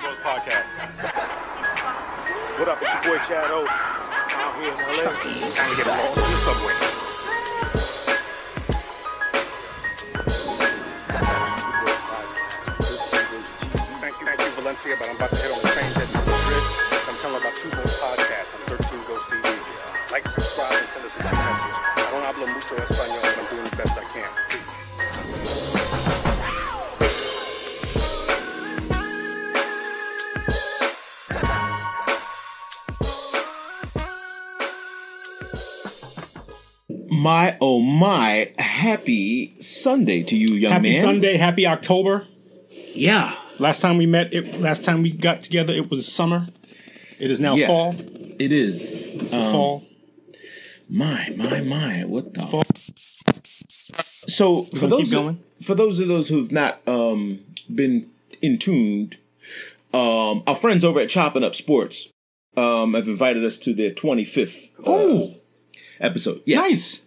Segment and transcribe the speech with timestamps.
[0.00, 0.64] Bros Podcast.
[2.58, 2.78] What up?
[2.80, 3.66] It's your boy Chad O.
[3.68, 5.12] Out here in LA.
[5.52, 6.74] Time to get along on the subway.
[14.00, 15.69] Thank you, thank you, Valencia, but I'm about to hit on
[37.20, 40.92] My oh my, happy Sunday to you, young Happy man.
[40.94, 42.26] Happy Sunday, happy October.
[42.94, 43.34] Yeah.
[43.58, 46.46] Last time we met, it, last time we got together, it was summer.
[47.18, 47.66] It is now Yeah.
[47.66, 47.94] fall.
[48.38, 49.04] It is.
[49.12, 49.86] It's Um, fall.
[50.88, 52.04] My, my, my.
[52.06, 52.62] What the fall.
[54.26, 55.40] So for those going?
[55.62, 57.40] for those of those who've not um,
[57.72, 58.08] been
[58.40, 59.18] in tuned,
[59.92, 62.08] um, our friends over at Chopping Up Sports
[62.56, 65.34] um, have invited us to their 25th uh, Oh,
[66.00, 66.40] episode.
[66.46, 66.70] Yes.
[66.70, 67.02] nice.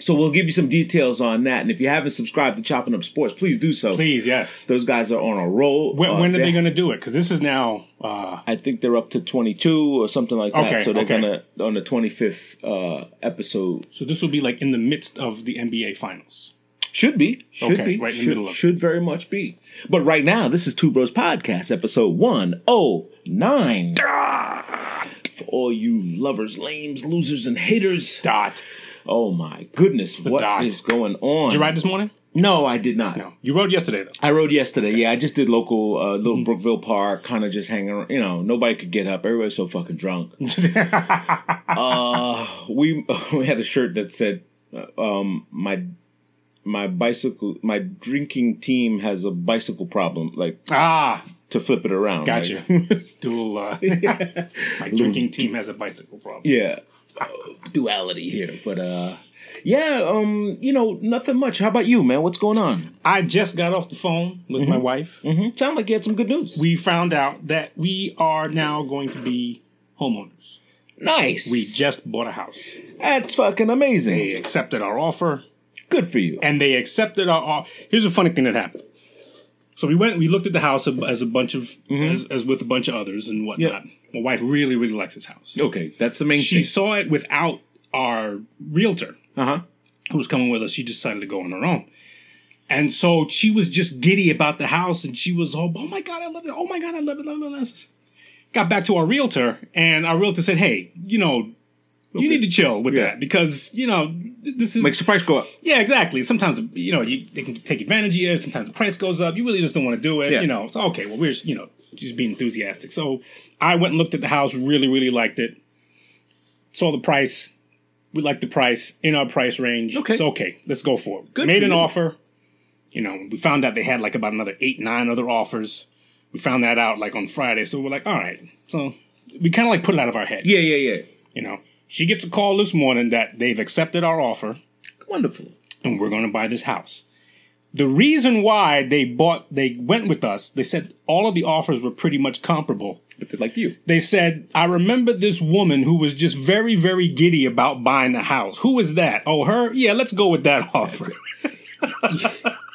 [0.00, 2.94] So we'll give you some details on that, and if you haven't subscribed to Chopping
[2.94, 3.94] Up Sports, please do so.
[3.94, 4.64] Please, yes.
[4.64, 5.94] Those guys are on a roll.
[5.94, 6.96] When, Uh, when are they they're- going to do it?
[6.96, 7.84] Because this is now.
[8.00, 10.66] Uh, I think they're up to 22 or something like that.
[10.66, 11.20] Okay, so they're okay.
[11.20, 13.86] gonna on the 25th uh, episode.
[13.92, 16.54] so this will be like in the midst of the NBA Finals.
[16.92, 17.46] Should be.
[17.52, 17.96] Should Okay, be.
[17.98, 18.54] right in the should, middle of it.
[18.56, 19.58] should very much be.
[19.88, 23.94] But right now, this is Two Bros Podcast, episode 109.
[25.36, 28.20] For all you lovers, lames, losers, and haters.
[28.22, 28.62] Dot.
[29.06, 31.50] Oh my goodness, what is going on?
[31.50, 32.10] Did you ride this morning?
[32.32, 33.16] No, I did not.
[33.16, 33.32] No.
[33.42, 34.12] You rode yesterday though.
[34.22, 34.92] I rode yesterday.
[34.92, 36.44] Yeah, I just did local, uh, little Mm-hmm.
[36.44, 38.10] Brookville Park, kind of just hanging around.
[38.10, 39.26] You know, nobody could get up.
[39.26, 40.32] Everybody's so fucking drunk.
[41.68, 45.84] uh, we we had a shirt that said, uh, um, "My
[46.62, 52.26] my bicycle, my drinking team has a bicycle problem." Like ah, to flip it around.
[52.26, 53.18] got like-.
[53.20, 53.58] Dual.
[53.58, 53.78] Uh,
[54.80, 56.42] my drinking team has a bicycle problem.
[56.44, 56.80] Yeah,
[57.72, 59.16] duality here, but uh,
[59.64, 61.58] yeah, um, you know, nothing much.
[61.58, 62.22] How about you, man?
[62.22, 62.96] What's going on?
[63.04, 65.20] I just got off the phone with my wife.
[65.22, 65.56] Mm-hmm.
[65.56, 66.56] Sound like you had some good news.
[66.58, 69.62] We found out that we are now going to be
[70.00, 70.58] homeowners.
[70.98, 71.50] nice.
[71.50, 72.58] We just bought a house.
[73.00, 74.18] That's fucking amazing.
[74.18, 75.44] They accepted our offer,
[75.88, 76.38] Good for you.
[76.42, 77.42] and they accepted our.
[77.42, 78.84] our here's a funny thing that happened.
[79.76, 82.60] So we went, we looked at the house as a bunch of, as, as with
[82.60, 83.84] a bunch of others and whatnot.
[84.12, 85.56] My wife really, really likes this house.
[85.58, 86.44] Okay, that's the main thing.
[86.44, 86.64] She thing.
[86.64, 87.60] saw it without
[87.94, 89.60] our realtor Uh huh.
[90.10, 90.72] who was coming with us.
[90.72, 91.88] She decided to go on her own.
[92.68, 96.00] And so she was just giddy about the house and she was, oh, oh my
[96.02, 96.52] God, I love it.
[96.54, 97.24] Oh my God, I love it.
[97.26, 97.86] Love it, love it.
[98.52, 101.50] Got back to our realtor and our realtor said, hey, you know,
[102.14, 103.02] you need to chill with Yeah.
[103.06, 104.82] that because, you know, this is.
[104.82, 105.46] Makes the price go up.
[105.62, 106.22] yeah, exactly.
[106.22, 108.36] Sometimes, you know, you, they can take advantage of you.
[108.36, 109.36] Sometimes the price goes up.
[109.36, 110.32] You really just don't want to do it.
[110.32, 110.40] Yeah.
[110.40, 112.92] You know, so okay, well, we're, you know, just being enthusiastic.
[112.92, 113.20] So
[113.60, 115.56] I went and looked at the house, really, really liked it.
[116.72, 117.52] Saw the price.
[118.12, 119.96] We liked the price in our price range.
[119.96, 120.16] Okay.
[120.16, 121.34] So, okay, let's go for it.
[121.34, 121.76] Good Made an you.
[121.76, 122.16] offer.
[122.90, 125.86] You know, we found out they had like about another eight, nine other offers.
[126.32, 127.64] We found that out like on Friday.
[127.64, 128.40] So we're like, all right.
[128.66, 128.94] So
[129.40, 130.42] we kind of like put it out of our head.
[130.44, 131.02] Yeah, yeah, yeah.
[131.34, 131.60] You know,
[131.90, 134.58] she gets a call this morning that they've accepted our offer
[135.08, 135.46] Wonderful.
[135.82, 137.02] and we're going to buy this house.
[137.74, 141.80] The reason why they bought, they went with us, they said all of the offers
[141.80, 143.02] were pretty much comparable.
[143.18, 143.76] But they liked you.
[143.86, 148.22] They said, I remember this woman who was just very, very giddy about buying the
[148.22, 148.58] house.
[148.58, 149.22] Who is that?
[149.26, 149.72] Oh, her?
[149.72, 151.12] Yeah, let's go with that offer.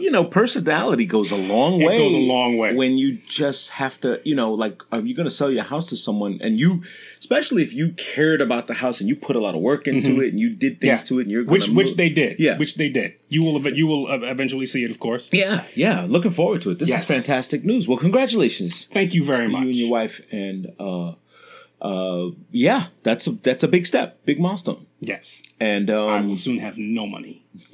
[0.00, 1.98] you know, personality goes a long way.
[1.98, 2.74] goes a long way.
[2.74, 5.88] when you just have to, you know, like, are you going to sell your house
[5.90, 6.82] to someone, and you,
[7.18, 10.20] especially if you cared about the house and you put a lot of work into
[10.20, 10.88] it and you did things Mm-hmm.
[10.92, 10.96] Yeah.
[11.08, 12.38] to it, and you're which which they did.
[12.38, 12.56] Yeah.
[12.58, 13.14] Which they did.
[13.28, 15.30] You will you will eventually see it, of course.
[15.32, 16.04] yeah, yeah.
[16.08, 16.78] Looking forward to it.
[16.78, 17.00] This Yes.
[17.02, 17.88] is fantastic news.
[17.88, 19.62] Well, congratulations, Thank you very much.
[19.62, 21.12] you and your wife, and uh,
[21.82, 25.42] uh, yeah, that's a that's a big step, big milestone, Yes.
[25.60, 27.44] and I um, will soon have no money.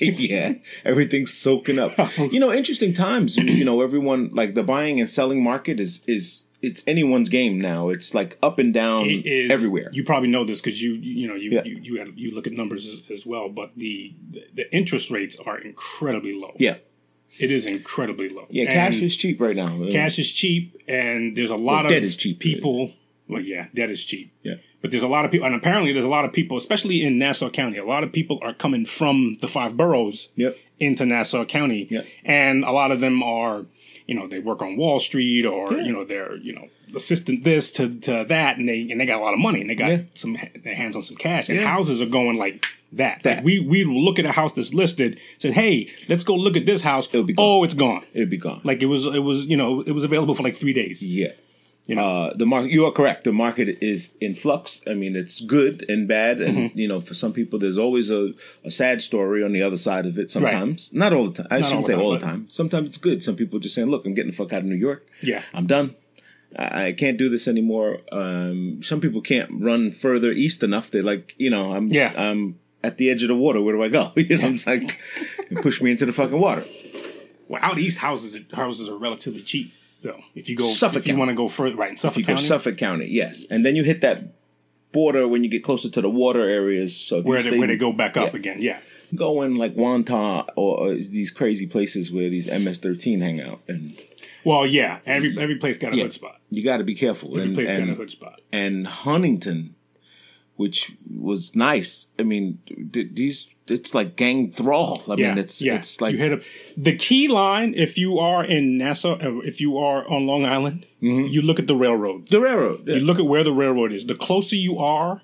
[0.00, 1.92] yeah, everything's soaking up.
[2.18, 3.36] You know, interesting times.
[3.56, 7.88] You know, everyone like the buying and selling market is is it's anyone's game now.
[7.90, 9.88] It's like up and down is everywhere.
[9.92, 11.64] You probably know this because you you know you Yeah.
[11.64, 14.14] you you, had, you look at numbers as, as well, but the,
[14.54, 16.54] the interest rates are incredibly low.
[16.58, 16.76] yeah,
[17.38, 18.46] It is incredibly low.
[18.50, 18.64] yeah.
[18.64, 19.86] And Cash is cheap right now.
[19.90, 22.92] cash is cheap, and there's a lot Well, of debt is cheap, people.
[23.28, 24.32] Well, yeah, debt is cheap.
[24.42, 24.54] Yeah.
[24.82, 27.18] But there's a lot of people, and apparently there's a lot of people, especially in
[27.18, 27.76] Nassau County.
[27.78, 30.56] A lot of people are coming from the five boroughs Yep.
[30.78, 32.02] into Nassau County, Yeah.
[32.24, 33.66] and a lot of them are,
[34.06, 35.84] you know, they work on Wall Street or Yeah.
[35.84, 39.18] you know they're you know assistant this to, to that, and they and they got
[39.18, 40.00] a lot of money and they got Yeah.
[40.14, 41.66] some their hands on some cash, and Yeah.
[41.66, 43.24] houses are going like That.
[43.24, 43.36] That.
[43.38, 46.66] Like we we look at a house that's listed, said, "Hey, let's go look at
[46.66, 47.44] this house." It'll be gone.
[47.44, 48.04] oh, it's gone.
[48.14, 48.60] It'd be gone.
[48.62, 51.04] Like it was it was you know it was available for like three days.
[51.04, 51.32] yeah.
[51.86, 52.24] You know.
[52.24, 52.70] Uh, the market.
[52.72, 53.24] You are correct.
[53.24, 54.82] The market is in flux.
[54.86, 56.78] I mean, it's good and bad, and Mm-hmm.
[56.78, 58.32] you know, for some people, there's always a,
[58.64, 60.30] a sad story on the other side of it.
[60.30, 61.46] Sometimes, not all the time.
[61.50, 62.46] I Not shouldn't all say all the time.
[62.48, 63.22] Sometimes it's good.
[63.22, 65.06] Some people just saying, "Look, I'm getting the fuck out of New York.
[65.22, 65.42] Yeah.
[65.54, 65.94] I'm done.
[66.58, 70.90] I, I can't do this anymore." Um, some people can't run further east enough.
[70.90, 72.12] They're like, you know, I'm, Yeah.
[72.16, 73.60] I'm at the edge of the water.
[73.62, 74.12] Where do I go?
[74.16, 75.00] You know, it's like,
[75.62, 76.64] push me into the fucking water.
[77.48, 79.72] Well, out east houses houses are relatively cheap
[80.02, 80.20] though.
[80.34, 81.90] If you go Suffolk if you want to go further, right?
[81.90, 84.34] In Suffolk You go County, Suffolk County, yes, and then you hit that
[84.92, 86.96] border when you get closer to the water areas.
[86.96, 88.38] So if where they stay- where they go back up yeah.
[88.38, 88.62] again.
[88.62, 88.78] Yeah.
[89.14, 94.00] go in like Wonton or, or these crazy places where these MS-13 hang out, and
[94.44, 94.98] Well, yeah.
[95.06, 95.40] Every mm.
[95.40, 96.04] every place got a Yeah.
[96.04, 96.40] hood spot.
[96.50, 97.30] you got to be careful.
[97.30, 98.40] Every and, place got a hood spot.
[98.52, 99.74] and Huntington,
[100.56, 102.08] which was nice.
[102.18, 102.58] I mean,
[102.92, 105.02] th- these it's like gang thrall.
[105.08, 105.76] I Yeah, mean, it's yeah.
[105.76, 106.40] it's like you hit up
[106.76, 107.74] the key line.
[107.76, 111.26] If you are in Nassau, uh, if you are on Long Island, Mm-hmm.
[111.26, 112.28] you look at the railroad.
[112.28, 112.82] the railroad.
[112.86, 112.96] Yeah.
[112.96, 114.06] You look at where the railroad is.
[114.06, 115.20] The closer you are,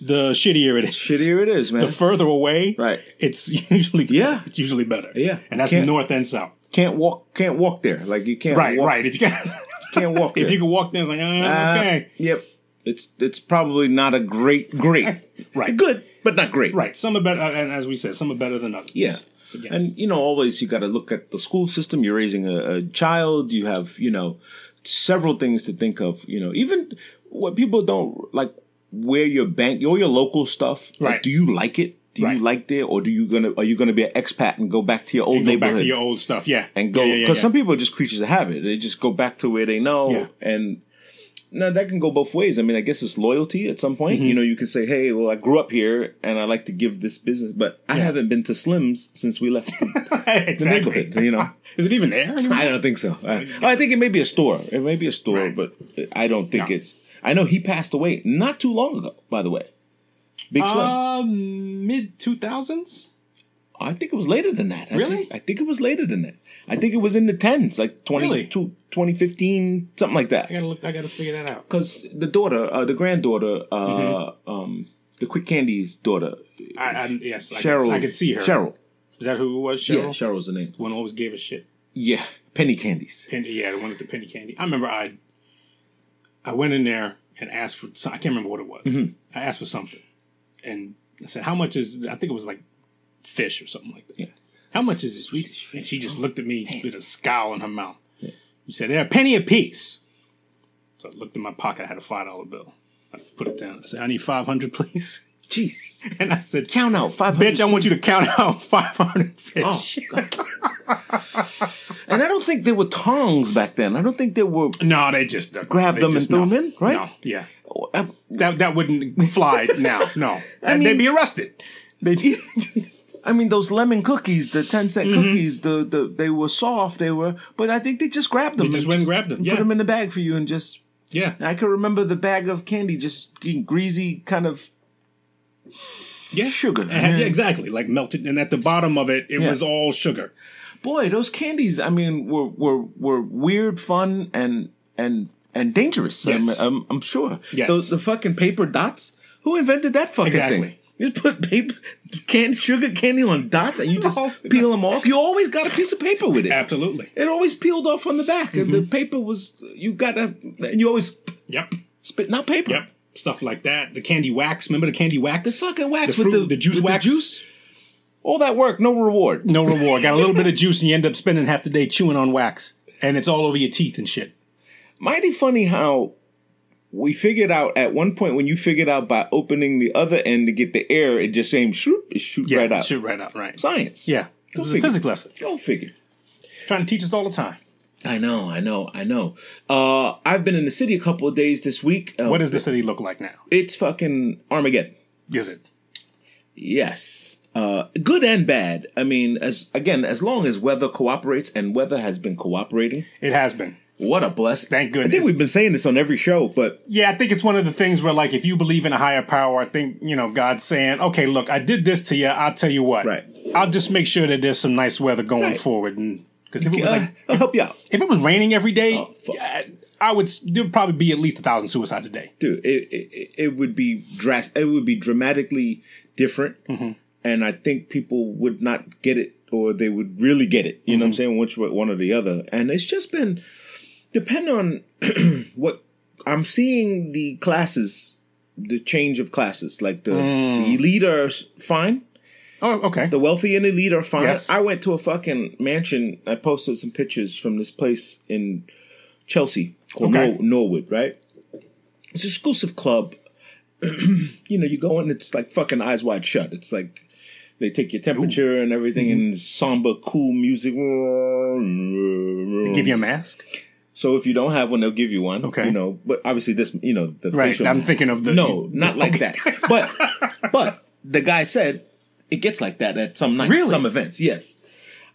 [0.00, 0.94] the shittier it is.
[0.96, 1.86] Shittier it is, man.
[1.86, 3.00] The further away, right.
[3.20, 4.42] it's usually Yeah.
[4.46, 5.10] it's usually better.
[5.14, 5.38] Yeah.
[5.50, 6.50] and that's Can't- north and south.
[6.72, 7.34] Can't walk.
[7.34, 8.02] Can't walk there.
[8.04, 8.56] Like you can't.
[8.56, 9.06] Right, walk, right.
[9.06, 9.52] If you can,
[9.92, 10.36] Can't walk.
[10.38, 12.44] if you can walk there, it's like uh, Uh, okay, Yep.
[12.84, 15.06] It's it's probably not a great great.
[15.54, 16.74] right, Good, but not great.
[16.74, 16.96] right.
[16.96, 18.90] Some are better, and as we said, some are better than others.
[18.94, 19.18] Yeah.
[19.54, 19.72] Yes.
[19.72, 22.02] And you know, always you got to look at the school system.
[22.04, 23.52] You're raising a, a child.
[23.52, 24.38] You have you know
[24.84, 26.24] several things to think of.
[26.28, 26.92] You know, even
[27.28, 28.54] what people don't like
[28.92, 30.90] where your bank or your local stuff.
[31.00, 31.22] Like, Right.
[31.22, 31.96] do you like it?
[32.14, 32.36] Do Right.
[32.36, 34.82] you like there, or do you gonna are you gonna be an expat and go
[34.82, 37.00] back to your old And go neighborhood back to your old stuff, yeah, and go
[37.00, 37.34] because yeah, yeah, yeah.
[37.34, 38.62] some people are just creatures of habit.
[38.62, 40.26] They just go back to where they know Yeah.
[40.40, 40.82] and.
[41.54, 42.58] No, that can go both ways.
[42.58, 43.98] I mean, I guess it's loyalty at some Mm-hmm.
[43.98, 44.20] point.
[44.20, 46.72] You know, you can say, "Hey, well, I grew up here, and I like to
[46.72, 50.92] give this business," but I haven't been to Slim's since we left the, exactly.
[50.92, 51.22] neighborhood.
[51.24, 52.56] You know, Is it even there anymore?
[52.56, 53.16] I don't think so.
[53.24, 54.60] I, I think it may be a store.
[54.72, 55.54] It may be a store, Right.
[55.56, 55.74] but
[56.12, 56.76] I don't think No.
[56.76, 56.94] it's.
[57.22, 59.14] I know he passed away not too long ago.
[59.30, 59.66] By the way,
[60.50, 60.86] Big Slim.
[60.86, 63.10] Um, mid two thousands.
[63.80, 64.92] I think it was later than that.
[64.92, 65.16] I Really?
[65.16, 66.34] think, I think it was later than that.
[66.68, 68.46] I think it was in the tens, like 20, Really?
[68.46, 70.46] 2015, something like that.
[70.50, 70.84] I gotta look.
[70.84, 71.68] I gotta figure that out.
[71.68, 74.50] Because the daughter, uh, the granddaughter, uh, Mm-hmm.
[74.50, 74.86] um,
[75.20, 76.34] the Quick Candy's daughter,
[76.76, 77.90] I, I yes, Cheryl.
[77.90, 78.40] I could see her.
[78.42, 78.74] Cheryl.
[79.20, 79.88] Is that who it was?
[79.88, 80.08] Yeah, Cheryl.
[80.10, 80.74] Cheryl's the name.
[80.76, 81.66] One always gave a shit.
[81.94, 82.24] Yeah,
[82.54, 83.28] penny candies.
[83.30, 84.56] Penny, yeah, the one with the penny candy.
[84.58, 85.14] I remember I
[86.44, 88.82] I went in there and asked for some, I can't remember what it was.
[88.84, 89.12] Mm-hmm.
[89.38, 90.00] I asked for something.
[90.64, 92.62] And I said, How much is I think it was like
[93.22, 94.18] fish or something like that.
[94.18, 94.26] Yeah.
[94.72, 95.22] How much is it?
[95.22, 95.72] Swedish?
[95.74, 97.96] And she just looked at me with a scowl in her mouth.
[98.20, 100.00] She said, They're a penny a piece.
[100.98, 102.72] So I looked in my pocket, I had a five dollar bill.
[103.12, 103.80] I put it down.
[103.82, 105.20] I said, I need five hundred, please.
[105.48, 106.08] Jesus.
[106.18, 107.44] And I said, Count out 500.
[107.54, 109.98] Bitch, I want you to count out five hundred Oh, fish.
[110.08, 110.34] God.
[112.08, 113.94] and I don't think there were tongs back then.
[113.96, 114.70] I don't think there were.
[114.80, 116.94] No, they just uh, Grab they them and just- throw no, them in, right?
[116.94, 117.44] No, yeah.
[117.92, 120.08] uh, That that wouldn't fly now.
[120.16, 121.62] No, and mean- they'd be arrested.
[122.00, 122.14] They
[123.24, 125.20] I mean, those lemon cookies, the 10 cent Mm-hmm.
[125.22, 126.98] cookies, the, the they were soft.
[126.98, 128.68] They were, but I think they just grabbed them.
[128.68, 129.52] They just and went and grabbed them, yeah.
[129.52, 130.80] Put them in the bag for you and just.
[131.10, 133.30] yeah I can remember the bag of candy just
[133.66, 134.70] greasy, kind of.
[136.32, 136.84] yeah Sugar.
[136.86, 139.48] Had- yeah, exactly like melted, and at the bottom of it, it Yeah.
[139.48, 140.32] was all sugar.
[140.82, 141.78] Boy, those candies.
[141.78, 146.24] I mean, were were were weird, fun, and and and dangerous.
[146.26, 146.58] Yes.
[146.60, 147.38] I'm, I'm, I'm sure.
[147.52, 147.68] Yes.
[147.68, 149.16] The, the fucking paper dots.
[149.44, 150.60] Who invented that fucking Exactly.
[150.60, 150.76] thing?
[151.02, 151.74] You put paper,
[152.28, 154.30] candy, sugar candy on dots, and you just No.
[154.50, 155.04] peel them off.
[155.04, 156.52] You always got a piece of paper with it.
[156.52, 157.08] Absolutely.
[157.16, 158.72] It always peeled off on the back, and Mm-hmm.
[158.72, 161.16] the paper was you got a, and you always
[161.48, 161.74] Yep.
[162.02, 162.70] spit not paper.
[162.70, 162.88] Yep.
[163.14, 163.94] Stuff like that.
[163.94, 164.68] The candy wax.
[164.70, 165.44] Remember the candy wax?
[165.58, 167.04] The fucking wax The with fruit- the, the juice with wax?
[167.04, 167.44] juice.
[168.22, 169.44] All that work, no reward.
[169.44, 170.02] No reward.
[170.02, 172.16] Got a little bit of juice, and you end up spending half the day chewing
[172.16, 174.32] on wax, and it's all over your teeth and shit.
[175.00, 176.12] mighty funny how
[176.92, 180.46] we figured out at one point when you figured out by opening the other end
[180.46, 182.58] to get the air, it just saying shoot, it shoot Yeah.
[182.58, 182.84] right out.
[182.84, 183.34] Shoot right out.
[183.34, 183.58] Right.
[183.58, 184.06] Science.
[184.06, 184.26] Yeah.
[184.52, 185.32] It Go was a physics lesson.
[185.40, 185.90] Go figure.
[186.66, 187.56] Trying to teach us all the time.
[188.04, 189.36] I know, I know, I know.
[189.70, 192.14] Uh, I've been in the city a couple of days this week.
[192.20, 193.34] Uh, What does the city look like now?
[193.50, 194.94] It's fucking Armageddon.
[195.32, 195.68] Is it?
[196.54, 197.38] Yes.
[197.54, 198.86] Uh, good and bad.
[198.96, 203.04] I mean, as again, as long as weather cooperates, and weather has been cooperating.
[203.20, 203.76] It has been.
[203.98, 204.68] What a blessing!
[204.68, 205.08] Thank goodness.
[205.08, 207.54] I think we've been saying this on every show, but Yeah, I think it's one
[207.56, 210.16] of the things where, like, if you believe in a higher power, I think you
[210.16, 212.26] know God's saying, "Okay, look, I did this to you.
[212.26, 213.06] I'll tell you what.
[213.06, 213.24] Right.
[213.54, 215.58] I'll just make sure that there's some nice weather going Right.
[215.60, 217.76] forward." And because if it was uh, like, I'll help you out.
[217.90, 219.62] if it was raining every day, Oh, yeah,
[220.00, 220.28] I would.
[220.46, 222.32] There'd probably be at least a thousand suicides a day.
[222.40, 224.56] dude, it, it, it would be drastic.
[224.62, 225.82] It would be dramatically
[226.16, 226.56] different.
[226.68, 226.92] Mm-hmm.
[227.24, 230.82] and I think people would not get it or they would really get it.
[230.86, 231.36] You know what I'm saying?
[231.38, 232.42] Which one or the other.
[232.50, 233.42] And it's just been
[234.12, 235.82] depending on what
[236.26, 238.16] I'm seeing the classes,
[238.56, 239.80] the change of classes.
[239.82, 242.02] Like the, the elite are fine.
[242.60, 243.08] Oh, okay.
[243.08, 244.24] The wealthy and elite are fine.
[244.24, 244.48] Yes.
[244.48, 246.20] I went to a fucking mansion.
[246.26, 248.64] I posted some pictures from this place in
[249.26, 250.32] Chelsea called Okay.
[250.34, 251.18] Nor- Norwood, right?
[252.12, 253.16] It's an exclusive club.
[253.82, 256.52] you know, you go in, it's like fucking eyes wide shut.
[256.52, 257.00] It's like
[257.58, 259.20] they take your temperature and everything, Mm-hmm.
[259.20, 260.74] and somber, cool music.
[260.74, 263.42] They give you a mask.
[263.94, 265.44] So if you don't have one, they'll give you one.
[265.46, 265.66] Okay.
[265.66, 267.86] You know, but obviously this, you know, the Right, facial I'm mask.
[267.88, 269.36] thinking of the- no, not like that.
[269.68, 269.90] But
[270.52, 271.84] but the guy said
[272.30, 273.68] it gets like that at some nights, Really?
[273.68, 274.18] some events.
[274.20, 274.60] Yes.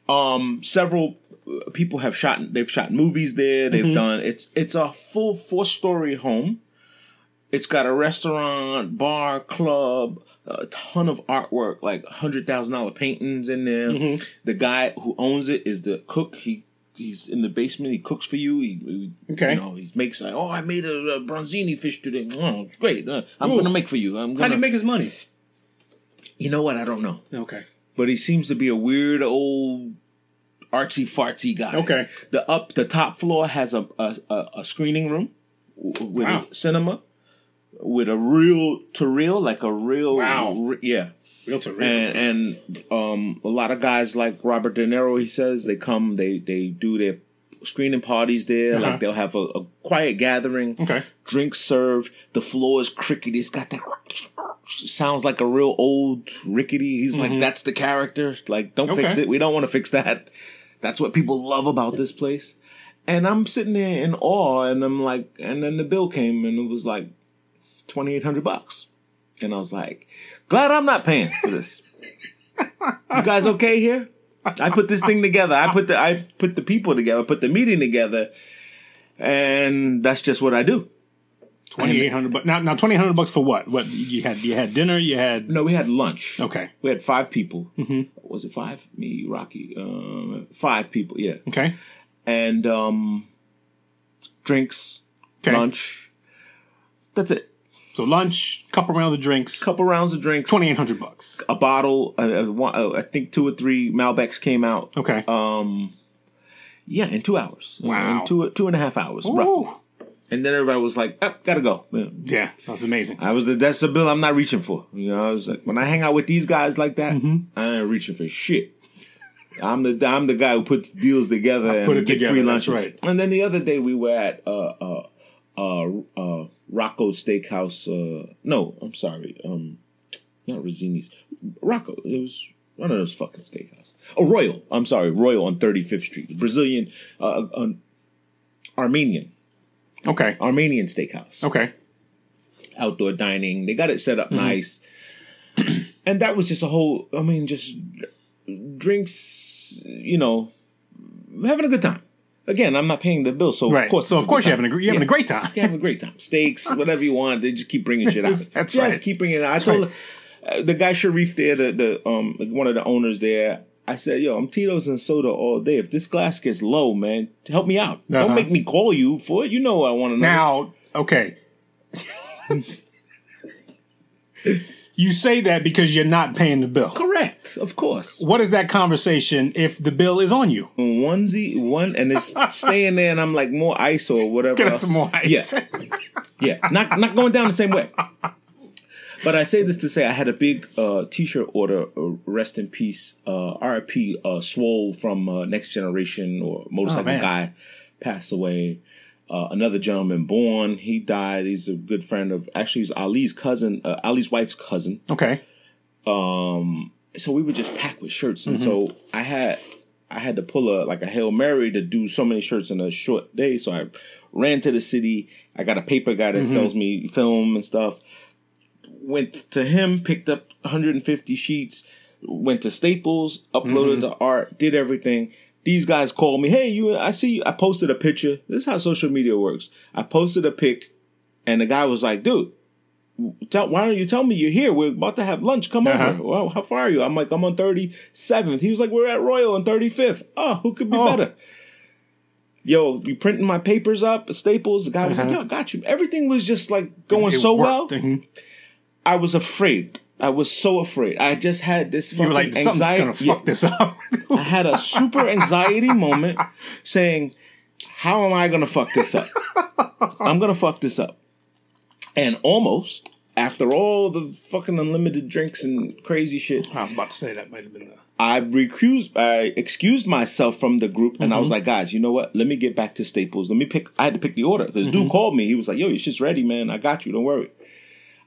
[0.07, 1.17] Um, several
[1.47, 2.53] uh, people have shot.
[2.53, 3.69] They've shot movies there.
[3.69, 3.83] Mm-hmm.
[3.87, 4.19] They've done.
[4.21, 6.61] It's it's a full four story home.
[7.51, 13.49] It's got a restaurant, bar, club, a ton of artwork, like hundred thousand dollar paintings
[13.49, 13.89] in there.
[13.89, 14.23] Mm-hmm.
[14.43, 16.35] The guy who owns it is the cook.
[16.35, 16.63] He
[16.97, 17.93] he's in the basement.
[17.93, 18.59] He cooks for you.
[18.61, 18.73] He,
[19.27, 19.53] he Okay.
[19.53, 22.27] you know he makes like, oh, I made a, a bronzini fish today.
[22.37, 23.07] Oh, great.
[23.07, 23.57] Uh, I'm Ooh.
[23.57, 24.17] gonna make for you.
[24.17, 24.49] I'm How gonna.
[24.49, 25.11] do you make his money?
[26.37, 26.77] you know what?
[26.77, 27.63] I don't know, Okay.
[27.95, 29.95] but he seems to be a weird old
[30.73, 31.75] artsy fartsy guy.
[31.77, 32.09] Okay.
[32.31, 35.31] The up the top floor has a a, a, a screening room
[35.75, 36.47] with Wow.
[36.51, 37.01] a cinema
[37.79, 40.53] with a reel to reel like a real Wow.
[40.53, 41.09] re- yeah
[41.47, 41.83] Reel to reel.
[41.87, 46.15] and and um a lot of guys like Robert De Niro he says they come
[46.15, 47.17] they they do their
[47.63, 48.75] screening parties there.
[48.75, 48.85] Uh-huh.
[48.91, 51.03] like they'll have a, a quiet gathering okay.
[51.23, 52.11] drinks served.
[52.33, 53.79] The floor is crickety it's got that
[54.67, 56.99] sounds like a real old rickety.
[56.99, 58.35] He's like that's the character.
[58.47, 59.21] Like don't fix Mm-hmm.
[59.21, 59.29] It.
[59.29, 60.29] We don't want to fix that.
[60.81, 62.55] That's what people love about this place.
[63.07, 66.59] And I'm sitting there in awe and I'm like and then the bill came and
[66.59, 67.07] it was like
[67.87, 68.87] 2800 bucks.
[69.41, 70.07] And I was like
[70.49, 71.81] glad I'm not paying for this
[72.59, 74.09] you guys okay here
[74.45, 77.41] I put this thing together I put the I put the people together I put
[77.41, 78.29] the meeting together
[79.19, 80.89] and that's just what I do
[81.69, 82.45] Twenty eight hundred bucks.
[82.45, 83.67] Now, now twenty eight hundred bucks for what?
[83.67, 84.37] What you had?
[84.37, 84.97] You had dinner.
[84.97, 85.49] You had.
[85.49, 86.39] No, we had lunch.
[86.39, 86.71] Okay.
[86.81, 87.71] We had five people.
[87.77, 88.03] Mm-hmm.
[88.23, 88.87] Was it five?
[88.95, 89.75] Me, Rocky.
[89.77, 91.35] Uh, five people, yeah.
[91.49, 91.75] Okay.
[92.25, 93.27] And um,
[94.43, 95.01] drinks,
[95.43, 95.55] Okay.
[95.55, 96.09] lunch.
[97.13, 97.46] That's it.
[97.97, 99.59] So lunch, couple rounds of drinks.
[99.63, 100.51] Couple rounds of drinks.
[100.51, 101.39] Twenty eight hundred bucks.
[101.49, 102.13] A bottle.
[102.15, 104.95] One, I think two or three Malbecs came out.
[104.95, 105.23] Okay.
[105.27, 105.95] Um,
[106.85, 107.81] yeah, in two hours.
[107.83, 108.19] Wow.
[108.19, 109.35] In two two and a half hours, Ooh.
[109.35, 109.73] roughly.
[110.29, 112.51] And then everybody was like, oh, "Gotta go." Yeah.
[112.67, 113.17] That was amazing.
[113.19, 114.85] I was the that's the bill I'm not reaching for.
[114.93, 117.59] You know, I was like when I hang out with these guys like that, Mm-hmm.
[117.59, 118.75] I ain't reaching for shit.
[119.59, 122.43] I'm the I'm the guy who puts deals together and put it get together, free
[122.43, 122.75] lunches.
[122.75, 122.99] right.
[123.01, 125.07] And then the other day we were at uh uh
[125.57, 127.87] uh, uh Rocco Steakhouse.
[127.87, 129.77] Uh, no, I'm sorry, um,
[130.45, 131.09] not Rosini's.
[131.61, 131.93] Rocco.
[132.03, 132.45] It was
[132.75, 133.93] one of those fucking steakhouse.
[134.15, 134.61] Oh, Royal.
[134.71, 137.67] I'm sorry, Royal on 35th Street, Brazilian, uh, uh,
[138.77, 139.31] Armenian,
[140.05, 140.37] Okay.
[140.39, 141.73] Armenian steakhouse Okay.
[142.77, 143.65] outdoor dining.
[143.65, 144.21] They got it set Mm-hmm.
[144.21, 144.81] up nice.
[146.05, 147.75] and that was just a whole, I mean, just
[148.77, 150.51] drinks, you know,
[151.45, 152.01] having a good time.
[152.47, 153.85] Again, I'm not paying the bill, so Right.
[153.85, 154.07] of course.
[154.07, 155.51] so of course you're having a you're having a great time.
[155.53, 156.17] You're having a great time.
[156.17, 157.41] Steaks, whatever you want.
[157.41, 158.37] They just keep bringing shit out.
[158.53, 159.01] That's just right.
[159.01, 159.53] keep bringing it out.
[159.53, 159.91] I told
[160.47, 164.21] uh, the guy Sharif there, the, the um one of the owners there, I said,
[164.21, 165.77] yo, I'm Tito's and soda all day.
[165.77, 167.97] If this glass gets low, man, help me out.
[167.97, 168.19] Uh-huh.
[168.27, 169.51] Don't make me call you for it.
[169.51, 170.27] You know I want to know.
[170.27, 171.37] Now, okay.
[174.99, 176.89] you say that because you're not paying the bill.
[176.89, 178.19] Correct, of course.
[178.19, 180.69] What is that conversation if the bill is on you?
[180.77, 184.55] onesie, one, and it's staying there, and I'm like more ice or whatever.
[184.55, 185.53] Get us some more ice.
[185.53, 185.65] Yeah,
[186.41, 187.89] yeah, not not going down the same way.
[189.23, 191.85] But I say this to say I had a big uh, T-shirt order.
[191.97, 194.19] Uh, rest in peace, uh, R.I.P.
[194.23, 197.19] Uh, Swole from uh, Next Generation or Motorcycle Oh.
[197.19, 197.53] Guy
[197.99, 198.79] passed away.
[199.29, 201.45] Uh, another gentleman born, he died.
[201.45, 205.01] He's a good friend of actually he's Ali's cousin, uh, Ali's wife's cousin.
[205.09, 205.41] Okay.
[206.05, 208.45] um so we were just packed with shirts.
[208.47, 209.59] And so i had
[210.09, 212.79] i had to pull a like a hail mary to do so many shirts in
[212.79, 213.57] a short day.
[213.57, 213.85] So i
[214.31, 215.29] ran to the city.
[215.55, 217.99] I got a paper guy that sells me film and stuff.
[219.01, 221.85] Went to him picked up 150 sheets
[222.21, 225.31] went to staples uploaded the art did everything
[225.67, 228.65] these guys called me hey you i see you i posted a picture this is
[228.65, 230.93] how social media works i posted a pic
[231.45, 232.51] and the guy was like dude
[233.49, 234.71] tell, why don't you tell me you're here?
[234.71, 235.71] We're about to have lunch.
[235.71, 236.09] Come Uh-huh.
[236.09, 236.21] over.
[236.23, 237.01] Well, how far are you?
[237.01, 238.61] I'm like, I'm on 37th.
[238.61, 240.21] He was like, we're at Royal on 35th.
[240.37, 241.05] Oh, who could be Oh.
[241.09, 241.33] better?
[242.63, 244.85] Yo, you printing my papers up at Staples?
[244.85, 245.37] The guy was like, Uh-huh.
[245.37, 245.81] yo, I got you.
[245.83, 247.87] Everything was just like going It so well.
[247.87, 247.93] worked.
[247.93, 248.23] Mhm.
[249.03, 251.17] I was afraid I was so afraid.
[251.17, 252.99] I just had this You were like, something's anxiety.
[252.99, 253.45] gonna fuck Yeah.
[253.45, 253.97] this up.
[254.31, 256.39] I had a super anxiety moment
[256.83, 257.35] saying,
[257.97, 259.25] How am I gonna fuck this up?
[260.19, 261.17] I'm gonna fuck this up.
[262.15, 267.17] And almost, after all the fucking unlimited drinks and crazy shit, I was about to
[267.17, 267.95] say that might have been the.
[268.19, 271.39] I recused, I excused myself from the group, and I Mm-hmm.
[271.41, 272.35] was like, guys, you know what?
[272.35, 273.49] Let me get back to Staples.
[273.51, 273.89] Let me pick.
[273.99, 275.01] I had to pick the order because Mm-hmm.
[275.03, 275.45] dude called me.
[275.45, 276.71] He was like, "Yo, your shit's ready, man.
[276.71, 277.11] I got you.
[277.11, 277.51] Don't worry."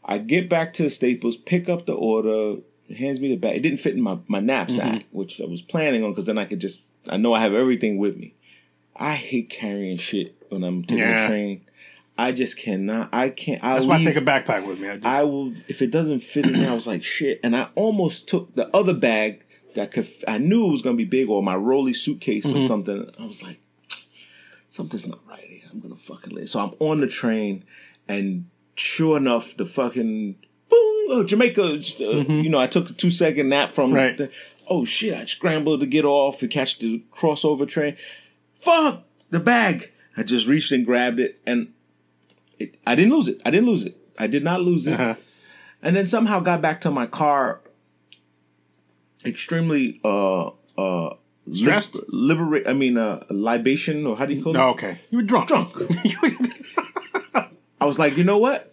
[0.05, 2.57] I get back to Staples, pick up the order,
[2.97, 3.57] hands me the bag.
[3.57, 5.17] It didn't fit in my my knapsack, Mm-hmm.
[5.17, 6.83] which I was planning on because then I could just.
[7.09, 8.35] I know I have everything with me.
[8.95, 11.25] I hate carrying shit when I'm taking Yeah.
[11.25, 11.63] a train.
[12.19, 13.09] I just cannot.
[13.13, 13.65] I can't.
[13.65, 14.89] I That's why I take a backpack with me.
[14.91, 16.71] I just, I will if it doesn't fit in there.
[16.71, 19.43] I was like shit, and I almost took the other bag
[19.75, 20.07] that could.
[20.29, 22.59] I knew it was gonna be big, or my rolly suitcase Mm-hmm.
[22.59, 23.11] or something.
[23.19, 23.61] I was like,
[24.69, 25.63] something's not right here.
[25.73, 26.49] I'm gonna fucking late.
[26.49, 27.65] So I'm on the train,
[28.09, 28.47] and
[28.81, 30.35] sure enough, the fucking
[30.69, 31.63] boom, oh, Jamaica.
[31.63, 33.91] uh, You know, I took a two second nap from.
[33.91, 33.97] Mm-hmm.
[33.97, 34.17] Right.
[34.19, 34.31] The,
[34.69, 35.15] oh shit!
[35.15, 37.97] I scrambled to get off and catch the crossover train.
[38.61, 39.91] Fuck the bag.
[40.17, 41.73] I just reached and grabbed it, and
[42.59, 43.41] it, I didn't lose it.
[43.45, 43.97] I didn't lose it.
[44.19, 45.15] I did not lose it uh-huh.
[45.83, 47.63] and then somehow got back to my car
[49.25, 51.15] extremely uh uh
[51.51, 51.99] Stressed?
[52.09, 55.01] liberate i mean uh libation or how do you call it Oh, okay.
[55.09, 55.49] You were drunk.
[55.49, 55.73] drunk
[57.81, 58.70] i was like you know what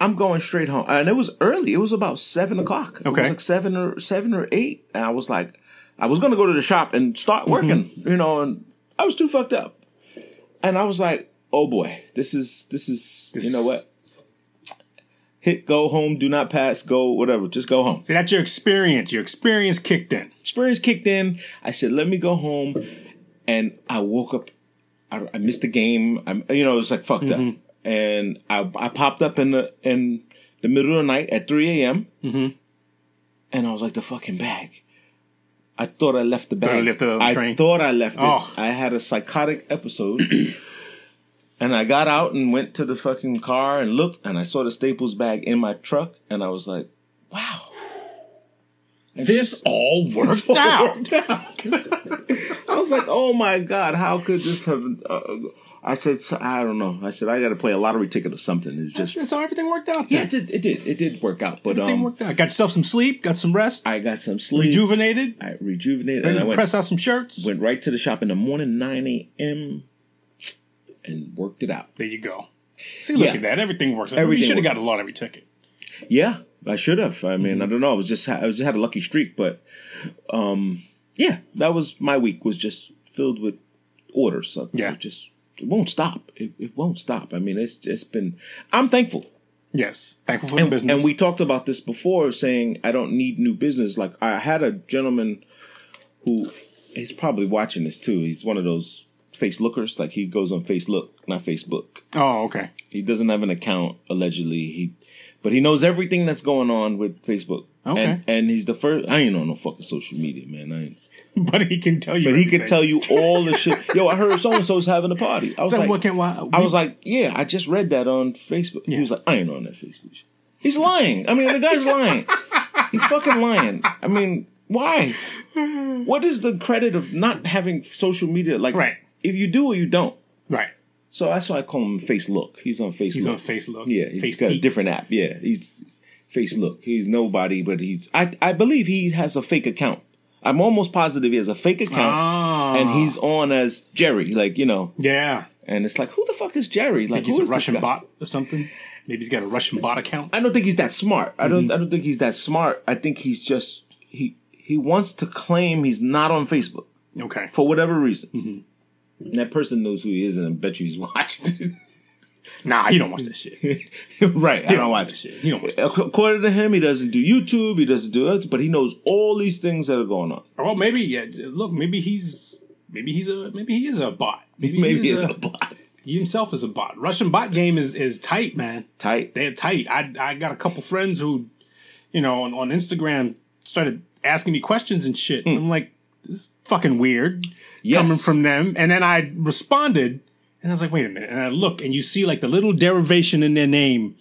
[0.00, 3.20] i'm going straight home and it was early it was about seven o'clock Okay.
[3.20, 5.58] it was like seven or seven or eight and i was like
[5.98, 7.52] i was gonna go to the shop and start mm-hmm.
[7.52, 8.64] working you know and
[8.98, 9.80] i was too fucked up
[10.62, 13.86] and i was like oh boy this is this is you know what
[15.46, 19.12] hit go home do not pass go whatever just go home See, that's your experience.
[19.12, 20.32] Your experience kicked in.
[20.40, 21.38] experience kicked in.
[21.62, 22.74] I said, "Let me go home,"
[23.46, 24.50] and I woke up.
[25.12, 26.20] I, I missed the game.
[26.26, 27.60] I'm, you know, it was like fucked up, mm-hmm.
[27.86, 30.22] And I, I popped up in the in
[30.62, 32.06] the middle of the night at three a.m.
[32.24, 32.54] Mhm.
[33.52, 34.82] and I was like, "The fucking bag."
[35.78, 36.84] I thought I left the bag.
[36.84, 38.22] left the I thought I left it.
[38.22, 38.52] Oh.
[38.56, 40.20] I had a psychotic episode.
[41.58, 44.62] And I got out and went to the fucking car and looked, and I saw
[44.62, 46.90] the Staples bag in my truck, and I was like,
[47.32, 47.70] "Wow,
[49.14, 51.08] This all worked out.
[52.68, 54.84] I was like, oh my god, how could this have?
[55.08, 55.20] Uh,
[55.88, 56.98] I said, I don't know.
[57.02, 58.76] I said, I got to play a lottery ticket or something.
[58.76, 60.10] It's just, That's how everything worked out.
[60.10, 61.62] yeah, it did, it did, it did work out.
[61.62, 62.34] But Everything um, worked out.
[62.36, 63.22] Got yourself some sleep.
[63.22, 63.86] Got some rest.
[63.86, 64.64] I got some sleep.
[64.64, 65.36] rejuvenated.
[65.40, 67.46] I rejuvenated, Ready and I went, press out some shirts.
[67.46, 69.84] went right to the shop in the morning, nine a.m.
[71.04, 71.94] and worked it out.
[71.96, 72.46] There you go.
[73.02, 73.34] See, look Yeah.
[73.34, 73.58] at that.
[73.58, 74.12] Everything works.
[74.12, 74.18] out.
[74.18, 75.46] Everything you should have got a lottery ticket.
[76.08, 77.22] Yeah, I should have.
[77.24, 77.42] I Mm-hmm.
[77.44, 77.92] mean, I don't know.
[77.92, 79.62] I was just, I was just had a lucky streak, but
[80.30, 80.82] um,
[81.14, 82.44] yeah, that was my week.
[82.44, 83.54] Was just filled with
[84.12, 84.50] orders.
[84.50, 84.96] So Yeah.
[84.96, 86.30] just it won't stop.
[86.36, 87.32] It, it won't stop.
[87.32, 88.38] I mean, it's it's been.
[88.72, 89.26] I'm thankful.
[89.72, 90.18] Yes.
[90.26, 90.94] Thankful for the and, business.
[90.94, 93.98] and we talked about this before, saying I don't need new business.
[93.98, 95.44] Like I had a gentleman
[96.24, 96.50] who
[96.88, 98.20] he's probably watching this too.
[98.20, 99.98] He's one of those face lookers.
[99.98, 102.00] Like he goes on Facebook, not Facebook.
[102.14, 102.70] Oh, okay.
[102.88, 104.56] He doesn't have an account allegedly.
[104.56, 104.94] He,
[105.42, 107.66] but he knows everything that's going on with Facebook.
[107.86, 108.04] Okay.
[108.04, 109.08] And, and he's the first.
[109.08, 110.72] I ain't on no fucking social media, man.
[110.72, 110.98] I ain't.
[111.50, 112.30] But he can tell you.
[112.30, 113.94] But he could tell you all the shit.
[113.94, 115.54] Yo, I heard so and so's having a party.
[115.58, 116.34] I was So like, what can why?
[116.52, 118.86] I was like, yeah, I just read that on Facebook.
[118.86, 120.14] He was like, I ain't on that Facebook.
[120.14, 120.24] shit."
[120.58, 121.28] He's lying.
[121.28, 122.26] I mean, the guy's lying.
[122.90, 123.82] He's fucking lying.
[124.02, 125.14] I mean, why?
[126.06, 128.58] What is the credit of not having social media?
[128.58, 128.96] Like, Right.
[129.22, 130.16] if you do or you don't.
[130.48, 130.68] right.
[131.10, 132.58] So that's why I call him Face Look.
[132.62, 133.12] He's on Facebook.
[133.14, 133.84] He's on Facebook.
[133.88, 135.06] Yeah, he's Face got a different app.
[135.08, 135.82] Yeah, he's
[136.28, 136.80] Face Look.
[136.82, 138.08] He's nobody, but he's.
[138.12, 140.00] I I believe he has a fake account.
[140.48, 142.76] I'm almost positive he has a fake account, Ah.
[142.76, 144.32] and he's on as Jerry.
[144.32, 145.44] Like you know, Yeah.
[145.66, 147.06] and it's like, who the fuck is Jerry?
[147.08, 148.68] Like, he's a Russian bot or something.
[149.08, 150.30] Maybe he's got a Russian bot account.
[150.34, 151.34] I don't think he's that smart.
[151.38, 151.54] I Mm-hmm.
[151.54, 151.70] don't.
[151.70, 152.82] I don't think he's that smart.
[152.88, 156.86] I think he's just he he wants to claim he's not on Facebook
[157.20, 157.48] Okay.
[157.52, 158.30] for whatever reason.
[158.34, 159.24] Mm-hmm.
[159.26, 161.80] And that person knows who he is, and I bet you he's watching.
[162.64, 163.58] Nah, he don't watch that shit.
[163.58, 163.88] He
[164.26, 165.40] right, I don't watch that shit.
[165.40, 165.84] He don't watch that.
[165.86, 167.78] According to him, he doesn't do YouTube.
[167.78, 170.42] He doesn't do it, but he knows all these things that are going on.
[170.58, 171.26] Well, maybe yeah.
[171.36, 172.56] Look, maybe he's
[172.90, 174.42] maybe he's a maybe he is a bot.
[174.58, 175.74] Maybe, Maybe he is a bot.
[176.02, 176.96] He himself is a bot.
[176.98, 178.84] Russian bot game is is tight, man.
[178.98, 179.34] Tight.
[179.34, 179.88] They're tight.
[179.90, 181.46] I I got a couple friends who,
[182.12, 185.44] you know, on, on Instagram started asking me questions and shit.
[185.44, 185.56] Hmm.
[185.56, 185.92] I'm like,
[186.24, 187.46] this is fucking weird.
[187.82, 187.98] Yes.
[187.98, 188.74] coming from them.
[188.76, 190.20] And then I responded,
[190.66, 191.30] and I was like, wait a minute.
[191.30, 194.16] And I look, and you see like the little derivation in their name,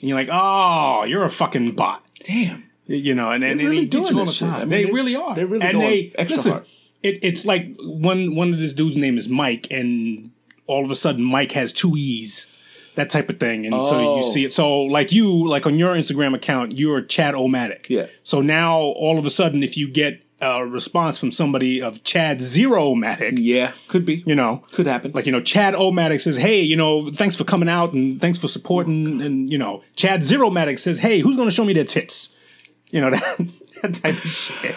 [0.00, 2.04] and you're like, oh, you're a fucking bot.
[2.24, 2.64] Damn.
[2.86, 4.54] You know, and, and, They're really and gets doing all the time.
[4.54, 5.34] I mean, they they- really are.
[5.34, 6.66] they're really and they, extra listen, hard.
[7.02, 10.30] It, it's like one one of this dude's name is Mike, and
[10.66, 12.46] all of a sudden Mike has two E's.
[12.96, 13.64] that type of thing.
[13.64, 14.32] And so you Oh.
[14.32, 14.52] see it.
[14.52, 17.86] So like you, like on your Instagram account, you're Chad Omatic.
[17.88, 18.06] Yeah.
[18.24, 22.40] So now all of a sudden, if you get a response from somebody of Chad
[22.40, 24.22] Zero Matic, Yeah, could be.
[24.26, 25.12] you know, could happen.
[25.12, 28.38] like you know, Chad Omatic says, "Hey, you know, thanks for coming out and thanks
[28.38, 31.72] for supporting." And you know, Chad Zero Matic says, "Hey, who's going to show me
[31.72, 32.34] their tits?"
[32.90, 33.48] You know that,
[33.82, 34.76] that type of shit.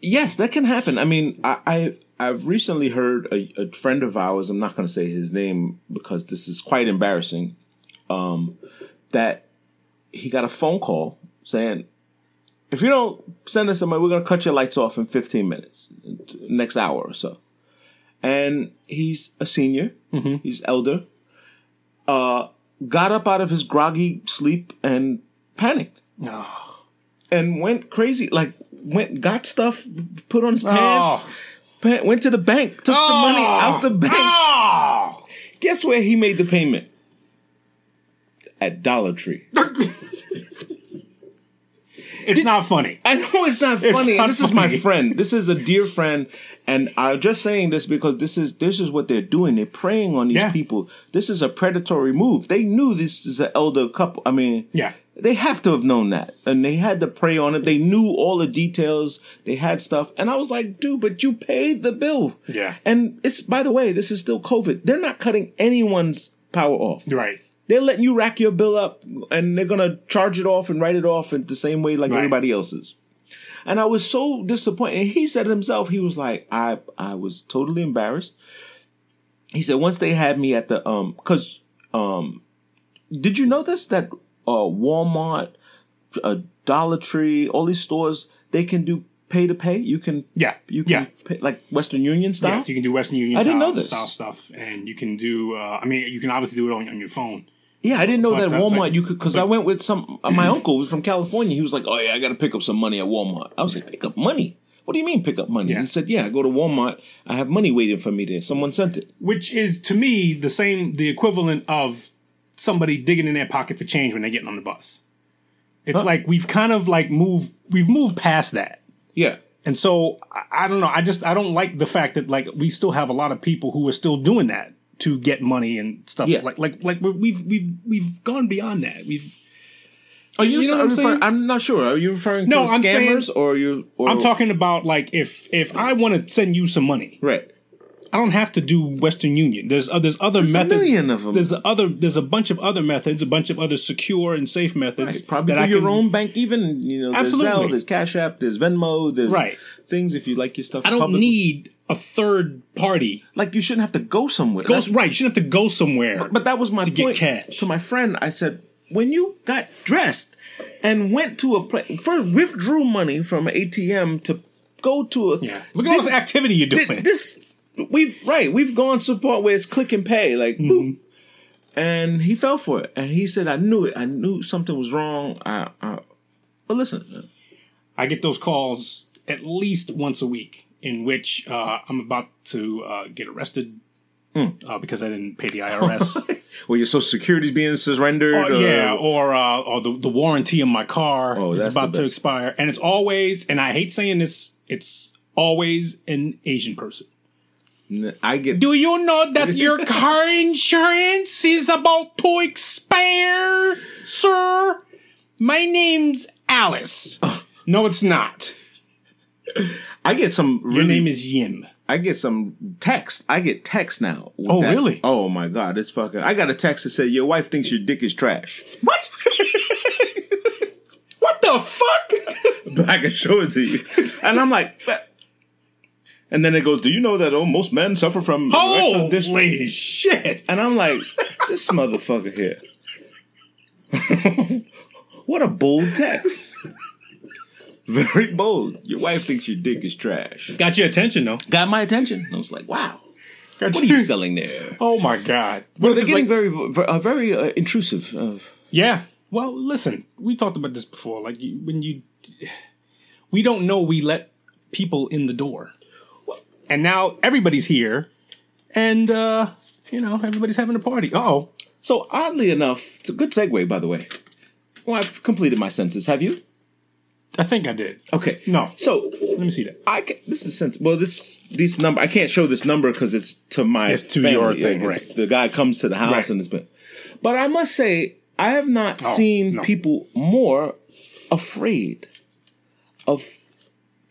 [0.00, 0.98] Yes, that can happen.
[0.98, 4.50] I mean, I, I I've recently heard a, a friend of ours.
[4.50, 7.56] I'm not going to say his name because this is quite embarrassing.
[8.10, 8.58] Um,
[9.10, 9.46] that
[10.12, 11.86] he got a phone call saying,
[12.72, 15.06] "If you don't send us some money, we're going to cut your lights off in
[15.06, 15.92] 15 minutes,
[16.48, 17.38] next hour or so."
[18.24, 19.92] And he's a senior.
[20.42, 21.04] He's elder.
[22.08, 22.48] Uh,
[22.88, 25.20] got up out of his groggy sleep and
[25.56, 26.82] panicked Oh.
[27.30, 28.28] and went crazy.
[28.28, 29.86] Like went got stuff
[30.28, 31.24] put on his pants.
[31.24, 31.30] Oh.
[31.80, 34.12] pa- went to the bank, took the money out the bank.
[34.16, 35.26] Oh.
[35.60, 36.88] Guess where he made the payment?
[38.60, 39.46] At Dollar Tree.
[42.26, 43.00] It's not funny.
[43.04, 44.16] I know it's not It's funny.
[44.16, 45.16] not and this is my friend.
[45.18, 46.26] This is a dear friend,
[46.66, 49.56] and I'm just saying this because this is this is what they're doing.
[49.56, 50.50] They're preying on these Yeah.
[50.52, 50.88] people.
[51.12, 52.48] This is a predatory move.
[52.48, 54.22] They knew this is an elder couple.
[54.24, 54.92] I mean, Yeah.
[55.16, 57.64] they have to have known that, and they had to prey on it.
[57.64, 59.20] They knew all the details.
[59.44, 62.36] They had stuff, and I was like, dude, but you paid the bill.
[62.48, 62.74] Yeah.
[62.84, 64.82] And it's by the way, this is still COVID.
[64.84, 67.04] They're not cutting anyone's power off.
[67.10, 67.38] Right.
[67.72, 70.94] They're letting you rack your bill up and they're gonna charge it off and write
[70.96, 72.18] it off in the same way like Right.
[72.18, 72.96] everybody else's.
[73.64, 74.98] And I was so disappointed.
[74.98, 78.36] And he said himself, he was like, I I was totally embarrassed.
[79.48, 81.60] He said once they had me at the um cause
[81.94, 82.42] um
[83.10, 84.10] did you know this that
[84.46, 85.50] uh Walmart,
[86.22, 89.78] uh, Dollar Tree, all these stores, they can do pay to pay.
[89.78, 90.54] You can Yeah.
[90.68, 91.04] you yeah.
[91.06, 92.58] can pay like Western Union style.
[92.58, 93.38] Yes, you can do Western Union.
[93.38, 93.86] I didn't know this.
[93.86, 95.54] style stuff, and you can do.
[95.56, 97.46] Uh, I mean, you can obviously do it on, on your phone.
[97.82, 100.18] Yeah, I didn't know But, that Walmart like- you could because I went with some
[100.22, 101.54] uh, my uncle was from California.
[101.54, 103.62] He was like, "Oh yeah, I got to pick up some money at Walmart." I
[103.62, 104.56] was like, "Pick up money?
[104.84, 105.80] What do you mean pick up money?" Yeah.
[105.80, 107.00] He said, "Yeah, I go to Walmart.
[107.26, 108.40] I have money waiting for me there.
[108.40, 112.10] Someone sent it." which is to me the same, the equivalent of
[112.56, 115.02] somebody digging in their pocket for change when they're getting on the bus.
[115.84, 116.06] It's Huh.
[116.06, 118.82] like we've kind of like moved, we've moved past that.
[119.14, 120.86] Yeah, And so I, I don't know.
[120.86, 123.40] I just I don't like the fact that like we still have a lot of
[123.40, 126.28] people who are still doing that to get money and stuff.
[126.28, 126.40] Yeah.
[126.42, 129.04] Like like like we've we've we've gone beyond that.
[129.06, 129.36] We've
[130.38, 130.60] are you?
[130.62, 131.84] You know I'm referring- I'm not sure.
[131.84, 133.86] Are you referring No, to I'm scammers saying- or you?
[133.98, 137.50] Or, I'm talking about like if if I want to send you some money, right.
[138.14, 139.68] I don't have to do Western Union.
[139.68, 140.74] There's uh, there's other There's a methods.
[140.82, 141.34] million of 'em.
[141.34, 144.48] There's a other there's a bunch of other methods, a bunch of other secure and
[144.48, 145.20] safe methods.
[145.20, 145.26] Right.
[145.28, 147.50] Probably I your can- own bank, even you know, there's Absolutely.
[147.66, 149.56] Zelle, there's Cash App, there's Venmo, there's Right.
[149.88, 150.82] things if you like your stuff.
[150.86, 153.24] I don't public- need a third party.
[153.34, 154.64] like you shouldn't have to go somewhere.
[154.64, 156.28] Go, That's- right, you shouldn't have to go somewhere.
[156.28, 157.58] But that was my get point cash.
[157.58, 158.16] to my friend.
[158.20, 160.36] I said, when you got dressed
[160.82, 164.42] and went to a place, first withdrew money from an ATM to
[164.82, 167.02] go to a yeah, look at all this activity you're doing.
[167.02, 167.54] This
[167.90, 170.70] we've right, we've gone support where it's click and pay, like Mm-hmm.
[170.70, 170.96] boop.
[171.74, 173.94] And he fell for it, and he said, "I knew it.
[173.96, 176.00] I knew something was wrong." I, I
[176.68, 177.30] but listen,
[177.96, 182.84] I get those calls at least once a week, in which uh, I'm about to
[182.84, 183.78] uh, get arrested
[184.34, 184.46] Hmm.
[184.66, 186.16] uh, because I didn't pay the IRS.
[186.66, 188.34] well, your social security's being surrendered.
[188.34, 191.92] Or, or- yeah, or uh, or the, the warranty on my car Oh, is about
[191.94, 197.08] to expire, and it's always, and I hate saying this, it's always an Asian person.
[198.22, 204.82] I get Do you know that your car insurance is about to expire, sir?
[205.38, 207.20] My name's Alice.
[207.66, 208.54] No, it's not.
[210.04, 210.60] I get some.
[210.62, 211.66] Really, Your name is Yim.
[211.88, 213.24] I get some text.
[213.28, 214.32] I get text now.
[214.38, 215.00] Oh, really?
[215.04, 216.20] Oh my god, it's fucking.
[216.20, 218.64] I got a text that said your wife thinks your dick is trash.
[218.82, 219.10] What?
[221.18, 222.12] what the fuck?
[222.74, 223.84] But I can show it to you,
[224.22, 225.10] and I'm like, "But-"
[226.30, 229.28] and then it goes, "Do you know that oh, most men suffer from erectile dysfunction?"
[229.28, 230.42] Holy shit!
[230.48, 231.02] And I'm like,
[231.48, 232.62] this motherfucker here.
[235.26, 236.56] what a bold text.
[237.86, 238.78] Very bold.
[238.84, 240.50] Your wife thinks your dick is trash.
[240.56, 241.38] Got your attention though.
[241.50, 242.26] Got my attention.
[242.32, 243.00] I was like, wow.
[243.58, 244.76] Got What are you selling there?
[244.80, 245.64] Oh my god.
[245.78, 248.14] Well, they're It's getting like- very, very, uh, very uh, intrusive.
[248.14, 248.38] Uh,
[248.70, 249.04] Yeah.
[249.30, 251.22] Well, listen, we talked about this before.
[251.22, 252.02] Like you, when you,
[253.30, 254.30] we don't know we let
[254.72, 255.72] people in the door,
[256.68, 258.10] and now everybody's here,
[258.74, 259.52] and uh,
[259.90, 261.10] you know everybody's having a party.
[261.14, 261.48] Oh,
[261.80, 264.06] so oddly enough, it's a good segue, by the way.
[264.84, 266.06] Well, I've completed my census.
[266.06, 266.42] Have you?
[267.38, 268.00] I think I did.
[268.12, 268.42] Okay.
[268.46, 268.72] No.
[268.76, 269.82] So Let me see that.
[269.86, 270.78] I can, this is sense.
[270.78, 274.20] Well, this these number I can't show this number because it's to my It's to
[274.22, 274.32] family.
[274.32, 275.16] your thing, Like, right.
[275.16, 276.30] The guy comes to the house Right.
[276.30, 276.68] and it's been.
[277.22, 279.62] But I must say, I have not Oh, seen no.
[279.62, 280.74] people more
[281.30, 282.06] afraid
[283.06, 283.24] of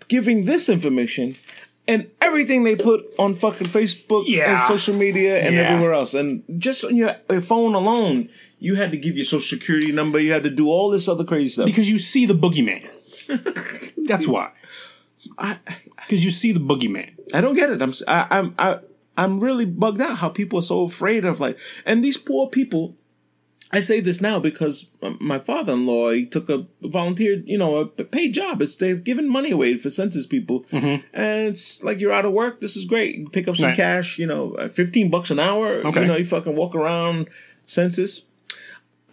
[0.08, 1.36] giving this information
[1.88, 4.62] and everything they put on fucking Facebook Yeah.
[4.68, 5.62] and social media and Yeah.
[5.74, 6.14] everywhere else.
[6.14, 8.30] And just on your, your phone alone,
[8.60, 10.20] you had to give your social security number.
[10.20, 11.66] You had to do all this other crazy stuff.
[11.66, 12.84] Because you see the boogeyman.
[13.98, 14.52] That's why.
[15.98, 17.12] Because you see the boogeyman.
[17.34, 17.82] I don't get it.
[17.82, 18.80] I'm I, I'm I,
[19.18, 22.96] I'm really bugged out how people are so afraid of like and these poor people.
[23.74, 24.88] I say this now because
[25.22, 28.62] my father-in-law he took a volunteer, you know, a paid job.
[28.62, 31.06] It's they've given money away for census people, mm-hmm.
[31.14, 32.60] and it's like you're out of work.
[32.60, 33.16] This is great.
[33.16, 33.78] You pick up some Right.
[33.78, 35.76] cash, you know, fifteen bucks an hour.
[35.86, 36.02] Okay.
[36.02, 37.30] You know, you fucking walk around
[37.66, 38.26] census.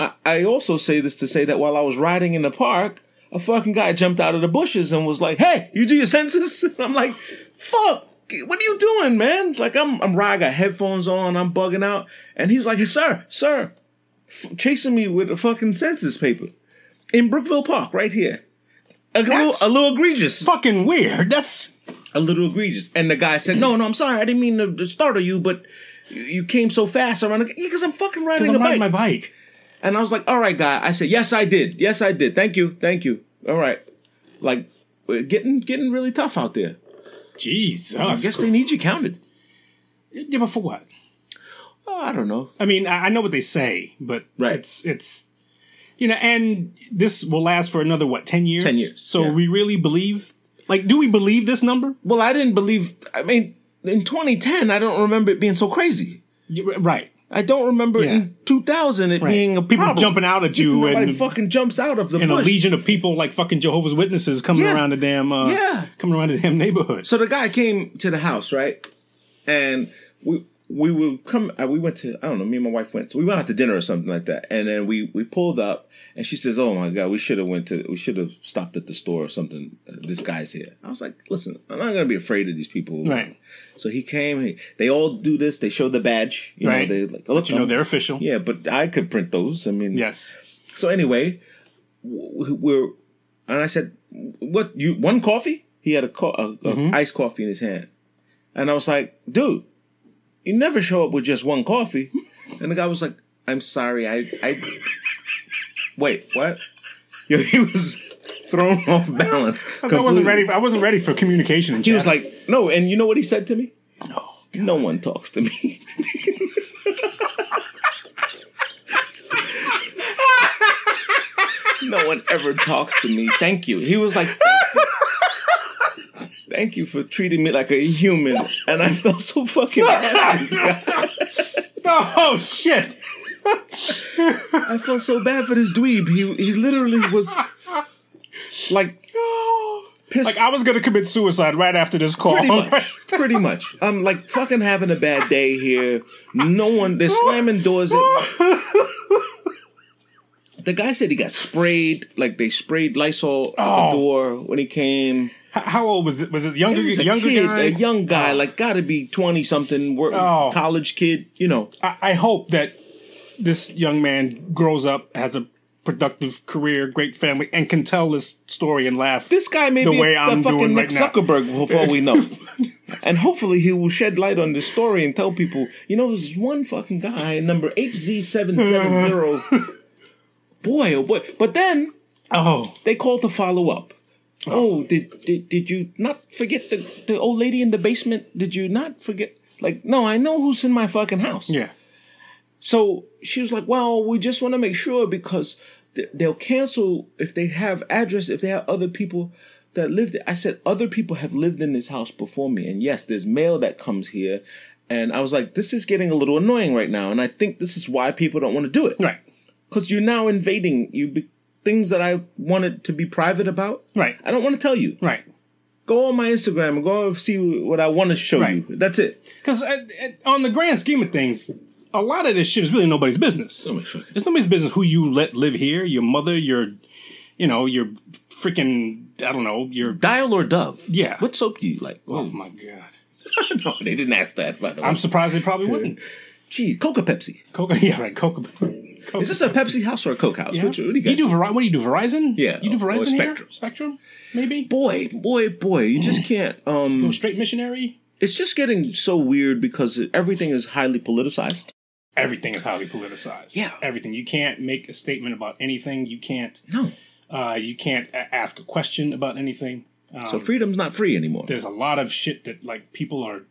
[0.01, 3.05] I, I also say this to say that while I was riding in the park,
[3.33, 6.07] a fucking guy jumped out of the bushes and was like, "Hey, you do your
[6.07, 7.15] census?" I'm like,
[7.57, 8.05] "Fuck."
[8.45, 9.53] What are you doing, man?
[9.55, 13.25] Like I'm, I'm riding, got headphones on, I'm bugging out, and he's like, hey, "Sir,
[13.31, 13.73] sir,
[14.29, 16.49] f- chasing me with a fucking census paper
[17.15, 18.45] in Brookville Park, right here.
[19.15, 21.31] A little, a little egregious, Fucking weird.
[21.31, 21.73] That's
[22.15, 24.87] a little egregious." And the guy said, "No, no, I'm sorry, I didn't mean to-
[24.87, 25.63] startle you, but
[26.11, 28.89] you- came so fast around because I'm fucking riding because a I'm bike." riding my
[28.91, 29.33] bike.
[29.83, 30.85] And I was like, all right, guy.
[30.85, 31.81] I said, yes, I did.
[31.81, 32.35] Yes, I did.
[32.35, 32.77] Thank you.
[32.81, 33.25] Thank you.
[33.49, 33.81] All right.
[34.41, 34.71] Like,
[35.07, 36.77] we're getting getting really tough out there.
[37.37, 37.99] Jesus.
[37.99, 39.21] I guess they need you counted.
[40.11, 40.85] Yeah, but for what?
[41.87, 42.51] Oh, I don't know.
[42.61, 44.57] I mean, I, know what they say, but Right.
[44.57, 45.25] it's it's
[45.97, 48.65] you know, and this will last for another what ten years?
[48.65, 49.31] 10 years, So yeah.
[49.33, 50.35] we really believe?
[50.69, 51.95] Like, do we believe this number?
[52.05, 52.95] Well, I didn't believe.
[53.15, 56.23] I mean, in 2010, I don't remember it being so crazy.
[56.79, 57.11] Right.
[57.31, 58.13] I don't remember Yeah.
[58.15, 59.31] in 2000 it Right.
[59.31, 60.01] being a People problem.
[60.01, 62.85] jumping out at you Everybody and- fucking jumps out of the And a legion of
[62.87, 64.75] people like fucking Jehovah's Witnesses coming Yeah.
[64.75, 65.87] around the damn uh, Yeah.
[65.99, 67.07] coming around the damn neighborhood.
[67.07, 68.85] So the guy came to the house, right?
[69.47, 69.91] And
[70.23, 71.51] we we would come.
[71.59, 72.45] Uh, we went to I don't know.
[72.45, 73.11] Me and my wife went.
[73.11, 74.47] So we went out to dinner or something like that.
[74.51, 77.47] And then we we pulled up, and she says, "Oh my god, we should have
[77.47, 77.87] went to.
[77.89, 79.77] We should have stopped at the store or something.
[79.87, 83.03] This guy's here." I was like, "Listen, I'm not gonna be afraid of these people."
[83.07, 83.37] Right.
[83.81, 84.41] So he came.
[84.43, 85.59] He, they all do this.
[85.59, 86.55] They show the badge.
[86.57, 86.89] You Right.
[86.89, 88.19] know, they like, look, you know I'm- they're official.
[88.21, 89.67] Yeah, but I could print those.
[89.67, 90.37] I mean, Yes.
[90.75, 91.41] so anyway,
[92.03, 92.89] we're
[93.49, 93.93] and I said,
[94.41, 96.95] "What you one coffee?" He had a, co- a, a Mm-hmm.
[96.95, 97.89] iced coffee in his hand,
[98.55, 99.65] and I was like, "Dude,
[100.45, 102.11] you never show up with just one coffee."
[102.61, 104.61] And the guy was like, "I'm sorry, I I
[105.99, 106.59] wait, what?"
[107.29, 107.97] Yo, he was
[108.49, 109.65] thrown off balance.
[109.83, 110.49] I wasn't ready.
[110.49, 111.77] I wasn't ready for communication.
[111.77, 113.73] And He was like, "No," and you know what he said to me?
[114.09, 115.51] "No." No one talks to me.
[121.83, 123.29] no one ever talks to me.
[123.39, 123.79] Thank you.
[123.79, 124.29] He was like,
[126.51, 128.37] Thank you for treating me like a human.
[128.67, 131.09] And I felt so fucking bad for.
[131.91, 132.99] Oh shit!
[133.47, 136.07] I felt so bad for this dweeb.
[136.09, 137.35] He he literally was
[138.71, 139.11] like
[140.11, 140.27] pissed.
[140.27, 142.37] Like I was gonna commit suicide right after this call.
[142.39, 142.97] Pretty much.
[143.09, 143.77] Pretty much.
[143.83, 146.03] I'm like fucking having a bad day here.
[146.35, 148.59] No one, they're slamming doors at me.
[150.65, 153.91] The guy said he got sprayed, like they sprayed Lysol at Oh.
[153.91, 155.31] the door when he came.
[155.53, 156.31] How old was it?
[156.31, 156.83] Was it younger?
[156.83, 157.61] He was a younger kid, guy?
[157.63, 158.35] a young guy, oh.
[158.37, 160.51] like gotta be 20 something, Oh.
[160.53, 161.71] college kid, you know.
[161.83, 162.75] I, I hope that
[163.39, 165.47] this young man grows up, has a
[165.89, 169.31] productive career, great family, and can tell this story and laugh.
[169.31, 171.09] This guy may The be way the I'm fucking doing Nick right now.
[171.09, 172.29] Zuckerberg before we know.
[173.03, 176.37] and hopefully he will shed light on this story and tell people, you know, there's
[176.37, 179.77] one fucking guy, number HZ770.
[180.63, 181.23] boy, oh boy.
[181.39, 181.95] But then
[182.31, 183.95] oh, they called to follow up.
[184.47, 184.53] Oh.
[184.53, 188.27] oh, did, did did you not forget the, the old lady in the basement?
[188.37, 189.39] Did you not forget?
[189.63, 191.49] Like, no, I know who's in my fucking house.
[191.49, 191.71] yeah.
[192.61, 195.57] So she was like, "Well, we just want to make sure because
[196.15, 199.33] they'll cancel if they have address if they have other people
[199.75, 202.83] that live there." I said, "Other people have lived in this house before me, and
[202.83, 204.41] yes, there's mail that comes here."
[204.91, 207.59] And I was like, "This is getting a little annoying right now, and I think
[207.59, 209.19] this is why people don't want to do it Right.
[209.69, 211.29] because you're now invading you be-
[211.65, 213.85] things that I wanted to be private about.
[213.95, 214.17] Right.
[214.25, 214.97] I don't want to tell you.
[215.03, 215.25] Right.
[215.85, 218.65] Go on my Instagram and go see what I want to show Right.
[218.69, 218.77] you.
[218.77, 221.51] That's it." Because uh, uh, on the grand scheme of things,
[221.95, 223.67] a lot of this shit is really nobody's business.
[224.15, 225.85] It's nobody's business who you let live here.
[225.85, 226.69] Your mother, your,
[227.37, 227.87] you know, your
[228.31, 229.93] freaking, I don't know, your.
[229.93, 230.85] Dial or Dove?
[230.89, 231.17] Yeah.
[231.19, 232.01] What soap do you like?
[232.07, 232.91] Oh my god!
[233.65, 234.61] no, they didn't ask that.
[234.61, 234.89] By the way.
[234.89, 235.99] I'm surprised they probably wouldn't.
[236.51, 237.43] Geez, Coca Pepsi.
[237.53, 238.17] Coca, yeah, right.
[238.17, 238.43] Coca.
[238.43, 240.55] Coca Is this a Pepsi house or a Coke house?
[240.55, 240.65] Yeah.
[240.65, 241.81] Which, what do you you do Veri- What do you do?
[241.81, 242.35] Verizon?
[242.37, 243.17] Yeah, You do or Verizon here?
[243.27, 243.49] Spectrum.
[243.51, 243.99] Spectrum?
[244.35, 244.65] Maybe.
[244.65, 246.59] boy, boy, boy, you just can't.
[246.67, 247.99] Um, Go straight missionary.
[248.21, 251.71] it's just getting so weird because everything is highly politicized.
[252.19, 253.55] Everything is highly politicized.
[253.55, 253.73] Yeah.
[253.83, 254.13] everything.
[254.15, 256.07] You can't make a statement about anything.
[256.07, 256.61] You can't.
[256.73, 256.93] No.
[257.31, 259.85] Uh, you can't a- ask a question about anything.
[260.15, 261.45] Um, So freedom's not free anymore.
[261.47, 263.43] there's a lot of shit that like people are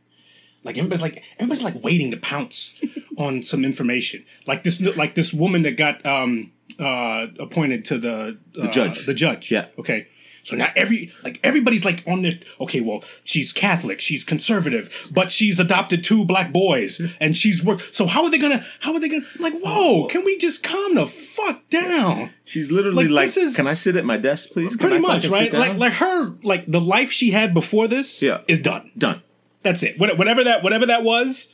[0.63, 2.73] like everybody's like everybody's like waiting to pounce
[3.17, 4.25] on some information.
[4.47, 9.05] Like this like this woman that got um uh appointed to the uh, judge.
[9.05, 9.51] The judge.
[9.51, 9.67] Yeah.
[9.77, 10.07] Okay.
[10.47, 15.29] So now every like everybody's like on their okay, well, she's Catholic, she's conservative, but
[15.29, 18.99] she's adopted two black boys and she's worked so how are they gonna how are
[19.01, 22.31] they gonna I'm like, whoa, can we just calm the fuck down?
[22.45, 24.99] She's literally Like, like, is- "Can I sit at my desk, please?" Can Pretty I
[24.99, 25.51] much, right?
[25.51, 28.39] Like down?" like her like the life she had before this Yeah.
[28.47, 28.89] is done.
[28.97, 29.21] done.
[29.63, 29.99] That's it.
[29.99, 31.49] Whatever that whatever that was,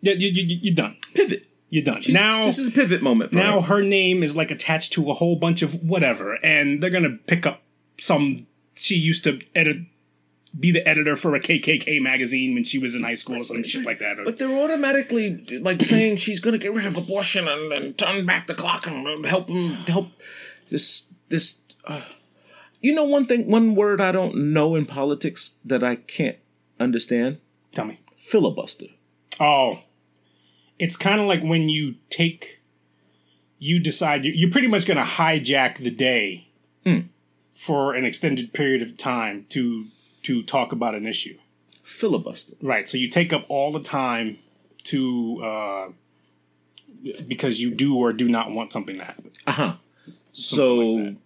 [0.00, 0.96] you, you, you, you're done.
[1.12, 1.46] Pivot.
[1.68, 2.00] You're done.
[2.00, 3.32] She's- now this is a pivot moment.
[3.32, 3.76] For now her.
[3.76, 7.44] her name is like attached to a whole bunch of whatever, and they're gonna pick
[7.46, 7.62] up
[7.98, 8.46] some.
[8.74, 9.76] She used to edit,
[10.58, 13.62] be the editor for a KKK magazine when she was in high school or some
[13.62, 14.16] shit like that.
[14.24, 18.26] But they're automatically like saying she's going to get rid of abortion and, and turn
[18.26, 20.08] back the clock and help them help
[20.70, 21.58] this this.
[21.84, 22.02] Uh,
[22.80, 26.38] you know one thing, one word I don't know in politics that I can't
[26.80, 27.38] understand:
[27.72, 28.00] tell me.
[28.16, 28.86] filibuster.
[29.38, 29.80] Oh,
[30.78, 32.60] it's kind of like when you take,
[33.58, 36.48] you decide you- you're pretty much going to hijack the day
[37.54, 39.86] for an extended period of time to
[40.22, 41.36] to talk about an issue.
[41.82, 42.54] Filibuster.
[42.62, 42.88] Right.
[42.88, 44.38] So you take up all the time
[44.84, 45.88] to uh,
[47.26, 49.32] because you do or do not want something to happen.
[49.46, 49.74] Uh huh.
[50.32, 51.16] So like.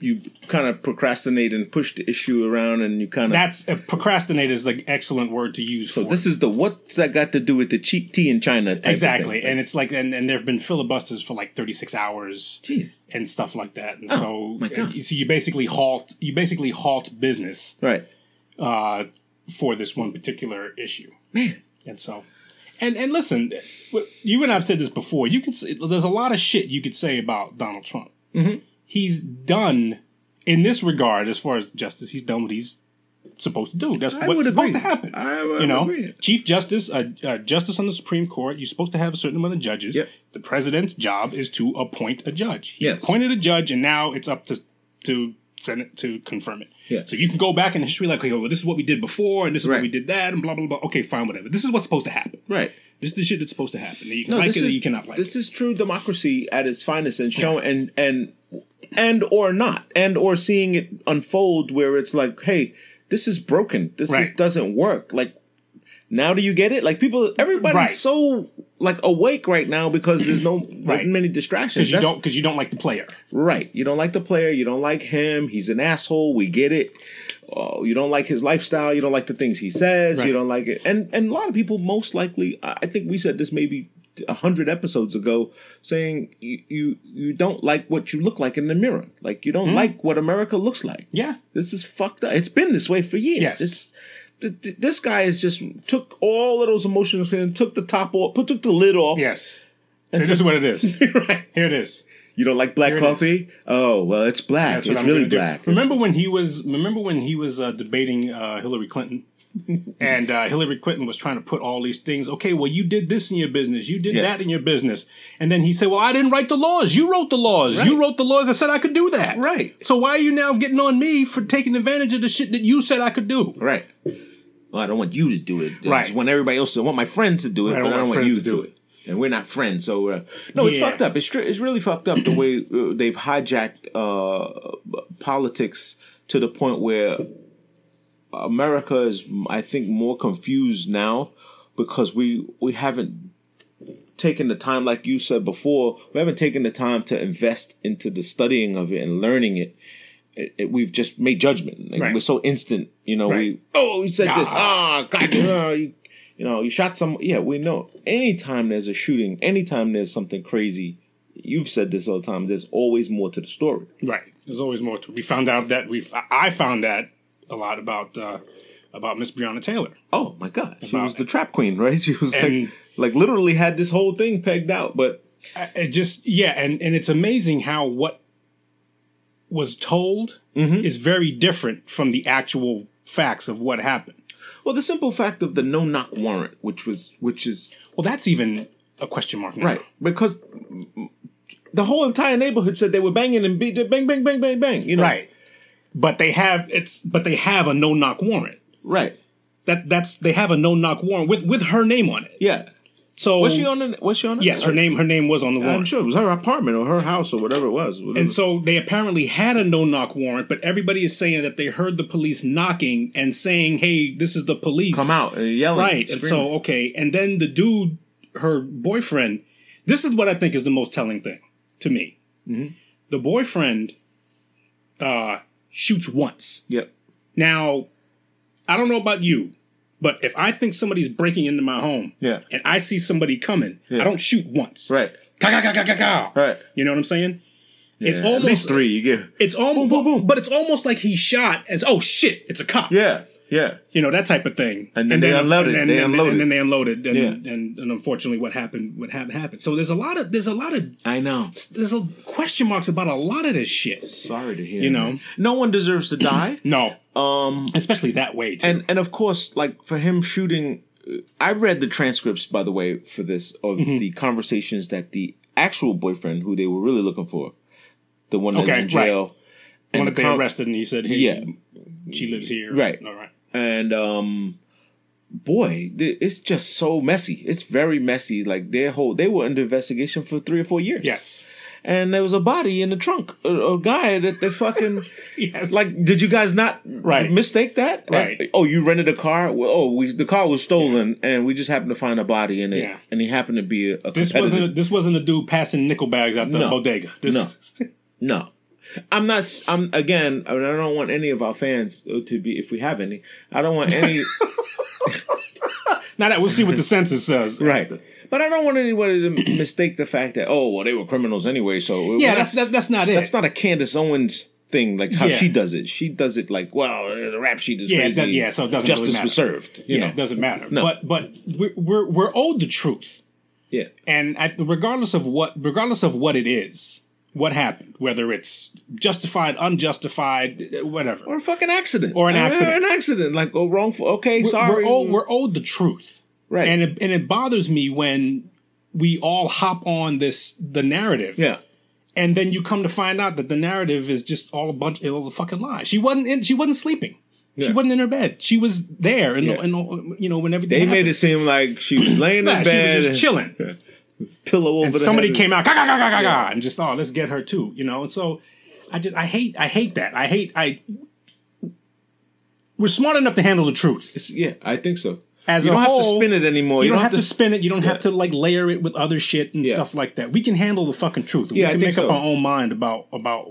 [0.00, 3.32] You kind of procrastinate and push the issue around, and you kind of.
[3.32, 5.94] That's uh, procrastinate is the excellent word to use.
[5.94, 6.30] so this it.
[6.30, 8.78] is the what's that got to do with the cheap tea in China?
[8.84, 12.60] Exactly, and it's like and, and there have been filibusters for like thirty six hours
[12.64, 12.90] Jeez.
[13.12, 13.98] and stuff like that.
[13.98, 14.92] And Oh, so, my God.
[15.02, 18.06] so you basically halt you basically halt business Right.
[18.58, 19.04] uh,
[19.58, 21.10] for this one particular issue.
[21.32, 21.62] Man.
[21.86, 22.24] And so,
[22.80, 23.52] and and listen,
[24.22, 25.26] you and I've said this before.
[25.26, 28.10] You can say, there's a lot of shit you could say about Donald Trump.
[28.34, 28.64] Mm-hmm.
[28.86, 30.00] He's done
[30.46, 32.78] in this regard, as far as justice, he's done what he's
[33.38, 33.96] supposed to do.
[33.98, 35.12] That's I what's supposed to happen.
[35.60, 36.12] You know, agree.
[36.20, 38.58] Chief Justice, uh, uh, Justice on the Supreme Court.
[38.58, 39.96] You're supposed to have a certain amount of judges.
[39.96, 40.08] Yep.
[40.32, 42.70] The president's job is to appoint a judge.
[42.70, 43.02] He Yes.
[43.02, 44.60] appointed a judge, and now it's up to
[45.04, 46.68] to Senate to confirm it.
[46.88, 47.02] Yeah.
[47.06, 49.00] So you can go back in history like, oh, well, this is what we did
[49.00, 49.76] before, and this is Right.
[49.76, 50.78] what we did that, and blah blah blah.
[50.84, 51.48] Okay, fine, whatever.
[51.48, 52.38] This is what's supposed to happen.
[52.48, 52.72] Right.
[53.00, 54.06] This is the shit that's supposed to happen.
[54.08, 55.38] You can No, like this or is you cannot like this it.
[55.40, 58.32] is true democracy at its finest, and show and and
[58.96, 62.74] and or not, and or seeing it unfold where it's like, hey,
[63.08, 63.92] this is broken.
[63.96, 65.12] This is, doesn't work.
[65.12, 65.34] Like
[66.10, 66.84] now, do you get it?
[66.84, 67.90] Like people, everybody's Right.
[67.90, 71.06] so like awake right now because there's no Right.
[71.06, 71.88] many distractions.
[71.88, 73.06] Because you That's- don't because you don't like the player.
[73.32, 73.70] Right.
[73.72, 74.50] You don't like the player.
[74.50, 75.48] You don't like him.
[75.48, 76.34] He's an asshole.
[76.34, 76.92] We get it.
[77.52, 78.94] Oh, you don't like his lifestyle.
[78.94, 80.18] You don't like the things he says.
[80.18, 80.26] Right.
[80.26, 80.82] You don't like it.
[80.84, 83.90] And and a lot of people, most likely, I think we said this maybe
[84.28, 85.50] a hundred episodes ago,
[85.82, 89.06] saying you, you you don't like what you look like in the mirror.
[89.22, 89.74] Like you don't Hmm.
[89.74, 91.06] like what America looks like.
[91.10, 91.36] Yeah.
[91.52, 92.32] This is fucked up.
[92.32, 93.42] It's been this way for years.
[93.42, 93.60] Yes.
[93.60, 93.92] It's
[94.40, 98.14] th- th- this guy is just took all of those emotions and took the top
[98.14, 99.18] off, put took the lid off.
[99.18, 99.64] Yes.
[100.12, 101.00] So this is what it is.
[101.28, 101.44] right.
[101.54, 102.04] Here it is.
[102.36, 103.08] You don't like black Here it is.
[103.08, 103.48] coffee?
[103.66, 104.76] Oh well, it's black.
[104.84, 105.66] That's it's really black.
[105.66, 106.64] Remember when he was?
[106.64, 109.24] Remember when he was uh, debating uh, Hillary Clinton,
[110.00, 112.28] and uh, Hillary Clinton was trying to put all these things.
[112.28, 114.22] Okay, well, you did this in your business, you did Yeah.
[114.22, 115.06] that in your business,
[115.38, 116.94] and then he said, "Well, I didn't write the laws.
[116.94, 117.84] You wrote the laws.
[117.84, 119.38] You wrote the laws that said I could do that.
[119.38, 119.76] Right.
[119.84, 122.62] So why are you now getting on me for taking advantage of the shit that
[122.62, 123.54] you said I could do?
[123.56, 123.86] Right.
[124.72, 125.72] Well, I don't want you to do it.
[125.84, 126.04] I Right.
[126.06, 126.80] just want everybody else to.
[126.80, 128.40] I want my friends to do it, Right, I but I don't want you to
[128.42, 128.76] do do it.
[129.06, 130.20] And we're not friends, so uh,
[130.54, 130.88] no, it's Yeah.
[130.90, 131.16] fucked up.
[131.16, 134.76] It's tr- it's really fucked up the way uh, they've hijacked uh,
[135.20, 135.96] politics
[136.28, 137.18] to the point where
[138.34, 141.30] America is, I think, more confused now
[141.76, 143.30] because we we haven't
[144.16, 148.10] taken the time, like you said before, we haven't taken the time to invest into
[148.10, 149.76] the studying of it and learning it.
[150.36, 151.90] It, it- we've just made judgment.
[151.90, 152.14] Like, Right.
[152.14, 153.30] We're so instant, you know.
[153.30, 153.38] Right.
[153.38, 154.48] We oh, he said this.
[154.52, 155.02] Ah.
[155.04, 155.94] Ah, God, you,
[156.36, 157.16] you know, you shot some.
[157.20, 157.90] Yeah, we know.
[158.06, 160.98] Anytime there's a shooting, anytime there's something crazy,
[161.34, 162.46] you've said this all the time.
[162.46, 163.86] There's always more to the story.
[164.02, 164.32] Right.
[164.46, 165.12] There's always more to.
[165.12, 166.06] We found out that we.
[166.30, 167.10] I found that
[167.50, 168.38] a lot about uh,
[168.92, 169.90] about Miss Breonna Taylor.
[170.12, 171.18] Oh my God, she was it.
[171.18, 172.00] the trap queen, right?
[172.00, 175.24] She was And- like, like literally had this whole thing pegged out, but
[175.74, 178.20] it just yeah and and it's amazing how what
[179.50, 180.84] was told Mm-hmm.
[180.84, 184.22] is very different from the actual facts of what happened
[184.64, 188.28] well, the simple fact of the no knock warrant, which was, which is well that's
[188.28, 188.68] even
[189.00, 189.64] a question mark now.
[189.66, 189.80] Right.
[190.00, 190.38] Because
[191.72, 194.88] the whole entire neighborhood said they were banging and beat bang, bang, bang, bang, bang.
[194.88, 195.02] You know?
[195.02, 195.28] right
[195.94, 199.18] but they have it's but they have a no knock warrant Right.
[199.66, 202.68] that that's they have a no knock warrant with with her name on it Yeah.
[203.16, 203.96] So Was she on the?
[204.02, 204.38] Was she on?
[204.40, 205.86] The, Yes, her name her name was on the I'm warrant.
[205.86, 208.00] sure it was her apartment or her house or whatever it was.
[208.00, 208.18] whatever.
[208.18, 211.66] And so they apparently had a no knock warrant, but everybody is saying that they
[211.66, 215.78] heard the police knocking and saying, "Hey, this is the police." come out and yelling,
[215.78, 216.10] Right.
[216.10, 216.48] And screaming.
[216.50, 216.92] so, okay.
[216.96, 217.98] And then the dude,
[218.34, 219.44] her boyfriend,
[219.86, 221.38] this is what I think is the most telling thing
[221.80, 222.18] to me.
[222.48, 222.74] Mm-hmm.
[223.10, 223.94] The boyfriend
[224.98, 225.38] uh,
[225.76, 226.62] shoots once.
[226.68, 226.92] yep,
[227.36, 227.88] Now,
[228.68, 229.52] I don't know about you,
[230.00, 232.40] but if I think somebody's breaking into my home Yeah.
[232.52, 234.00] and I see somebody coming, Yeah.
[234.00, 234.88] I don't shoot once.
[234.88, 235.10] right,
[235.40, 236.32] Ka, ka, ka, ka, ka, ka.
[236.36, 236.58] right.
[236.76, 237.40] You know what I'm saying?
[238.00, 238.88] It's almost at least three.
[238.88, 240.26] You get It's almost, Boom, boom, boom.
[240.26, 242.92] but it's almost like he shot and oh shit, it's a cop.
[242.92, 243.24] yeah,
[243.54, 243.70] yeah.
[243.92, 244.90] you know that type of thing.
[244.96, 246.32] And then they unloaded, And, they and- unloaded.
[246.32, 247.52] and then they unloaded, and, Yeah.
[247.52, 248.98] and, and unfortunately, what happened?
[248.98, 249.62] What happened happened.
[249.62, 251.50] So there's a lot of there's a lot of I know.
[251.72, 254.10] there's a question marks about a lot of this shit.
[254.10, 254.82] Sorry to hear.
[254.82, 255.04] You know.
[255.06, 255.20] man.
[255.38, 256.58] no one deserves to die.
[256.76, 258.66] No, Um, especially that way too.
[258.66, 260.82] and and of course, like for him shooting,
[261.40, 263.98] I read the transcripts by the way for this of Mm-hmm.
[263.98, 267.52] the conversations that the actual boyfriend, who they were really looking for,
[268.30, 269.32] the one that's Okay, in jail, one
[269.92, 271.44] and that the they com- arrested, and he said, "Hey, Yeah.
[272.10, 272.98] she lives here." Right.
[273.06, 273.28] All right.
[273.54, 274.58] And um
[275.30, 280.22] boy it's just so messy it's very messy like their whole they were under investigation
[280.22, 281.44] for three or four years Yes.
[281.82, 285.02] and there was a body in the trunk a, a guy that they fucking
[285.36, 285.72] Yes.
[285.72, 287.32] like did you guys not Right.
[287.32, 288.38] mistake that Right.
[288.38, 291.52] And- oh you rented a car well, oh we the car was stolen and we
[291.54, 292.98] just happened to find a body in it Yeah.
[293.10, 295.88] and he happened to be a, a this wasn't a, this wasn't a dude passing
[295.88, 296.70] nickel bags at the No.
[296.70, 297.10] bodega.
[297.22, 297.34] This,
[297.80, 297.86] No.
[298.20, 298.48] No.
[299.10, 299.50] I'm not.
[299.68, 300.44] I'm again.
[300.46, 303.00] I, mean, I don't want any of our fans uh, to be, if we have
[303.00, 303.22] any.
[303.52, 304.20] I don't want any.
[306.16, 307.60] Now that we'll see what the census says.
[307.60, 307.90] right.
[308.30, 311.46] But I don't want anybody to mistake the fact that oh, well, they were criminals
[311.46, 311.80] anyway.
[311.80, 313.14] So Yeah, that's that, that's not it.
[313.14, 314.96] that's not a Candace Owens thing.
[314.96, 315.36] Like how Yeah.
[315.36, 315.88] she does it.
[315.88, 318.20] She does it like, well, the rap sheet is Yeah, crazy.
[318.20, 319.78] does- yeah, so it doesn't justice really was served.
[319.86, 320.06] You yeah, know.
[320.12, 320.70] it doesn't matter.
[320.70, 320.82] No.
[320.82, 323.22] But but we're, we're we're owed the truth.
[323.70, 323.88] Yeah.
[324.06, 327.00] and I, regardless of what regardless of what it is
[327.34, 332.14] what happened whether it's justified unjustified uh, whatever Or a fucking accident.
[332.16, 332.84] Or an uh, accident.
[332.84, 333.34] an accident.
[333.34, 334.06] Like oh, wrongful.
[334.18, 334.84] Okay, we're, sorry.
[334.84, 336.68] we're, owed, we're owed the truth right.
[336.68, 338.50] and it, and it bothers me when
[338.92, 341.58] we all hop on this the narrative yeah.
[342.14, 345.02] and then you come to find out that the narrative is just all a bunch
[345.02, 347.16] it was a fucking lie she wasn't in, she wasn't sleeping
[347.56, 349.62] she wasn't in her bed she was there and, Yeah.
[350.18, 352.70] you know when everything They made it seem like she was laying Nah, in she
[352.70, 353.54] bed, was just chilling
[354.44, 356.50] pillow over and somebody came out, "Ga, ga, ga, ga, ga, ga," Yeah.
[356.52, 358.02] and just oh, let's get her too, you know.
[358.02, 358.40] And so,
[358.90, 360.14] I just I hate I hate that.
[360.14, 360.80] I hate I.
[362.76, 364.10] We're smart enough to handle the truth.
[364.10, 365.18] It's- yeah, I think so.
[365.46, 366.84] As you a don't whole, have to spin it anymore.
[366.84, 367.62] You, don't, have to, spin it.
[367.62, 369.74] You don't have to like layer it with other shit and Yeah.
[369.74, 370.32] stuff like that.
[370.32, 371.52] We can handle the fucking truth.
[371.52, 373.48] We Yeah, can make up our own mind about about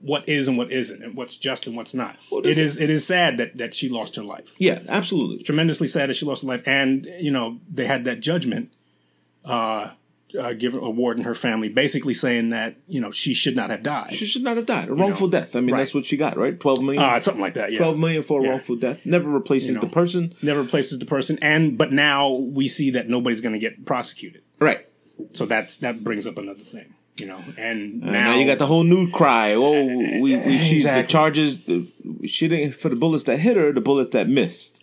[0.00, 2.16] what is and what isn't, and what's just and what's not.
[2.42, 4.52] this it is it is sad that that she lost her life.
[4.58, 5.44] Yeah, absolutely.
[5.44, 8.72] Tremendously sad that she lost her life, and you know they had that judgment.
[9.44, 9.90] Uh,
[10.40, 14.14] uh, give awarding her family, basically saying that you know she should not have died.
[14.14, 14.88] She should not have died.
[14.88, 15.54] A wrongful death.
[15.54, 15.80] I mean, right.
[15.80, 16.58] that's what she got, right?
[16.58, 17.02] Twelve million.
[17.02, 17.70] Uh, something like that.
[17.70, 17.78] Yeah.
[17.80, 18.50] 12 million for a Yeah.
[18.52, 19.00] wrongful death.
[19.04, 19.82] Never replaces know.
[19.82, 20.34] the person.
[20.40, 24.42] Never replaces the person, and but now we see that nobody's going to get prosecuted.
[24.58, 24.86] Right.
[25.34, 27.44] So that's that brings up another thing, you know.
[27.58, 29.52] And And now, now, you got the whole new cry.
[29.52, 31.58] Oh, we, we she, the charges.
[31.68, 31.82] uh,
[32.26, 33.70] She didn't for the bullets that hit her.
[33.70, 34.82] The bullets that missed.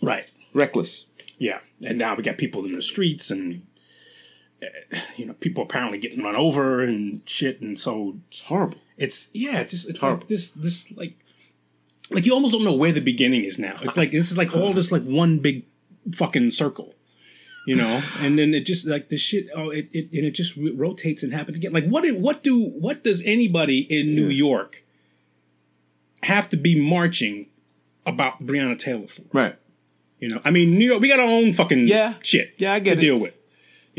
[0.00, 0.24] right,
[0.54, 1.04] Reckless.
[1.38, 3.56] yeah, and now we got people in the streets, and uh,
[4.62, 8.78] Uh, you know, people apparently getting run over and shit, and so It's horrible.
[8.98, 10.20] it's yeah, it's just it's Horrible.
[10.22, 11.14] like this this like
[12.10, 13.74] like you almost don't know where the beginning is now.
[13.82, 15.64] It's like this is like all this like one big
[16.12, 16.94] fucking circle.
[17.66, 19.46] You know, and then it just like the shit.
[19.54, 21.72] Oh, it, it and it just rotates and happens again.
[21.72, 22.02] Like what?
[22.04, 22.64] do- What do?
[22.64, 24.82] What does anybody in New York
[26.22, 27.46] have to be marching
[28.06, 29.22] about Breonna Taylor for?
[29.32, 29.56] Right.
[30.18, 32.14] You know, I mean, New York, we got our own fucking Yeah.
[32.22, 32.54] shit.
[32.58, 33.00] Yeah, I get to it.
[33.00, 33.34] deal with.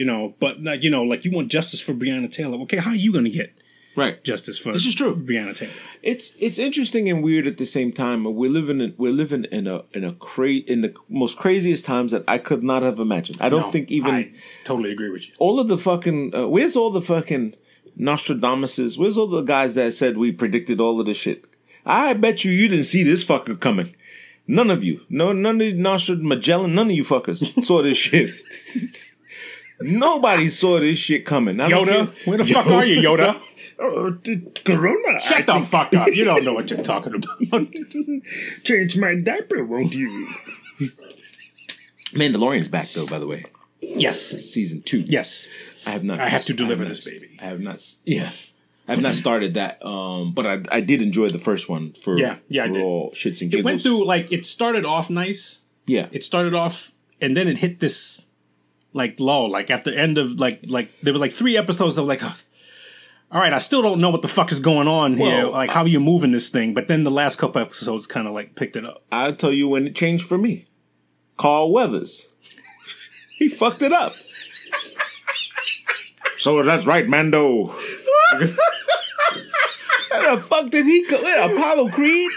[0.01, 2.57] You know, but like, you know, like you want justice for Breonna Taylor.
[2.65, 3.49] Okay, how are you going to get
[3.95, 4.15] Right.
[4.23, 5.13] justice for This is true.
[5.15, 5.73] Breonna Taylor?
[6.11, 8.19] It's it's interesting and weird at the same time.
[8.23, 10.91] We're living in we're living in a in a cra- in the
[11.21, 13.37] most craziest times that I could not have imagined.
[13.45, 14.31] I don't No, think even I
[14.63, 15.33] totally agree with you.
[15.45, 17.45] all of the fucking uh, where's all the fucking
[17.99, 18.97] Nostradamuses?
[18.97, 21.45] Where's all the guys that said we predicted all of this shit?
[21.85, 23.89] I bet you you didn't see this fucker coming.
[24.47, 28.29] None of you, no, none of Nostrad Magellan, none of you fuckers saw this shit.
[29.83, 31.59] Nobody saw this shit coming.
[31.59, 33.39] I Yoda, care- where the fuck are you, Yoda?
[34.23, 35.19] D- Corona.
[35.19, 36.07] Shut the fuck up.
[36.09, 37.67] You don't know what you're talking about.
[38.63, 40.29] Change my diaper, won't you?
[42.13, 43.45] Mandalorian's back though, by the way.
[43.81, 44.19] yes.
[44.19, 45.03] Season two.
[45.07, 45.47] Yes.
[45.85, 46.19] I have not.
[46.19, 47.37] I have to deliver not- this baby.
[47.41, 47.83] I have not.
[48.05, 48.29] Yeah,
[48.87, 49.83] I have not started that.
[49.85, 52.81] Um, but I I did enjoy the first one for Yeah, yeah, I for did.
[52.83, 53.61] all shits and giggles.
[53.61, 55.59] It went through like it started off nice.
[55.87, 58.25] yeah, It started off and then it hit this
[58.93, 59.45] like low.
[59.45, 62.35] Like at the end of like like there were like three episodes of like, oh,
[63.31, 65.45] all right, I still don't know what the fuck is going on here.
[65.45, 66.73] Well, like how you moving this thing.
[66.73, 69.03] But then the last couple episodes kind of like picked it up.
[69.11, 70.67] I'll tell you when it changed for me.
[71.37, 72.27] Carl Weathers.
[73.29, 74.13] he fucked it up.
[76.37, 77.67] so that's right, Mando.
[80.11, 81.17] How the fuck did he go?
[81.17, 82.31] Apollo Creed?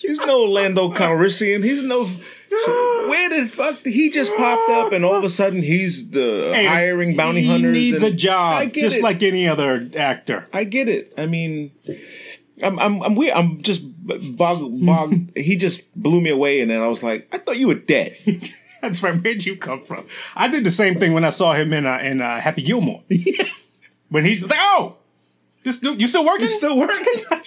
[0.00, 1.64] He's no Lando Calrissian.
[1.64, 2.08] He's no.
[2.50, 6.52] Where the fuck did he just popped up and all of a sudden he's the
[6.54, 7.72] Hey, hiring bounty hunter?
[7.72, 8.02] he hunters?
[8.02, 9.02] needs a job just it.
[9.02, 10.46] like any other actor.
[10.52, 11.12] I get it.
[11.18, 11.70] I mean,
[12.62, 13.34] I'm I'm I'm weird.
[13.34, 13.82] I'm just
[14.36, 15.30] bog bog.
[15.36, 18.16] he just blew me away, and then I was like, I thought you were dead.
[18.82, 19.20] That's right.
[19.22, 20.06] Where'd you come from?
[20.36, 23.02] I did the same thing when I saw him in uh, in uh, Happy Gilmore.
[24.10, 24.96] When he's like, "Oh,
[25.64, 26.46] this dude, you still working?
[26.46, 26.96] You still working?
[27.30, 27.42] I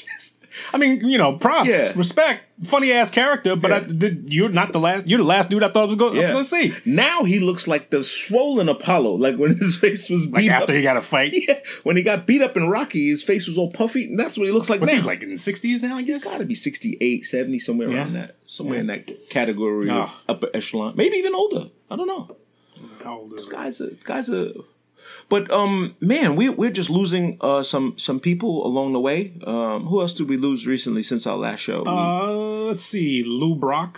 [0.77, 1.91] mean, you know, props, Yeah.
[1.95, 5.07] respect, funny ass character, but I, did, you're not the last.
[5.07, 6.31] You're the last dude I thought I was going Yeah.
[6.31, 6.73] to see.
[6.85, 10.77] Now he looks like the swollen Apollo, like when his face was Like after up.
[10.77, 13.57] he got a fight, Yeah, when he got beat up in Rocky, his face was
[13.57, 14.87] all puffy, and that's what he looks like now.
[14.87, 15.97] he's like in the sixties now?
[15.97, 16.23] I guess.
[16.23, 17.97] Got to be 68, 70, somewhere Yeah.
[17.97, 18.81] around that, somewhere Yeah.
[18.81, 20.13] in that category of Oh.
[20.29, 21.65] upper echelon, maybe even older.
[21.89, 22.35] I don't know.
[23.03, 23.51] How old is he?
[23.51, 24.51] guys are guys are
[25.31, 29.79] but um man we we're just losing uh some some people along the way um
[29.87, 33.93] who else did we lose recently since our last show Uh, let's see, Lou Brock,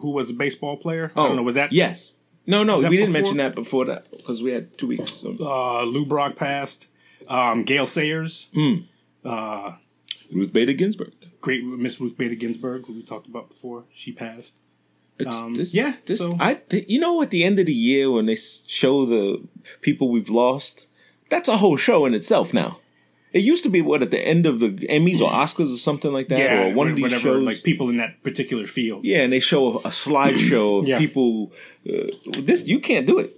[0.00, 1.10] who was a baseball player.
[1.16, 1.42] I don't know.
[1.42, 2.14] Was that Oh, yes
[2.46, 3.12] no no we didn't before?
[3.20, 5.28] mention that before that because we had two weeks so.
[5.40, 6.88] uh, Lou Brock passed?
[7.36, 8.74] Um, Gail Sayers, Hmm.
[9.24, 9.72] uh,
[10.32, 13.84] ruth bader ginsburg great Miss Ruth Bader Ginsburg, who we talked about before.
[13.94, 14.54] She passed.
[15.18, 17.74] It's, Um, this, yeah, this so- i th- you know at the end of the
[17.74, 19.40] year when they show the
[19.80, 20.86] people we've lost
[21.28, 22.78] that's a whole show in itself now
[23.32, 26.12] it used to be what at the end of the Emmys or Oscars or something
[26.14, 27.44] like that, yeah, or one of these whatever, shows.
[27.44, 29.04] like people in that particular field.
[29.04, 30.98] Yeah, and they show a slideshow of Yeah.
[30.98, 31.52] people.
[31.86, 32.06] Uh,
[32.40, 33.28] this you can't do it.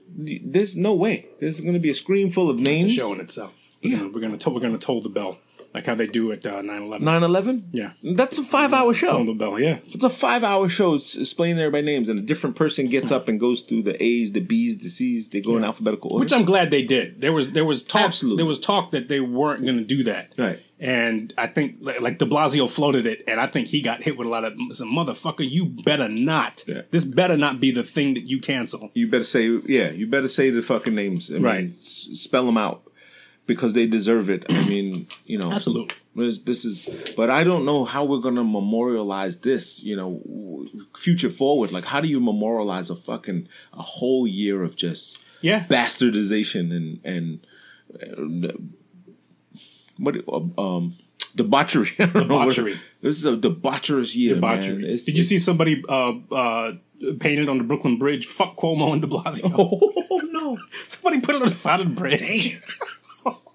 [0.53, 1.27] There's no way.
[1.41, 2.93] There's going to be a screen full of It's names.
[2.93, 3.53] a show in itself.
[3.83, 3.99] We're Yeah.
[3.99, 5.39] gonna we're gonna to, we're gonna toll the bell
[5.75, 7.01] like how they do at uh, 9-11.
[7.03, 7.63] 9/11.
[7.73, 9.25] Yeah, That's a five-hour show.
[9.25, 9.59] the bell.
[9.59, 13.39] Yeah, It's a five-hour show explaining everybody's names, and a different person gets up and
[13.39, 15.29] goes through the A's, the B's, the C's.
[15.29, 16.21] They go in alphabetical order.
[16.25, 17.21] which I'm glad they did.
[17.21, 18.39] There was there was talk Absolutely.
[18.43, 20.33] there was talk that they weren't gonna do that.
[20.39, 20.61] right.
[20.83, 24.17] And I think like, like De Blasio floated it, and I think he got hit
[24.17, 25.49] with a lot of some motherfucker.
[25.49, 26.65] You better not.
[26.67, 26.83] Yeah.
[26.91, 28.91] This better not be the thing that you cancel.
[28.95, 29.91] You better say yeah.
[29.91, 31.31] You better say the fucking names.
[31.31, 31.71] I mean, Right.
[31.79, 32.83] s- spell them out
[33.51, 34.45] because they deserve it.
[34.49, 35.97] I mean, you know, Absolutely.
[36.15, 39.83] This, is, but I don't know how we're gonna memorialize this.
[39.83, 41.73] You know, future forward.
[41.73, 45.65] Like, how do you memorialize a fucking a whole year of just Yeah.
[45.67, 47.47] bastardization and and,
[48.01, 48.63] and
[49.99, 50.15] what
[50.59, 50.97] um
[51.35, 51.91] debauchery?
[51.99, 52.81] Don't what- Debauchery.
[53.03, 54.83] this is a debaucherous year, Debauchery.
[55.07, 56.73] Did you see somebody uh, uh,
[57.19, 58.27] painted on the Brooklyn Bridge?
[58.27, 59.51] Fuck Cuomo and De Blasio.
[60.13, 60.59] Oh no!
[60.89, 62.23] Somebody put it on the side of the bridge.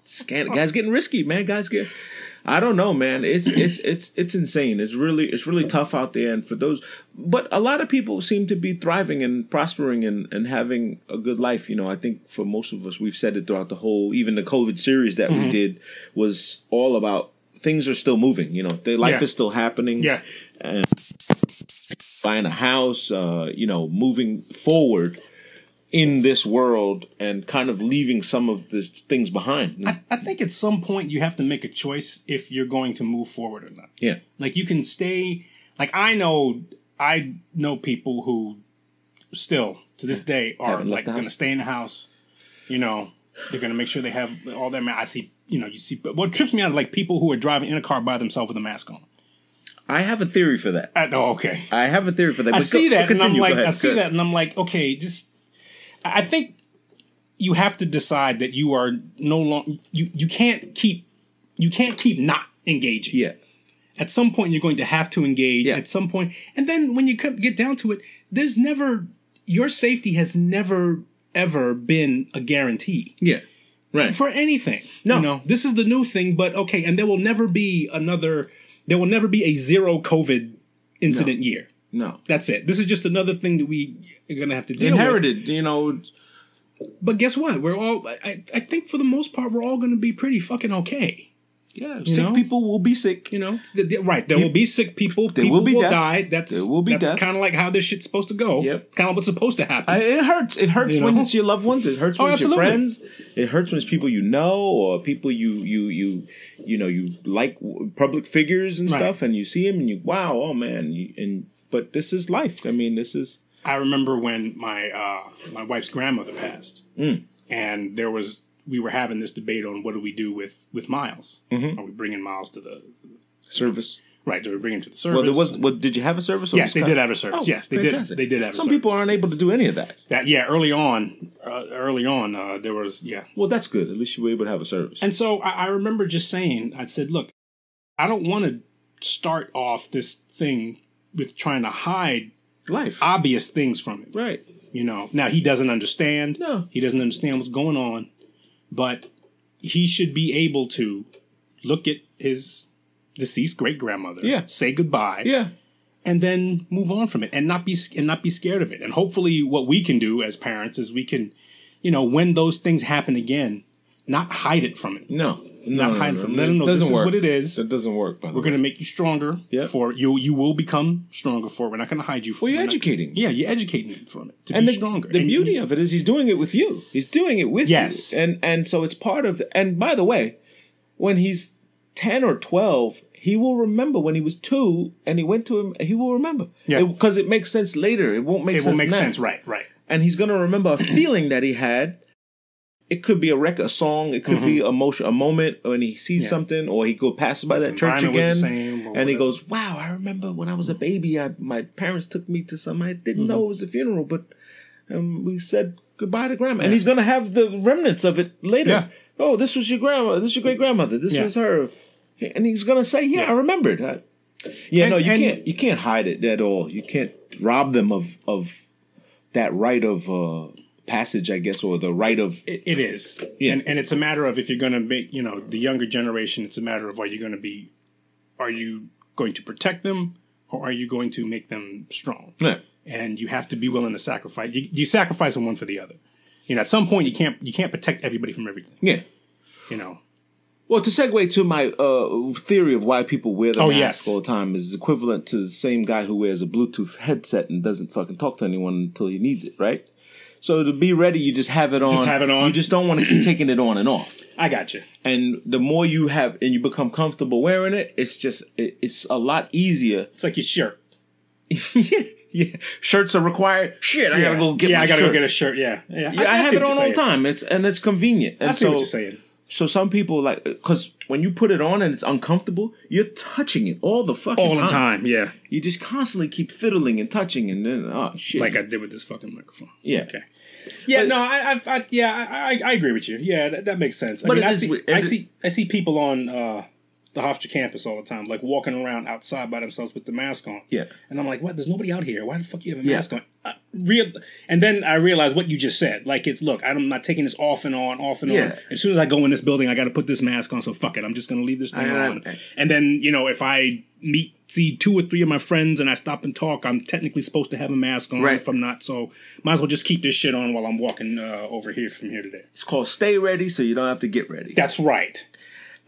[0.06, 1.44] Scan- guys getting risky, man.
[1.44, 1.88] Guys get.
[2.48, 3.24] I don't know, man.
[3.24, 4.78] It's it's it's it's insane.
[4.78, 6.80] It's really it's really tough out there, and for those,
[7.16, 11.18] but a lot of people seem to be thriving and prospering and and having a
[11.18, 11.68] good life.
[11.68, 14.36] You know, I think for most of us, we've said it throughout the whole, even
[14.36, 15.80] the COVID series that we did
[16.14, 18.54] was all about things are still moving.
[18.54, 19.24] You know, their life Yeah.
[19.24, 20.00] is still happening.
[20.00, 20.20] yeah.
[20.60, 20.84] And
[22.22, 25.20] buying a house, uh, you know, moving forward
[26.02, 29.88] in this world and kind of leaving some of the things behind.
[29.88, 32.92] I, I think at some point you have to make a choice if you're going
[32.94, 33.88] to move forward or not.
[33.98, 34.16] yeah.
[34.38, 35.46] Like you can stay.
[35.78, 36.62] Like I know,
[37.00, 38.58] I know people who
[39.32, 42.08] still to this day are like going to stay in the house.
[42.68, 43.12] You know,
[43.50, 44.82] they're going to make sure they have all their.
[44.82, 45.32] Ma- I see.
[45.46, 45.94] You know, you see.
[45.94, 48.18] But what trips me out is like people who are driving in a car by
[48.18, 49.02] themselves with a mask on.
[49.88, 50.90] I have a theory for that.
[50.96, 51.64] I, oh, okay.
[51.70, 52.54] I have a theory for that.
[52.54, 53.54] I see go- that, and I'm like.
[53.54, 55.30] I see that, and I'm like, okay, just.
[56.14, 56.54] I think
[57.38, 61.06] you have to decide that you are no longer you you can't keep
[61.56, 63.18] you can't keep not engaging.
[63.20, 63.32] Yeah.
[63.98, 65.66] At some point, you're going to have to engage.
[65.66, 65.76] Yeah.
[65.76, 68.00] At some point, and then when you get down to it,
[68.30, 69.06] there's never
[69.46, 71.00] your safety has never
[71.34, 73.40] ever been a guarantee Yeah.
[73.92, 74.14] Right.
[74.14, 74.82] for anything.
[75.04, 75.16] No.
[75.16, 78.50] You know, this is the new thing, but okay, and there will never be another.
[78.86, 80.54] There will never be a zero COVID
[81.00, 81.68] incident year.
[81.96, 82.20] No.
[82.28, 82.66] That's it.
[82.66, 83.96] This is just another thing that we
[84.30, 85.00] are gonna have to deal with.
[85.00, 86.00] Inherited, you know.
[87.00, 87.62] But guess what?
[87.62, 88.06] We're all.
[88.06, 91.32] I, I think for the most part, we're all gonna be pretty fucking okay.
[91.72, 91.98] Yeah.
[92.04, 92.32] You sick know?
[92.32, 93.30] people will be sick.
[93.32, 94.26] You know, It's the- the- right?
[94.26, 95.28] There will be sick people.
[95.28, 95.90] There people will be death.
[95.90, 96.22] die.
[96.22, 98.62] That's There will be that's kind of like how this shit's supposed to go.
[98.62, 98.94] Yep.
[98.94, 99.84] Kind of what's supposed to happen.
[99.94, 100.56] I, it hurts.
[100.56, 101.20] It hurts You when know?
[101.20, 101.84] it's your loved ones.
[101.84, 103.02] It hurts Oh, when it's your friends.
[103.36, 106.26] It hurts when it's people you know or people you you you
[106.64, 107.58] you know you like
[107.96, 108.98] public figures and Right.
[108.98, 112.28] stuff, and you see them and you wow, oh man, you, and but this is
[112.30, 112.64] life.
[112.66, 117.24] I mean, this is I remember when my uh, my wife's grandmother passed, Mm.
[117.48, 120.88] and there was we were having this debate on what do we do with with
[120.88, 121.40] Miles?
[121.52, 121.78] Mhm.
[121.78, 122.82] Are we bringing Miles to the
[123.48, 124.00] Service.
[124.24, 124.42] right?
[124.42, 125.14] Do we bring him to the service?
[125.16, 125.56] Well, there was.
[125.56, 126.52] Well, did you have a service?
[126.52, 127.42] or yes, they did have a service.
[127.42, 128.16] Oh, yes, they fantastic.
[128.16, 128.18] did.
[128.18, 128.50] They did have.
[128.54, 129.94] a Some people aren't able to do any of that.
[130.08, 133.88] That yeah, early on, uh, early on, uh, there was yeah, Well, that's good.
[133.88, 135.00] At least you were able to have a service.
[135.00, 137.30] and so I, I remember just saying, I said, look,
[137.98, 138.60] I don't want to
[139.06, 140.80] start off this thing
[141.16, 142.30] with trying to hide
[142.68, 142.98] life.
[143.02, 144.10] obvious things from him.
[144.14, 144.46] right.
[144.72, 146.38] You know, now he doesn't understand.
[146.38, 146.68] No.
[146.70, 148.10] he doesn't understand what's going on,
[148.70, 149.06] but
[149.58, 151.06] he should be able to
[151.64, 152.66] look at his
[153.18, 154.42] deceased great grandmother, Yeah.
[154.46, 155.48] say goodbye, Yeah.
[156.04, 158.82] and then move on from it, and not be and not be scared of it.
[158.82, 161.32] And hopefully, what we can do as parents is we can,
[161.80, 163.64] you know, when those things happen again,
[164.06, 165.08] not hide it from it.
[165.10, 165.42] No.
[165.66, 165.84] No.
[165.84, 166.38] Not no, hide no, from- no.
[166.42, 167.04] let 'em know It this is work.
[167.06, 167.58] what it is.
[167.58, 168.20] It doesn't work.
[168.20, 169.40] By the We're going to make you stronger.
[169.50, 169.66] Yeah.
[169.66, 171.70] For you, you will become stronger for it.
[171.70, 172.32] We're not going to hide you.
[172.32, 173.12] From Well, you're we're not- educating.
[173.16, 175.08] yeah, you're educating them from it to and be the, stronger.
[175.08, 176.82] the And- beauty of it is he's doing it with you.
[176.92, 178.12] He's doing it with Yes.
[178.12, 178.18] you.
[178.20, 180.36] And and so it's part of and by the way,
[180.96, 181.52] when he's
[181.94, 185.74] 10 or 12, he will remember when he was 2 and he went to him
[185.80, 186.46] he will remember.
[186.66, 186.82] Yeah.
[186.84, 188.14] Because it, makes sense later.
[188.14, 188.62] It won't make sense.
[188.62, 188.96] it sense will make now.
[188.98, 189.18] sense.
[189.18, 189.40] Right.
[189.46, 189.64] Right.
[189.88, 191.98] And he's going to remember a feeling that he had.
[192.88, 194.14] It could be a record, a song.
[194.14, 196.22] It could be a motion, a moment when he sees Mm-hmm.
[196.22, 196.28] Yeah.
[196.28, 199.42] something, or he go passes by that church again, the same, or and he goes,
[199.48, 201.18] "Wow, I remember when I was a baby.
[201.20, 202.82] I, my parents took me to some.
[202.82, 203.28] I didn't Mm-hmm.
[203.32, 204.26] know it was a funeral, but
[204.90, 208.70] um, we said goodbye to grandma." And he's gonna have the remnants of it later.
[208.70, 208.88] Yeah.
[209.18, 210.14] Oh, this was your grandma.
[210.16, 210.96] This is your great grandmother.
[210.96, 211.24] This Yeah.
[211.24, 211.70] was her,
[212.20, 214.02] and he's gonna say, "Yeah, I remembered." I,
[214.70, 215.46] yeah, And- no, you and- can't.
[215.48, 216.70] You can't hide it at all.
[216.70, 218.62] You can't rob them of of
[219.32, 220.48] that right of uh,
[220.86, 223.52] passage, I guess, or the right of It, it is, Yeah.
[223.54, 225.86] and and it's a matter of if you're going to make you know the younger
[225.86, 226.44] generation.
[226.44, 227.72] It's a matter of are you going to be,
[228.38, 230.14] are you going to protect them
[230.48, 232.34] or are you going to make them strong?
[232.38, 232.58] yeah.
[232.84, 234.50] And you have to be willing to sacrifice.
[234.54, 235.96] You, you sacrifice them one for the other.
[236.46, 238.76] You know, at some point you can't you can't protect everybody from everything.
[238.80, 239.00] yeah.
[239.70, 239.98] You know,
[240.68, 244.08] Well, to segue to my uh, theory of why people wear the Oh, mask yes.
[244.08, 247.64] all the time is equivalent to the same guy who wears a Bluetooth headset and
[247.64, 249.84] doesn't fucking talk to anyone until he needs it, right?
[250.46, 251.90] So to be ready, you just have it on.
[251.90, 252.46] Just have it on.
[252.46, 254.20] You just don't want to keep taking it on and off.
[254.38, 254.84] I got you.
[255.02, 259.04] And the more you have, and you become comfortable wearing it, it's just it, it's
[259.10, 260.02] a lot easier.
[260.14, 260.80] It's like your shirt.
[261.50, 263.76] yeah, shirts are required.
[263.80, 264.70] Shit, I gotta go get.
[264.70, 264.70] My shirt.
[264.70, 265.08] Yeah, I gotta shirt.
[265.08, 265.58] go get a shirt.
[265.58, 266.12] Yeah, yeah.
[266.12, 267.26] Yeah, I, have it on all the time.
[267.26, 268.36] It's and it's convenient.
[268.38, 269.18] And I see so, what you're saying.
[269.48, 273.66] So some people like because when you put it on and it's uncomfortable, you're touching
[273.66, 275.06] it all the fucking All the time.
[275.06, 278.80] Yeah, You just constantly keep fiddling and touching, and then oh shit, like I did
[278.80, 279.70] with this fucking microphone.
[279.82, 280.02] yeah.
[280.02, 280.22] Okay.
[280.86, 283.18] Yeah, But- no, I, I, I yeah, I, I, I agree with you.
[283.18, 284.24] Yeah, that, that makes sense.
[284.24, 284.82] I mean, I see.
[284.88, 286.64] I see, I see people on uh,
[287.16, 290.46] the Hofstra campus all the time, like walking around outside by themselves with the mask
[290.46, 290.62] on.
[290.68, 290.84] Yeah.
[291.10, 291.56] and I'm like, what?
[291.56, 292.24] There's nobody out here.
[292.24, 292.96] Why the fuck you have a Yeah.
[292.96, 293.22] mask on?
[293.44, 294.06] Uh, real,
[294.48, 296.04] and then I realize what you just said.
[296.06, 298.36] Like, it's look, I'm not taking this off and on, off and on.
[298.38, 298.58] Yeah.
[298.70, 300.62] As soon as I go in this building, I got to put this mask on.
[300.62, 302.24] So fuck it, I'm just gonna leave this thing I- I- on.
[302.56, 305.88] and then you know, if I meet see two or three of my friends and
[305.90, 308.20] I stop and talk, I'm technically supposed to have a mask on.
[308.22, 308.36] Right.
[308.36, 309.10] If I'm not, so
[309.42, 312.10] might as well just keep this shit on while I'm walking uh, over here from
[312.10, 312.44] here to there.
[312.52, 314.54] It's called stay ready, so you don't have to get ready.
[314.54, 315.26] That's right.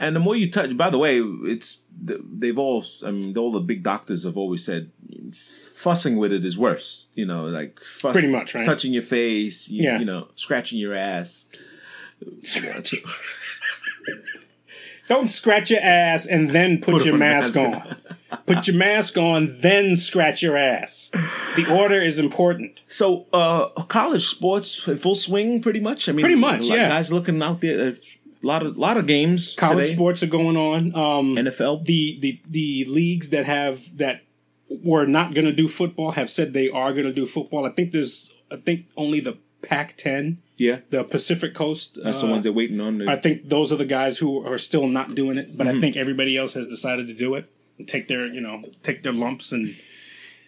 [0.01, 2.85] And the more you touch, by the way, it's they've all.
[3.05, 4.91] I mean, all the big doctors have always said
[5.35, 7.09] fussing with it is worse.
[7.15, 8.65] You know, like fuss, Pretty much, right?
[8.65, 9.69] touching your face.
[9.69, 9.99] You, Yeah.
[9.99, 11.49] you know, scratching your ass.
[15.09, 17.59] Don't scratch your ass and then put, Put your mask, mask
[18.31, 18.41] on.
[18.47, 21.11] put your mask on, then scratch your ass.
[21.57, 22.81] The order is important.
[22.89, 26.09] So, uh, college sports in full swing, pretty much.
[26.09, 26.89] I mean, Pretty much, lot of yeah.
[26.89, 27.97] Guys looking out there,
[28.43, 29.55] a lot of lot of games.
[29.57, 29.95] College today.
[29.95, 30.95] sports are going on.
[30.95, 31.85] Um, NFL.
[31.85, 34.23] the the the leagues that have that
[34.69, 37.65] were not going to do football have said they are going to do football.
[37.67, 41.99] I think there's I think only the Pac-10, yeah, the Pacific Coast.
[42.03, 43.09] that's uh, the ones they're waiting on.
[43.09, 45.77] I think those are the guys who are still not doing it, but Mm-hmm.
[45.77, 49.03] I think everybody else has decided to do it and take their, you know, take
[49.03, 49.75] their lumps and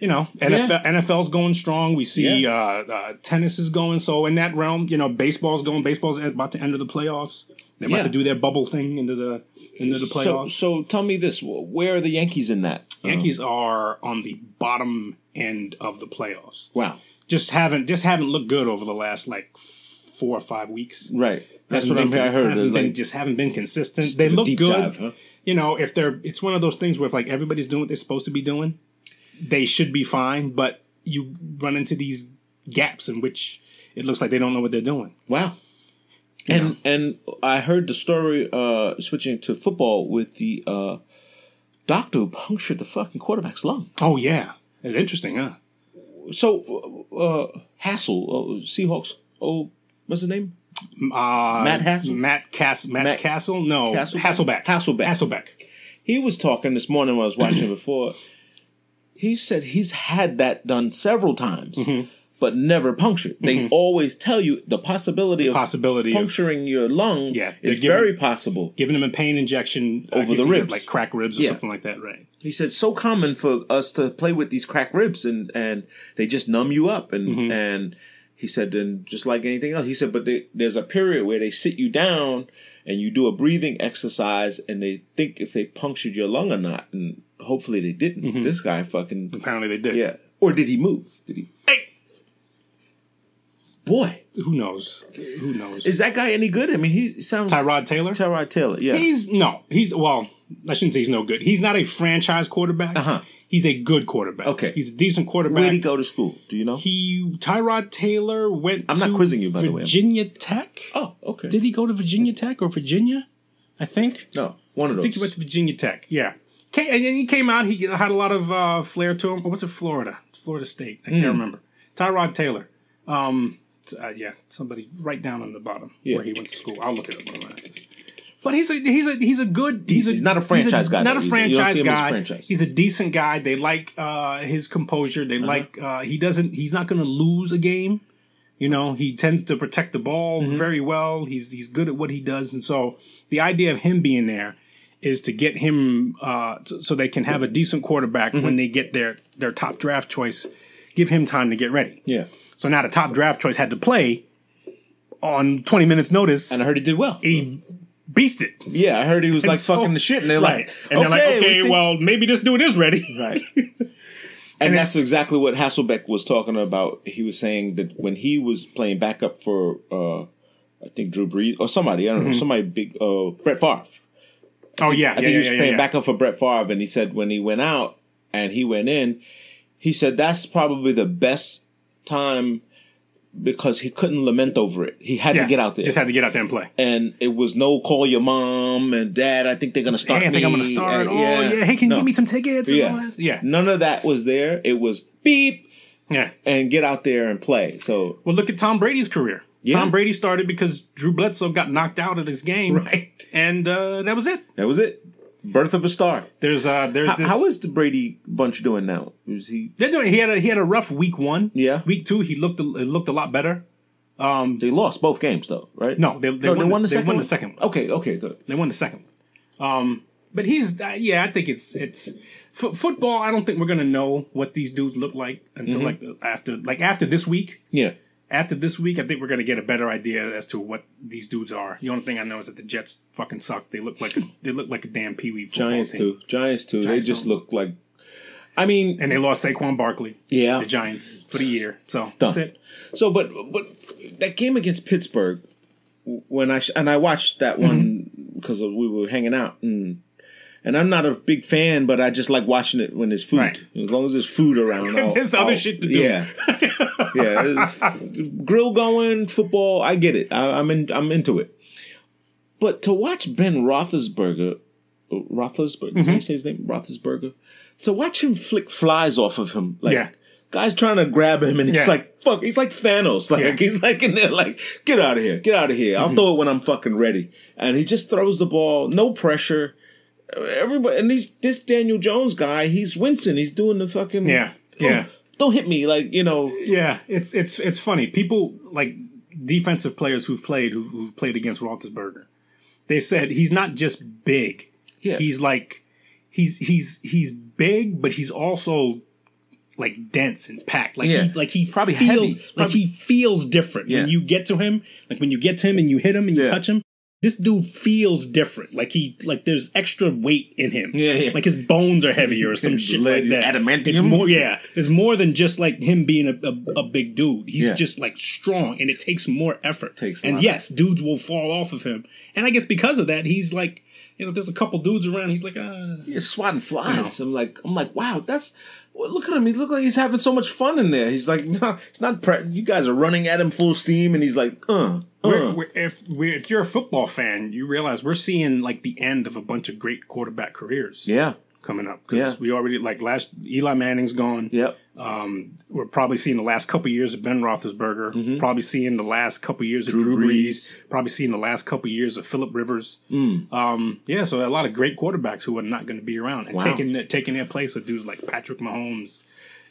[0.00, 1.94] you know, NFL, NFL's going strong.
[1.94, 2.54] We see Yeah.
[2.88, 3.98] uh, uh, tennis is going.
[4.00, 5.82] So in that realm, you know, baseball's going.
[5.82, 7.44] Baseball's about to enter the playoffs.
[7.78, 8.02] They're about Yeah.
[8.04, 9.42] to do their bubble thing into the
[9.76, 10.50] into the playoffs.
[10.52, 12.94] so so tell me this: where are the Yankees in that?
[13.02, 16.68] Yankees are on the bottom end of the playoffs.
[16.74, 16.98] Wow,
[17.28, 21.10] Just haven't just haven't looked good over the last like four or five weeks.
[21.14, 21.46] right.
[21.68, 22.48] That's Haven't what I'm, been- I heard.
[22.50, 24.18] haven't been- like, just haven't been consistent.
[24.18, 24.66] they look good.
[24.66, 25.10] dive, huh?
[25.44, 27.88] You know, if they're it's one of those things where if like everybody's doing what
[27.88, 28.78] they're supposed to be doing,
[29.40, 30.50] they should be fine.
[30.50, 32.28] But you run into these
[32.68, 33.60] gaps in which
[33.94, 35.14] it looks like they don't know what they're doing.
[35.28, 35.56] Wow.
[36.48, 40.96] And and I heard the story uh switching to football with the uh
[41.86, 43.90] doctor who punctured the fucking quarterback's lung.
[44.00, 45.54] Oh yeah, it's interesting, huh?
[46.32, 49.12] so uh, Hassel, uh, Seahawks.
[49.40, 49.70] Oh,
[50.06, 50.56] what's his name?
[51.12, 52.14] Uh, Matt Hassel?
[52.14, 52.86] Matt Cass.
[52.86, 53.62] Matt, Matt- Castle.
[53.62, 54.20] No, Hasselbeck?
[54.20, 54.64] Hasselbeck.
[54.64, 55.06] Hasselbeck.
[55.06, 55.44] Hasselbeck.
[56.02, 58.14] He was talking this morning when I was watching before.
[59.20, 62.08] He said he's had that done several times, Mm-hmm.
[62.40, 63.36] but never punctured.
[63.40, 67.96] They always tell you the possibility of Possibility of puncturing your lung Yeah, is giving-
[67.96, 68.72] very possible.
[68.76, 70.70] giving him a pain injection Over the ribs.
[70.72, 71.50] like crack ribs or Yeah.
[71.50, 72.00] something like that.
[72.02, 72.26] Right.
[72.38, 75.82] He said so common for us to play with these crack ribs and and
[76.16, 77.52] they just numb you up and Mm-hmm.
[77.52, 77.96] and
[78.34, 81.38] he said and just like anything else he said but they, there's a period where
[81.38, 82.46] they sit you down
[82.86, 86.56] and you do a breathing exercise and they think if they punctured your lung or
[86.56, 88.42] not and hopefully they didn't Mm-hmm.
[88.42, 89.96] this guy fucking Apparently they did.
[89.96, 91.88] yeah or did he move did he hey
[93.84, 95.04] boy Who knows?
[95.14, 95.86] Who knows?
[95.86, 98.12] is that guy any good I mean he sounds Tyrod Taylor.
[98.12, 99.62] Tyrod Taylor yeah He's no.
[99.68, 100.28] He's well.
[100.68, 101.40] I shouldn't say he's no good.
[101.40, 102.96] He's not a franchise quarterback.
[102.96, 103.20] Uh-huh.
[103.46, 104.46] He's a good quarterback.
[104.48, 104.72] Okay.
[104.72, 105.56] He's a decent quarterback.
[105.60, 108.84] Where did he go to school do you know He Tyrod Taylor went.
[108.88, 109.82] I'm not quizzing you, by the way.
[109.82, 110.80] Virginia Tech.
[110.94, 113.26] oh okay Did he go to Virginia Tech or Virginia?
[113.78, 114.28] I think.
[114.34, 116.06] no one of those I think he went to Virginia Tech.
[116.08, 116.34] Yeah.
[116.72, 117.66] Came, and then he came out.
[117.66, 119.44] He had a lot of uh, flair to him.
[119.44, 120.18] Or was it Florida?
[120.32, 121.00] Florida State.
[121.06, 121.28] I can't Hmm.
[121.30, 121.60] remember.
[121.96, 122.68] Tyrod Taylor.
[123.08, 123.58] Um,
[124.00, 126.16] uh, yeah, somebody right down on the bottom Yeah.
[126.16, 126.78] where he went to school.
[126.80, 127.34] I'll look at it up.
[127.34, 127.80] One of my answers.
[128.42, 131.02] But he's a he's a he's a good he's, a, He's not a franchise guy,
[131.02, 131.18] Not though.
[131.18, 132.08] a You- you franchise him as a guy.
[132.10, 132.48] franchise.
[132.48, 133.38] He's a decent guy.
[133.40, 135.22] They like uh, his composure.
[135.22, 135.28] Uh-huh.
[135.28, 136.54] They like uh, he doesn't.
[136.54, 138.00] He's not going to lose a game.
[138.58, 140.56] You know, he tends to protect the ball Mm-hmm.
[140.56, 141.24] very well.
[141.26, 142.96] He's he's good at what he does, and so
[143.28, 144.56] the idea of him being there
[145.02, 148.44] is to get him uh, t- so they can have a decent quarterback Mm-hmm.
[148.44, 150.46] when they get their their top draft choice.
[150.94, 152.02] Give him time to get ready.
[152.04, 152.24] yeah
[152.56, 154.24] So now the top draft choice had to play
[155.22, 156.50] on twenty minutes notice.
[156.50, 157.62] and I heard he did well he
[158.12, 158.54] beasted.
[158.66, 160.66] Yeah, I heard he was like so- fucking the shit, and they're Right.
[160.66, 163.04] like, and they're like, we okay, think-" well, maybe this dude is ready.
[163.18, 163.40] right.
[164.62, 167.00] And, that's exactly what Hasselbeck was talking about.
[167.06, 170.24] He was saying that when he was playing backup for, uh,
[170.84, 173.84] I think Drew Brees or somebody, I don't know, somebody big, uh, Brett Favre.
[174.82, 175.78] Oh yeah, I think yeah, he was yeah, yeah, playing yeah.
[175.78, 177.98] backup for Brett Favre, and he said when he went out
[178.32, 179.20] and he went in,
[179.78, 181.64] he said that's probably the best
[182.04, 182.62] time
[183.42, 184.96] because he couldn't lament over it.
[184.98, 185.84] He had Yeah, to get out there.
[185.84, 186.68] Just had to get out there and play.
[186.76, 189.46] and it was no call your mom and dad.
[189.46, 190.22] I think they're gonna start.
[190.22, 191.02] Hey, I think I'm gonna start.
[191.02, 191.96] and- oh yeah, hey, can you No.
[191.96, 192.68] give me some tickets?
[192.70, 192.92] And Yeah.
[192.92, 193.20] all this?
[193.20, 194.60] yeah, None of that was there.
[194.64, 195.70] It was beep
[196.10, 196.30] yeah.
[196.44, 197.78] and get out there and play.
[197.78, 199.44] So Well, look at Tom Brady's career.
[199.62, 199.78] Yeah.
[199.78, 203.12] Tom Brady started because Drew Bledsoe got knocked out of his game, Right.
[203.32, 204.42] And uh, that was it.
[204.56, 205.04] that was it.
[205.44, 206.24] Birth of a star.
[206.40, 207.28] There's uh, there's How, this.
[207.28, 209.12] how is the Brady bunch doing now?
[209.26, 209.72] Is he?
[209.78, 210.08] they're doing?
[210.12, 211.50] He had a he had a rough week one.
[211.54, 211.82] Yeah.
[211.86, 213.64] Week two, he looked a, it looked a lot better.
[214.18, 215.98] They lost both games though, right?
[215.98, 217.62] No, they, they, No, won, the, they second won the second one.
[217.68, 218.36] Okay, okay, good.
[218.46, 219.04] They won the second
[219.58, 219.70] one.
[219.70, 220.02] Um,
[220.34, 222.10] but he's uh, yeah, I think it's it's
[222.62, 223.22] f- football.
[223.22, 225.84] I don't think we're gonna know what these dudes look like until Mm-hmm.
[225.86, 227.62] like the, after like after this week.
[227.70, 227.92] Yeah,
[228.30, 231.26] After this week, I think we're gonna get a better idea as to what these
[231.26, 231.78] dudes are.
[231.80, 233.70] The only thing I know is that the Jets fucking suck.
[233.70, 235.98] They look like a, they look like a damn pee wee football Giants team.
[235.98, 236.20] too.
[236.28, 236.82] Giants too.
[236.82, 237.34] Giants they just don't.
[237.34, 237.74] look like.
[238.56, 240.58] I mean, And they lost Saquon Barkley, yeah.
[240.58, 241.78] the Giants, for the year.
[241.86, 242.12] So Done.
[242.18, 242.60] that's it.
[242.94, 243.68] So, but but
[244.18, 245.40] that game against Pittsburgh,
[246.04, 248.38] when I sh- and I watched that one mm-hmm.
[248.38, 250.02] because we were hanging out, and
[250.64, 253.38] and I'm not a big fan, but I just like watching it when there's food.
[253.40, 253.58] Right.
[253.76, 255.98] As long as there's food around, I'll- There's other I'll- shit to do.
[255.98, 256.26] Yeah,
[257.14, 257.96] yeah.
[258.44, 259.82] Grill going, football.
[259.82, 260.28] I get it.
[260.32, 260.90] I, I'm in.
[260.92, 261.56] I'm into it.
[262.60, 264.58] But to watch Ben Roethlisberger,
[265.10, 266.18] uh, Roethlisberger, Mm-hmm.
[266.18, 266.58] say his name?
[266.66, 267.32] Roethlisberger.
[267.82, 270.10] To watch him flick flies off of him, like Yeah.
[270.50, 271.86] guys trying to grab him, and he's Yeah.
[271.86, 273.30] like, "Fuck!" He's like Thanos.
[273.30, 273.56] Like Yeah.
[273.56, 275.38] he's like in there, like, "Get out of here!
[275.40, 275.96] Get out of here!
[275.96, 276.16] I'll Mm-hmm.
[276.16, 279.74] throw it when I'm fucking ready." And he just throws the ball, no pressure.
[280.36, 283.36] Everybody, and these, this Daniel Jones guy, he's wincing.
[283.36, 285.06] He's doing the fucking Yeah, "Oh, yeah.
[285.38, 286.54] Don't hit me, like you know.
[286.58, 288.06] Yeah, it's it's it's funny.
[288.08, 288.94] People like
[289.44, 292.26] defensive players who've played who've, who've played against Roethlisberger.
[292.88, 294.70] They said he's not just big.
[295.00, 295.16] Yeah.
[295.16, 295.84] He's like
[296.28, 299.00] he's he's he's big, but he's also
[299.78, 300.98] like dense and packed.
[300.98, 301.22] Like Yeah.
[301.22, 302.34] he like he Probably feels heavy.
[302.34, 304.00] like Probably- he feels different Yeah.
[304.00, 304.82] when you get to him.
[305.08, 306.82] Like when you get to him and you hit him and you touch him.
[307.22, 308.74] This dude feels different.
[308.74, 310.92] Like he like there's extra weight in him.
[310.94, 311.30] Yeah, yeah.
[311.34, 313.54] Like his bones are heavier or some shit like that.
[313.54, 313.88] Adamantium?
[313.88, 314.58] It's more yeah.
[314.74, 317.48] It's more than just like him being a, a, a big dude.
[317.50, 317.74] He's Yeah.
[317.74, 319.98] just like strong and it takes more effort.
[319.98, 322.06] Takes and yes, dudes will fall off of him.
[322.34, 323.82] And I guess because of that, he's like
[324.20, 327.18] you know, there's a couple dudes around, he's like, ah He's swatting flies.
[327.20, 328.52] I'm like, I'm like, wow, that's.
[328.92, 329.46] Well, look at him.
[329.46, 331.08] He look like he's having so much fun in there.
[331.10, 332.20] He's like, no, it's not.
[332.22, 335.52] Pre- you guys are running at him full steam, and he's like, uh, We're, uh.
[335.54, 339.26] we're, if we're, if you're a football fan, you realize we're seeing like the end
[339.26, 341.08] of a bunch of great quarterback careers.
[341.08, 341.34] yeah.
[341.70, 342.40] Coming up because Yeah.
[342.40, 344.50] we already like last Eli Manning's gone.
[344.52, 344.76] Yep.
[344.98, 348.38] Um, we're probably seeing the last couple years of Ben Roethlisberger.
[348.38, 350.20] Probably seeing the last couple years of Drew, Mm-hmm.
[350.22, 350.76] Drew Brees.
[350.90, 352.98] Probably seeing the last couple years of Philip Rivers.
[353.10, 353.50] Mm.
[353.52, 356.48] Um, yeah, so a lot of great quarterbacks who are not going to be around
[356.48, 356.64] and Wow.
[356.64, 359.18] taking taking their place with dudes like Patrick Mahomes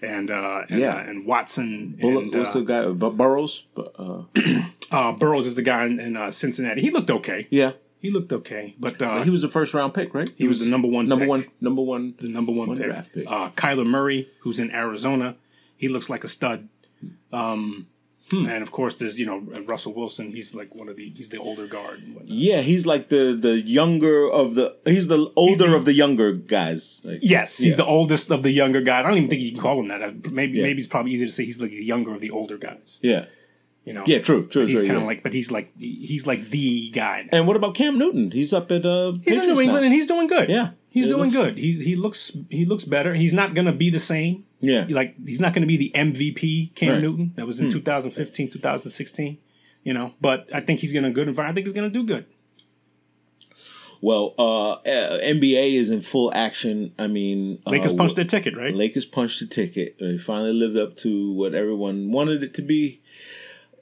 [0.01, 0.95] and uh, and, Yeah.
[0.95, 1.97] uh, and Watson.
[1.99, 2.87] Bullet, and, what's uh, the guy?
[2.87, 3.65] Bu- Burrows.
[3.77, 4.23] Uh,
[4.91, 6.81] uh, Burrows is the guy in, in uh, Cincinnati.
[6.81, 7.47] He looked okay.
[7.51, 7.73] yeah.
[8.01, 10.29] He looked okay, but uh, he was the first round pick, right?
[10.37, 11.29] he was the number one number pick.
[11.29, 11.45] one.
[11.59, 12.13] Number one.
[12.19, 12.85] the number one, One pick.
[12.87, 13.27] draft pick.
[13.27, 15.35] Uh, Kyler Murray, who's in Arizona,
[15.77, 16.69] he looks like a stud.
[17.31, 17.87] Um,
[18.31, 18.45] Hmm.
[18.45, 20.31] And of course, there's you know Russell Wilson.
[20.31, 22.03] He's like one of the he's the older guard.
[22.03, 22.21] And.
[22.29, 24.75] Yeah, he's like the the younger of the.
[24.85, 27.01] He's the older the- of the younger guys.
[27.03, 27.77] Like, Yes, he's Yeah.
[27.77, 29.03] the oldest of the younger guys.
[29.03, 30.03] I don't even think you can call him that.
[30.03, 30.63] Uh, Maybe Yeah.
[30.65, 32.99] maybe it's probably easier to say he's like the younger of the older guys.
[33.01, 33.25] yeah,
[33.85, 34.03] You know.
[34.05, 34.19] yeah.
[34.19, 34.83] True, true, He's true.
[34.87, 35.07] kind of yeah.
[35.07, 37.23] like, but he's like he's like the guy.
[37.23, 37.37] now.
[37.39, 38.29] And what about Cam Newton?
[38.31, 39.13] He's up at uh.
[39.23, 39.85] He's in New England now.
[39.87, 40.49] and he's doing good.
[40.49, 40.71] Yeah.
[40.89, 41.57] he's doing looks- good.
[41.57, 43.13] He's he looks he looks better.
[43.15, 44.45] He's not going to be the same.
[44.61, 46.95] Yeah, like he's not going to be the MVP Cam Right.
[46.97, 47.01] Hmm.
[47.01, 49.37] Newton that was in 2015, 2016.
[49.85, 51.53] You know, but I think he's going to good environment.
[51.53, 52.25] I think he's going to do good.
[54.01, 56.93] Well, uh, uh, NBA is in full action.
[56.97, 58.73] I mean, Lakers uh, punched their ticket, right?
[58.73, 59.97] Lakers punched the ticket.
[59.99, 62.98] They finally lived up to what everyone wanted it to be.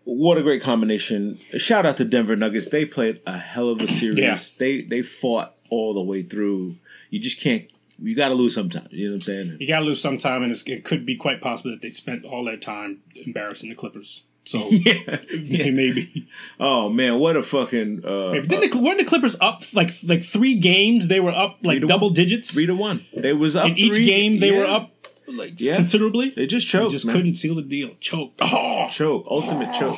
[0.10, 1.38] What a great combination!
[1.58, 2.70] Shout out to Denver Nuggets.
[2.70, 4.18] They played a hell of a series.
[4.20, 4.38] Yeah.
[4.58, 6.76] They they fought all the way through.
[7.10, 7.66] You just can't.
[8.02, 8.88] You got to lose sometimes.
[8.92, 9.58] You know what I'm saying?
[9.60, 11.90] You got to lose some time, and it's, it could be quite possible that they
[11.90, 14.24] spent all their time embarrassing the Clippers.
[14.46, 14.94] So Yeah.
[15.34, 15.72] yeah.
[15.72, 18.48] maybe, Oh man, what a fucking uh, maybe.
[18.48, 21.10] Didn't the, weren't the Clippers up like like three games?
[21.10, 22.14] They were up like double one.
[22.14, 23.06] digits three to one.
[23.14, 24.40] They was up in each game.
[24.40, 24.92] They were up
[25.28, 25.76] like Yeah.
[25.76, 26.30] considerably.
[26.34, 26.92] They just They choked.
[26.94, 27.16] just man.
[27.18, 27.96] couldn't seal the deal.
[28.00, 28.32] Choke.
[28.40, 29.26] Oh, choke.
[29.30, 29.98] Ultimate choke.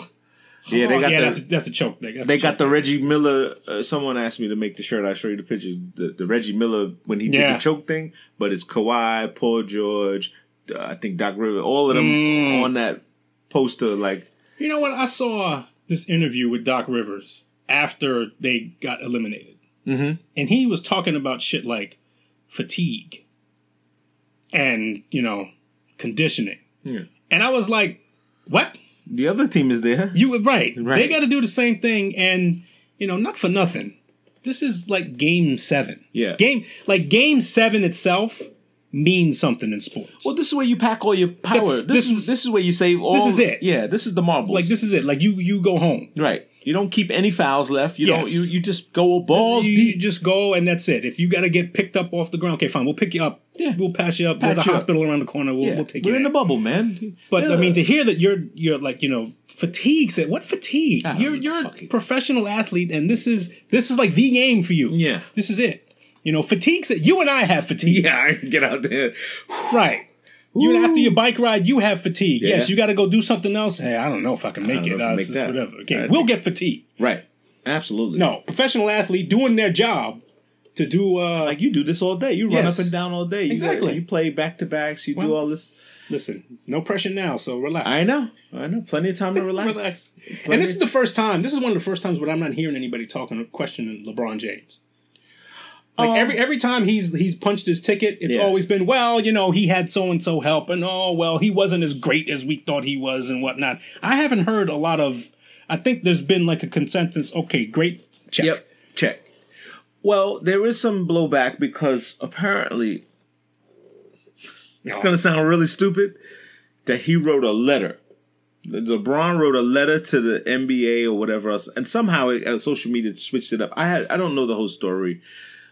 [0.67, 1.19] Yeah, they got yeah.
[1.21, 1.99] the That's, that's the choke.
[2.01, 2.57] That's They the got choke.
[2.59, 3.55] the Reggie Miller.
[3.67, 5.03] Uh, someone asked me to make the shirt.
[5.05, 5.69] I will show you the picture.
[5.95, 10.33] The, the Reggie Miller when he did the choke thing, but it's Kawhi, Paul George,
[10.73, 12.61] uh, I think Doc Rivers, all of them Mm.
[12.63, 13.01] on that
[13.49, 13.95] poster.
[13.95, 14.27] Like,
[14.59, 14.91] You know what?
[14.91, 19.55] I saw this interview with Doc Rivers after they got eliminated.
[19.87, 20.19] Mhm.
[20.37, 21.97] And he was talking about shit like
[22.47, 23.23] fatigue
[24.51, 25.49] and, you know,
[25.97, 26.59] conditioning.
[26.83, 27.01] Yeah.
[27.31, 28.01] And I was like,
[28.49, 28.77] what?
[29.11, 30.11] the other team is there.
[30.13, 30.73] You were right.
[30.77, 30.97] Right.
[30.97, 32.15] They got to do the same thing.
[32.15, 32.63] And,
[32.99, 33.95] you know, not for nothing.
[34.43, 36.05] This is like game seven.
[36.13, 36.35] Yeah.
[36.35, 38.39] Game, like game seven itself
[38.91, 40.25] means something in sports.
[40.25, 41.61] Well, this is where you pack all your power.
[41.61, 43.13] This, this is is- this is where you save all.
[43.13, 43.63] This is it.
[43.63, 44.53] Yeah, this is the marbles.
[44.55, 45.03] like this is it.
[45.03, 46.09] Like you, you go home.
[46.17, 46.47] right.
[46.61, 47.99] You don't keep any fouls left.
[47.99, 48.29] You don't.
[48.29, 51.05] You you just go balls you, you just go and that's it.
[51.05, 52.85] If you got to get picked up off the ground, okay, fine.
[52.85, 53.41] We'll pick you up.
[53.55, 53.75] Yeah.
[53.77, 54.39] We'll pass you up.
[54.39, 54.73] There's a you up.
[54.73, 55.53] hospital around the corner.
[55.53, 56.17] We'll, yeah, we'll take we're you.
[56.17, 57.17] in the bubble, man.
[57.31, 57.53] But Yeah.
[57.53, 60.11] I mean, to hear that you're you're like you know fatigue.
[60.11, 61.03] Said what fatigue?
[61.05, 64.73] Ah, you're you're a professional athlete, and this is this is like the game for
[64.73, 64.89] you.
[64.91, 65.21] Yeah.
[65.35, 65.85] this is it.
[66.23, 66.85] You know, fatigue.
[66.85, 68.03] Said you and I have fatigue.
[68.03, 69.13] yeah, I get out there.
[69.73, 70.08] Right.
[70.55, 72.41] You after your bike ride, you have fatigue.
[72.41, 72.55] Yeah.
[72.55, 73.77] Yes, you got to go do something else.
[73.77, 75.03] Hey, I don't know if I can make don't it.
[75.03, 75.47] I Uh, make that.
[75.47, 75.75] Whatever.
[75.81, 76.85] Okay, I we'll get fatigue.
[76.99, 77.25] Right.
[77.65, 78.17] Absolutely.
[78.19, 80.21] No, professional athlete doing their job
[80.75, 81.17] to do.
[81.19, 82.33] uh Like you do this all day.
[82.33, 82.79] You run Yes.
[82.79, 83.45] up and down all day.
[83.45, 83.93] You Exactly.
[83.95, 85.07] You play back to backs.
[85.07, 85.73] You do all this.
[86.09, 87.87] Listen, no pressure now, so relax.
[87.87, 88.29] I know.
[88.51, 88.81] I know.
[88.81, 89.67] Plenty of time to relax.
[89.75, 90.11] Relax.
[90.45, 91.43] And this is the first time.
[91.43, 94.03] This is one of the first times where I'm not hearing anybody talking or questioning
[94.07, 94.79] LeBron James.
[95.99, 98.41] Like Um, every every time he's he's punched his ticket, it's Yeah.
[98.41, 101.49] always been well, you know, he had so and so help, and oh well, he
[101.51, 103.79] wasn't as great as we thought he was, and whatnot.
[104.01, 105.31] I haven't heard a lot of.
[105.69, 107.35] I think there's been like a consensus.
[107.35, 108.45] Okay, great, check.
[108.45, 108.67] Yep.
[108.95, 109.21] Check.
[110.01, 113.03] Well, there is some blowback because apparently
[114.85, 115.03] it's No.
[115.03, 116.15] going to sound really stupid
[116.85, 117.99] that he wrote a letter.
[118.65, 122.57] The- LeBron wrote a letter to the NBA or whatever else, and somehow it, uh,
[122.59, 123.71] social media switched it up.
[123.75, 125.21] I had I don't know the whole story,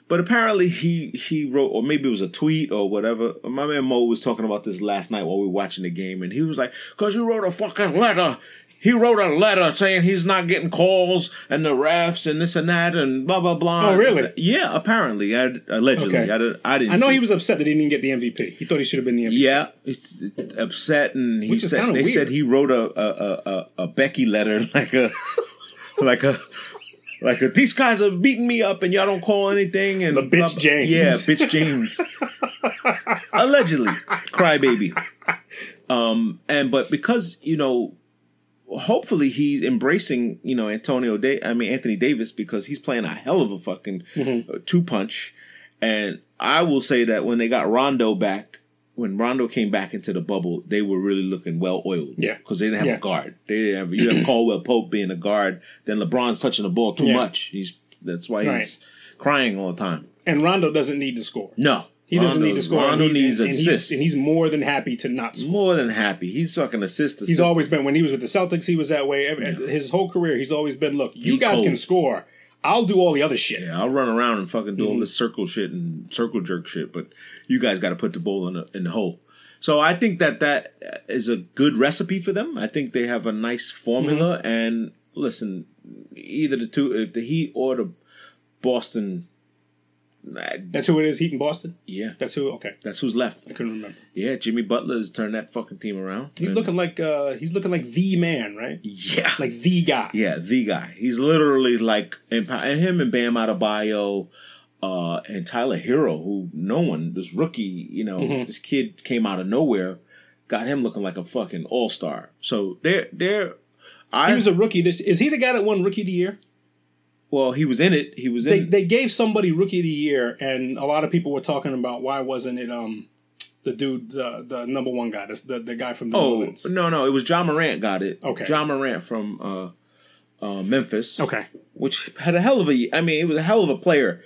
[0.08, 3.34] but apparently he he wrote, or maybe it was a tweet or whatever.
[3.44, 6.22] My man Mo was talking about this last night while we were watching the game,
[6.24, 8.38] and he was like, "Cause you wrote a fucking letter."
[8.80, 12.70] He wrote a letter saying he's not getting calls and the refs and this and
[12.70, 13.90] that and blah blah blah.
[13.90, 14.32] Oh, really?
[14.38, 16.16] Yeah, apparently, I, allegedly.
[16.16, 16.32] Okay.
[16.32, 16.94] I, didn't- I didn't.
[16.94, 18.56] I know he was upset that he didn't get the MVP.
[18.56, 19.32] He thought he should have been the MVP.
[19.40, 20.22] Yeah, it's
[20.60, 22.08] upset, and he Which said they weird.
[22.14, 25.10] said he wrote a, a a a Becky letter, like a
[26.00, 26.36] like a
[27.22, 30.30] like these guys are beating me up, and y'all don't call anything, and The bitch
[30.30, 30.60] blah, blah.
[30.60, 30.90] James.
[30.90, 32.00] yeah, bitch James,
[33.34, 33.92] allegedly,
[34.32, 34.98] crybaby.
[35.90, 37.94] Um, and but because you know,
[38.70, 43.14] hopefully he's embracing you know Antonio Day, I mean Anthony Davis because he's playing a
[43.14, 44.52] hell of a fucking Mm-hmm.
[44.52, 45.34] uh, two punch,
[45.82, 48.57] and I will say that when they got Rondo back,
[48.98, 52.16] when Rondo came back into the bubble, they were really looking well oiled.
[52.18, 52.38] Yeah.
[52.38, 52.96] because they didn't have Yeah.
[52.96, 53.36] a guard.
[53.48, 55.62] They didn't have you have Caldwell Pope being a guard.
[55.86, 57.14] Then LeBron's touching the ball too Yeah.
[57.16, 57.40] much.
[57.54, 58.78] He's that's why he's Right.
[59.18, 60.08] crying all the time.
[60.26, 61.52] And Rondo doesn't need to score.
[61.58, 62.80] No, He doesn't need to score.
[62.80, 63.92] Rondo he's- needs and he's, assists.
[63.92, 65.52] and he's more than happy to not score.
[65.52, 66.32] More than happy.
[66.32, 67.18] He's fucking assist.
[67.18, 67.30] assist.
[67.30, 68.66] He's always been when he was with the Celtics.
[68.66, 69.34] He was that way.
[69.68, 70.98] His whole career, he's always been.
[70.98, 71.66] Look, you He guys cold.
[71.66, 72.26] can score.
[72.64, 73.62] I'll do all the other shit.
[73.62, 74.92] Yeah, I'll run around and fucking do Mm-hmm.
[74.94, 77.08] all this circle shit and circle jerk shit, but
[77.48, 79.20] you guys got to put the ball in the, in the hole.
[79.60, 80.76] So I think that that
[81.08, 82.58] is a good recipe for them.
[82.58, 84.38] I think they have a nice formula.
[84.38, 84.48] Mm-hmm.
[84.48, 85.66] And listen,
[86.16, 87.90] either the two, if the Heat or the
[88.62, 89.28] Boston,
[90.34, 91.20] That's who it is.
[91.20, 91.78] Heat in Boston.
[91.86, 92.52] yeah, That's who.
[92.54, 93.42] Okay, that's who's left.
[93.50, 93.98] I couldn't remember.
[94.14, 96.32] Yeah, Jimmy Butler has turned that fucking team around.
[96.38, 98.80] He's looking like uh he's looking like the man, right?
[98.84, 100.10] yeah, Like the guy.
[100.14, 100.94] Yeah, the guy.
[100.98, 104.28] He's literally like and him and Bam Adebayo,
[104.84, 108.46] uh, and Tyler Herro, who no one, this rookie, you know, Mm-hmm.
[108.46, 110.00] this kid came out of nowhere,
[110.48, 112.32] got him looking like a fucking all star.
[112.42, 113.56] So they're they're.
[114.14, 114.82] I He was a rookie.
[114.82, 116.40] This is he the guy that won Rookie of the Year?
[117.30, 118.18] Well, he was in it.
[118.18, 118.70] He was They in.
[118.70, 122.02] they gave somebody Rookie of the Year, and a lot of people were talking about
[122.02, 123.08] why wasn't it um
[123.64, 126.66] the dude the the number one guy, the the, the guy from the oh Orleans.
[126.72, 128.20] no, no, it was Ja Morant got it.
[128.24, 128.46] Okay.
[128.48, 131.20] Ja Morant from uh, uh, Memphis.
[131.20, 132.90] Okay, which had a hell of a.
[132.94, 134.22] I mean, it was a hell of a player.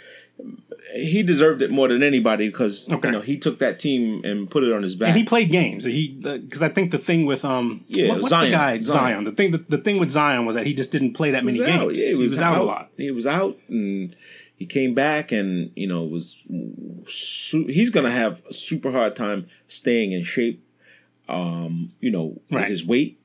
[0.95, 3.07] He deserved it more than anybody because Okay.
[3.07, 5.09] you know he took that team and put it on his back.
[5.09, 5.85] and he played games.
[5.85, 8.51] He because I think the thing with um Yeah, what- what's Zion.
[8.51, 8.83] the guy Zion.
[8.83, 9.23] Zion.
[9.23, 11.59] The thing the, the thing with Zion was that he just didn't play that many
[11.59, 11.87] was out.
[11.87, 11.99] games.
[12.01, 12.89] Yeah, he, was, out, a lot.
[12.97, 14.15] He was out, and
[14.57, 16.41] he came back, and you know was
[17.07, 20.63] su- he's gonna have a super hard time staying in shape.
[21.29, 22.69] Um, you know, with Right.
[22.69, 23.17] his weight.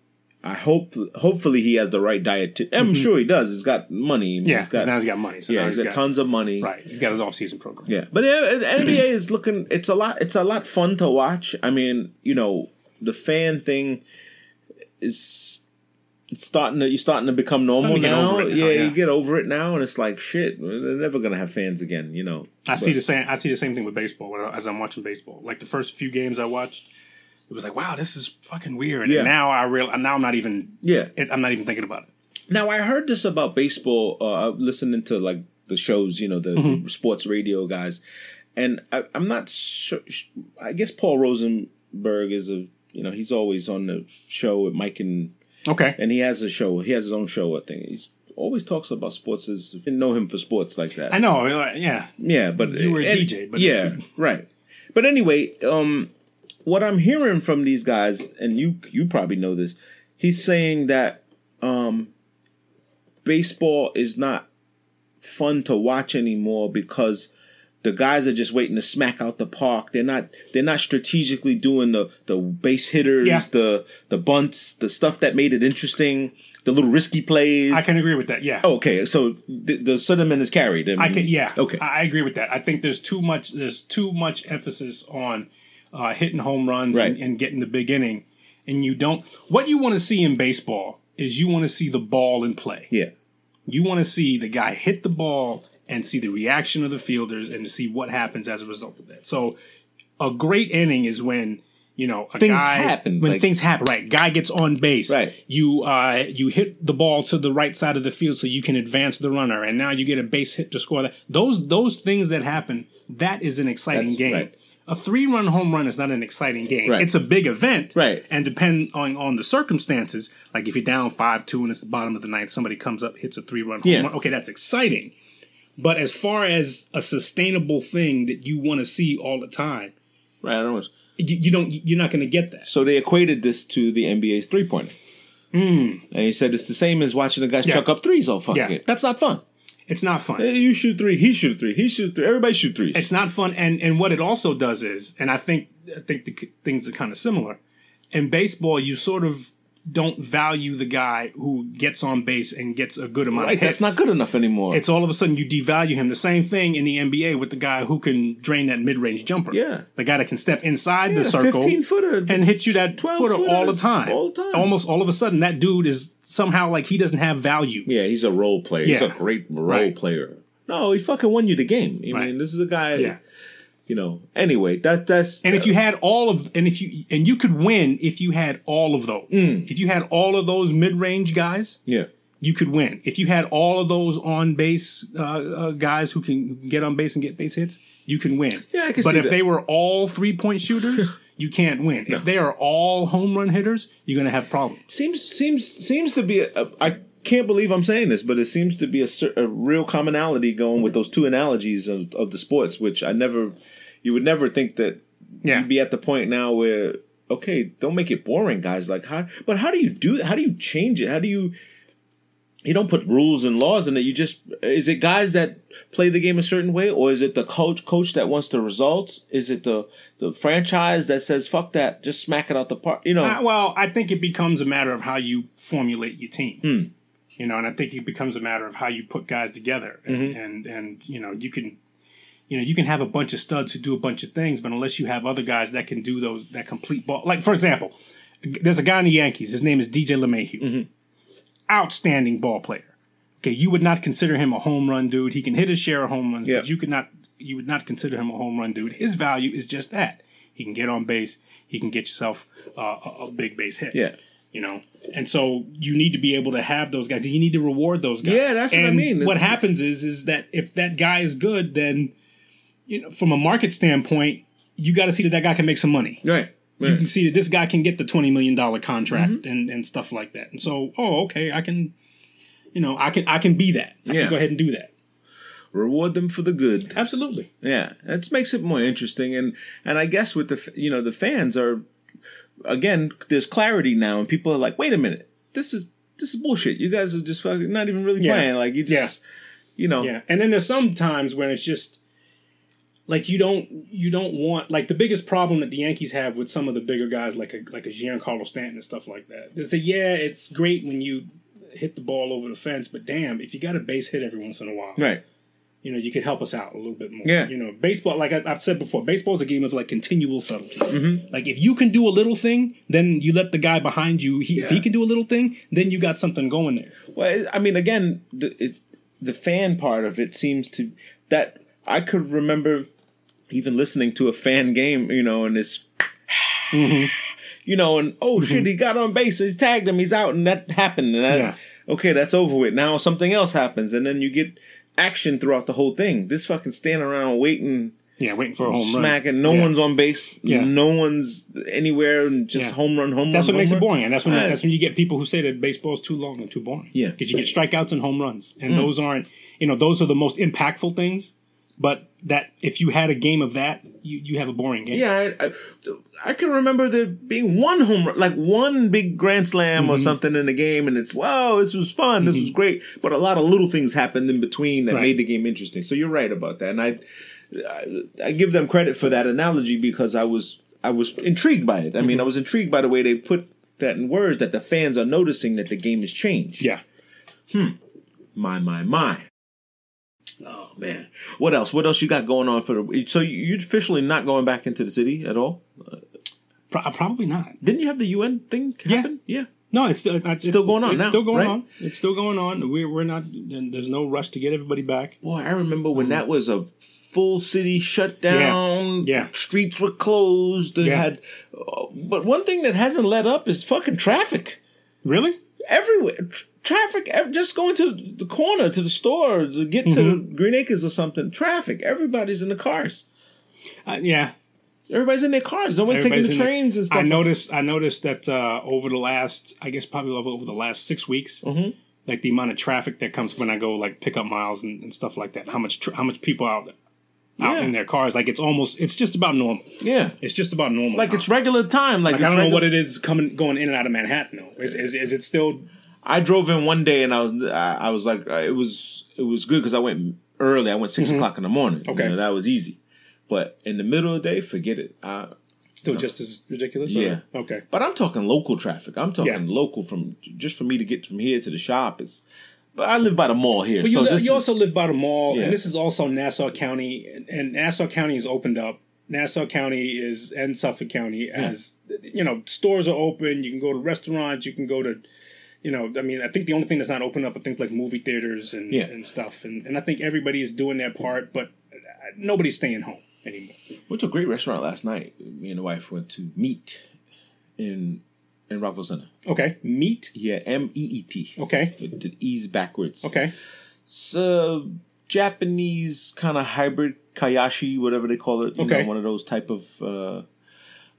[0.47, 2.55] I hope, hopefully, he has the right diet.
[2.57, 3.51] To, I'm sure he does.
[3.51, 4.38] He's got money.
[4.38, 4.49] Mm-hmm.
[4.49, 5.40] Yeah, got now he's got money.
[5.40, 6.62] So yeah, now he's got tons of money.
[6.62, 7.86] Right, he's got his off season program.
[7.90, 9.66] Yeah, but the NBA is looking.
[9.70, 10.22] It's a lot.
[10.22, 11.57] It's a lot fun to watch.
[11.62, 12.70] I mean, you know,
[13.01, 14.03] the fan thing
[15.01, 15.61] is.
[16.28, 18.38] It's starting to you're starting to become normal Starting to get now.
[18.38, 18.82] now, yeah, yeah.
[18.82, 20.61] you get over it now, and it's like shit.
[20.61, 22.14] They're never gonna have fans again.
[22.14, 22.47] You know.
[22.66, 23.26] I see the same.
[23.28, 25.40] I see the same thing with baseball as I'm watching baseball.
[25.44, 26.88] Like the first few games I watched,
[27.49, 29.09] it was like, wow, this is fucking weird.
[29.11, 29.20] Yeah.
[29.20, 29.97] And now I real.
[29.99, 30.76] Now I'm not even.
[30.80, 31.09] Yeah.
[31.16, 32.09] It, I'm not even thinking about it.
[32.51, 34.16] Now I heard this about baseball.
[34.20, 36.86] Uh, listening to like the shows, you know, the Mm-hmm.
[36.88, 38.01] sports radio guys,
[38.57, 40.01] and I, I'm not sure.
[40.62, 45.01] I guess Paul Rosenberg is a you know he's always on the show with Mike
[45.01, 45.34] and
[45.68, 45.94] Okay.
[45.99, 46.78] and he has a show.
[46.80, 47.57] He has his own show.
[47.57, 49.49] I think he's always talks about sports.
[49.49, 51.12] As didn't know him for sports like that.
[51.12, 51.47] I know.
[51.47, 52.07] uh, Yeah.
[52.18, 54.49] Yeah, but You were a and- DJ, but- yeah, right.
[54.94, 56.11] But anyway, um,
[56.66, 59.76] what I'm hearing from these guys, and you you probably know this,
[60.16, 61.22] he's saying that
[61.62, 62.08] um,
[63.22, 64.48] baseball is not
[65.20, 67.32] fun to watch anymore because
[67.84, 69.92] the guys are just waiting to smack out the park.
[69.92, 73.40] They're not they're not strategically doing the the base hitters, Yeah.
[73.52, 76.32] the the bunts, the stuff that made it interesting,
[76.64, 77.72] the little risky plays.
[77.72, 78.42] I can agree with that.
[78.42, 78.60] Yeah.
[78.64, 80.88] Oh, okay, so the, the sentiment is carried.
[80.98, 81.28] I can.
[81.28, 81.52] Yeah.
[81.56, 81.78] Okay.
[81.78, 82.52] I I agree with that.
[82.52, 83.52] I think there's too much.
[83.52, 85.48] There's too much emphasis on
[85.97, 87.22] uh, hitting home runs and, Right.
[87.24, 88.24] and getting the big inning,
[88.66, 89.24] and you don't.
[89.49, 92.55] What you want to see in baseball is you want to see the ball in
[92.55, 92.88] play.
[92.90, 93.11] yeah.
[93.68, 96.99] You want to see the guy hit the ball and see the reaction of the
[97.01, 99.26] fielders and to see what happens as a result of that.
[99.26, 99.57] So,
[100.20, 101.62] a great inning is when
[101.97, 103.86] you know a Things guy happen, when like- things happen.
[103.88, 105.11] Right, guy gets on base.
[105.11, 105.32] Right.
[105.49, 108.62] You uh you hit the ball to the right side of the field so you
[108.62, 111.14] can advance the runner, and now you get a base hit to score that.
[111.28, 114.32] Those those things that happen that is an exciting game.
[114.34, 114.55] right.
[114.89, 116.91] A three run home run is not an exciting game.
[116.91, 117.01] Right.
[117.03, 117.95] It's a big event.
[117.97, 118.24] Right.
[118.30, 121.87] And depend on, on the circumstances, like if you're down five two and it's the
[121.87, 124.03] bottom of the ninth, somebody comes up, hits a three run home Yeah.
[124.03, 124.14] run.
[124.14, 125.12] Okay, that's exciting.
[125.76, 129.93] But as far as a sustainable thing that you want to see all the time,
[130.43, 130.59] Right.
[130.59, 130.87] I don't
[131.18, 132.68] you, you don't you're not going to get that.
[132.68, 134.93] So they equated this to the NBA's three pointer.
[135.53, 137.68] And he said it's the same as watching a guy Hmm.
[137.70, 137.74] Yeah.
[137.76, 138.68] chuck up threes all fucking Yeah.
[138.68, 138.80] game.
[138.87, 139.41] That's not fun.
[139.89, 140.41] It's not fun.
[140.41, 142.26] Hey, you shoot three, he shoot three, he shoot three.
[142.26, 142.97] Everybody shoot threes.
[142.97, 146.24] It's not fun, and and what it also does is, and I think I think
[146.24, 147.59] the things are kind of similar.
[148.11, 149.53] In baseball, you sort of
[149.91, 153.55] don't value the guy who gets on base and gets a good amount right.
[153.55, 153.78] of hits.
[153.78, 154.74] That's not good enough anymore.
[154.74, 156.09] It's all of a sudden you devalue him.
[156.09, 159.24] The same thing in the NBA with the guy who can drain that mid range
[159.24, 159.53] jumper.
[159.55, 159.82] Yeah.
[159.95, 162.16] the guy that can step inside Yeah, the circle, 15 footer.
[162.28, 164.11] and hit you that 12 footer footer all the time.
[164.11, 164.55] all the time.
[164.61, 167.84] Almost all of a sudden, that dude is somehow like he doesn't have value.
[167.87, 168.87] yeah, he's a role player.
[168.87, 169.95] He's a great role Right.
[169.95, 170.37] player.
[170.68, 172.03] No, he fucking won you the game.
[172.05, 172.26] I Right.
[172.26, 172.97] mean, this is a guy.
[172.97, 173.16] Yeah.
[173.87, 174.22] You know.
[174.34, 177.55] Anyway, that that's And if you had all of, and if you, and you could
[177.55, 179.28] win if you had all of those.
[179.30, 179.70] Mm.
[179.70, 182.05] If you had all of those mid-range guys, yeah.
[182.41, 183.01] you could win.
[183.05, 187.14] If you had all of those on-base uh, uh, guys who can, get on base
[187.14, 188.64] and get base hits, you can win.
[188.72, 189.30] Yeah, I can But if that.
[189.30, 192.07] they were all three-point shooters, you can't win.
[192.09, 194.82] If they are all home run hitters, you're going to have problems.
[194.89, 196.45] seems seems seems to be
[196.80, 200.53] I can't believe I'm saying this, but it seems to be a, a real commonality
[200.53, 203.53] going with those two analogies of, of the sports, which I never,
[204.07, 204.92] you would never think that
[205.42, 205.59] Yeah.
[205.59, 206.94] you'd be at the point now where
[207.28, 208.88] okay, don't make it boring, guys.
[208.88, 210.22] Like how, but how do you do?
[210.22, 211.09] How do you change it?
[211.09, 211.52] How do you?
[212.64, 214.00] You don't put rules and laws in it.
[214.00, 215.59] You just is it guys that
[215.92, 218.61] play the game a certain way, or is it the coach coach that wants the
[218.61, 219.24] results?
[219.30, 219.86] Is it the
[220.18, 223.02] the franchise that says fuck that, just smack it out the park?
[223.04, 226.30] You know, Uh, well, I think it becomes a matter of how you formulate your
[226.30, 226.59] team.
[226.62, 226.82] Hmm.
[227.40, 230.00] You know, and I think it becomes a matter of how you put guys together.
[230.07, 230.40] And, Mm-hmm.
[230.40, 231.76] and and you know, you can
[232.49, 234.61] you know, you can have a bunch of studs who do a bunch of things,
[234.61, 237.53] but unless you have other guys that can do those that complete ball like for
[237.53, 237.92] example,
[238.42, 240.62] there's a guy in the Yankees, his name is DJ LeMahieu.
[240.62, 240.82] Mm-hmm.
[241.70, 242.84] Outstanding ball player.
[243.38, 245.34] Okay, you would not consider him a home run dude.
[245.34, 246.59] He can hit his share of home runs, Yeah.
[246.59, 248.92] but you could not you would not consider him a home run dude.
[248.94, 250.22] His value is just that.
[250.55, 251.36] He can get on base.
[251.66, 252.47] He can get yourself
[252.78, 253.94] uh, a, a big base hit.
[253.94, 254.14] yeah.
[254.53, 254.80] You know,
[255.12, 257.26] and so you need to be able to have those guys.
[257.26, 258.32] You need to reward those guys.
[258.32, 259.22] Yeah, that's what I mean.
[259.26, 262.12] What This- happens is, is that if that guy is good, then
[262.87, 264.45] you know, from a market standpoint,
[264.76, 266.20] you got to see that that guy can make some money.
[266.24, 266.53] Right.
[266.78, 269.49] You can see that this guy can get the twenty million dollar contract Mm-hmm.
[269.51, 270.51] and and stuff like that.
[270.51, 271.95] And so, oh, okay, I can,
[272.72, 273.97] you know, I can I can be that.
[274.07, 274.20] I Yeah.
[274.22, 274.93] can go ahead and do that.
[275.72, 276.93] Reward them for the good.
[276.95, 277.51] Absolutely.
[277.62, 279.55] Yeah, it makes it more interesting, and
[279.87, 281.82] and I guess with the you know the fans are
[282.64, 286.41] again there's clarity now, and people are like, wait a minute, this is this is
[286.41, 286.78] bullshit.
[286.78, 288.32] You guys are just fucking not even really Yeah.
[288.34, 288.55] playing.
[288.57, 289.20] Like you just
[289.76, 292.01] you know Yeah, and then there's some times when it's just
[293.09, 296.50] like you don't you don't want like the biggest problem that the Yankees have with
[296.50, 299.54] some of the bigger guys like a like a Giancarlo Stanton and stuff like that.
[299.54, 301.28] They say, yeah, it's great when you
[301.70, 304.38] hit the ball over the fence, but damn, if you got a base hit every
[304.38, 305.22] once in a while, right.
[305.82, 307.26] you know, you could help us out a little bit more.
[307.26, 307.46] Yeah.
[307.46, 310.40] You know, baseball, like I, I've said before, baseball is a game of like continual
[310.40, 310.78] subtleties.
[310.78, 311.32] Mm-hmm.
[311.32, 314.40] Like if you can do a little thing, then you let the guy behind you.
[314.40, 316.92] He, If he can do a little thing, then you got something going there.
[317.09, 318.74] Well, I mean, again, the
[319.20, 320.92] the fan part of it seems to
[321.28, 322.86] that I could remember
[323.51, 325.84] even listening to a fan game, you know, and this.
[326.72, 330.47] You know, and oh shit, he got on base, he's tagged him, he's out, and
[330.47, 331.55] that happened, and that, Yeah.
[331.88, 332.74] okay, that's over with.
[332.74, 334.53] Now something else happens, and then you get
[334.97, 336.28] action throughout the whole thing.
[336.28, 339.03] This fucking standing around waiting, Yeah, waiting for a home run.
[339.03, 339.61] smacking, no Yeah.
[339.62, 340.64] one's on base, Yeah.
[340.64, 342.72] no one's anywhere, and just Yeah.
[342.74, 343.32] home run, home That's run.
[343.32, 345.18] That's what makes home it boring, and that's when Ah, that's when you get people
[345.18, 346.90] who say that baseball's too long and too boring.
[346.92, 347.09] Yeah.
[347.11, 349.28] because you get strikeouts and home runs, and those aren't
[349.59, 351.34] you know those are the most impactful things.
[351.78, 354.98] But that if you had a game of that, you, you have a boring game.
[354.98, 355.52] Yeah, I, I,
[356.26, 359.92] I can remember there being one home run, like one big grand slam Mm-hmm.
[359.92, 362.82] or something in the game, and it's wow, this was fun, this was great.
[363.02, 365.02] But a lot of little things happened in between that Right.
[365.02, 365.82] made the game interesting.
[365.82, 366.98] So you're right about that, and I,
[367.68, 371.78] I, I give them credit for that analogy because I was I was intrigued by
[371.80, 371.94] it.
[371.94, 372.06] I Mm-hmm.
[372.06, 373.48] mean, I was intrigued by the way they put
[373.78, 376.64] that in words that the fans are noticing that the game has changed.
[376.64, 376.80] yeah.
[377.52, 377.68] Hmm.
[378.34, 379.24] My my my.
[380.44, 381.08] Oh man,
[381.38, 381.72] what else?
[381.72, 383.04] What else you got going on for the?
[383.06, 385.62] So you- you're officially not going back into the city at all?
[386.70, 387.52] Pro- uh, probably not.
[387.64, 388.96] Didn't you have the UN thing Yeah.
[388.96, 389.20] happen?
[389.26, 389.44] Yeah.
[389.72, 391.48] No, it's still it's, Still going on It's now, still going right?
[391.48, 391.64] on.
[391.80, 392.70] It's still going on.
[392.70, 393.24] We're we're not.
[393.32, 395.18] There's no rush to get everybody back.
[395.22, 396.66] Boy, I remember when that was a
[397.12, 399.02] full city shut down.
[399.04, 399.08] Mm.
[399.08, 399.28] Yeah.
[399.32, 400.76] Streets were closed.
[400.76, 400.96] They Yeah.
[401.02, 401.20] had,
[401.56, 404.60] uh, but one thing that hasn't let up is fucking traffic
[405.04, 405.38] Really?
[405.68, 406.22] Everywhere.
[406.30, 410.34] Tr- traffic, ev- just going to the corner to the store to get to Mm-hmm.
[410.36, 411.30] Green Acres or something.
[411.30, 411.82] Traffic.
[411.82, 413.06] Everybody's in the cars.
[413.86, 414.32] Uh, yeah.
[414.90, 415.76] Everybody's in their cars.
[415.78, 416.98] Nobody's taking Everybody's the in trains and stuff.
[416.98, 417.52] I noticed.
[417.52, 421.40] I noticed that uh, over the last, I guess probably over the last six weeks,
[421.42, 421.76] Mm-hmm.
[422.06, 424.82] like the amount of traffic that comes when I go like pick up miles and,
[424.84, 425.49] and stuff like that.
[425.49, 426.72] How much tr- how much people out
[427.41, 427.64] out Yeah.
[427.64, 428.14] in their cars?
[428.14, 429.63] Like it's almost it's just about normal.
[429.80, 430.11] Yeah.
[430.21, 430.96] It's just about normal.
[430.99, 431.17] Like now.
[431.18, 432.03] it's regular time.
[432.03, 434.38] Like, Like, I don't know what it is coming going in and out of Manhattan.
[434.38, 434.63] though.
[434.63, 435.61] Is is, is it still?
[436.03, 439.22] I drove in one day and I was I was like uh, it was it
[439.22, 440.71] was good because I went early.
[440.71, 441.80] I went 6 o'clock in the morning.
[441.80, 442.00] You Mm-hmm.
[442.00, 442.08] Okay.
[442.11, 442.79] know, that was easy.
[443.29, 444.95] But in the middle of the day, forget it.
[445.03, 445.29] I,
[445.75, 446.95] Still just as ridiculous?
[446.96, 447.18] or- Yeah.
[447.34, 447.63] Okay.
[447.71, 448.96] but I'm talking local traffic.
[448.96, 449.41] I'm talking Yeah.
[449.45, 452.25] local from just for me to get from here to the shop is.
[452.76, 454.72] But I live by the mall here, But so you, li- you is, also live
[454.74, 455.44] by the mall, Yeah.
[455.44, 458.80] and this is also Nassau County, and, and Nassau County is opened up.
[459.08, 463.44] Nassau County is and Suffolk County as you know stores are open.
[463.44, 464.44] You can go to restaurants.
[464.46, 465.00] You can go to,
[465.62, 467.61] you know, I mean, I think the only thing that's not open up are things
[467.61, 468.84] like movie theaters and Yeah.
[468.86, 469.44] and stuff.
[469.44, 471.76] And and I think everybody is doing their part, but uh,
[472.16, 473.54] nobody's staying home anymore.
[473.88, 475.14] went to a great restaurant last night.
[475.20, 476.82] Me and the wife went to Meat
[477.57, 478.03] in
[478.50, 479.08] in Rockville Centre.
[479.26, 480.10] Okay, meat.
[480.14, 481.34] Yeah, M E E T.
[481.38, 483.04] Okay, the E's backwards.
[483.04, 483.32] okay,
[483.84, 484.70] So
[485.08, 488.56] Japanese kind of hybrid kayashi, whatever they call it.
[488.58, 488.82] You Okay.
[488.82, 489.64] know, one of those type of.
[489.80, 490.22] Uh,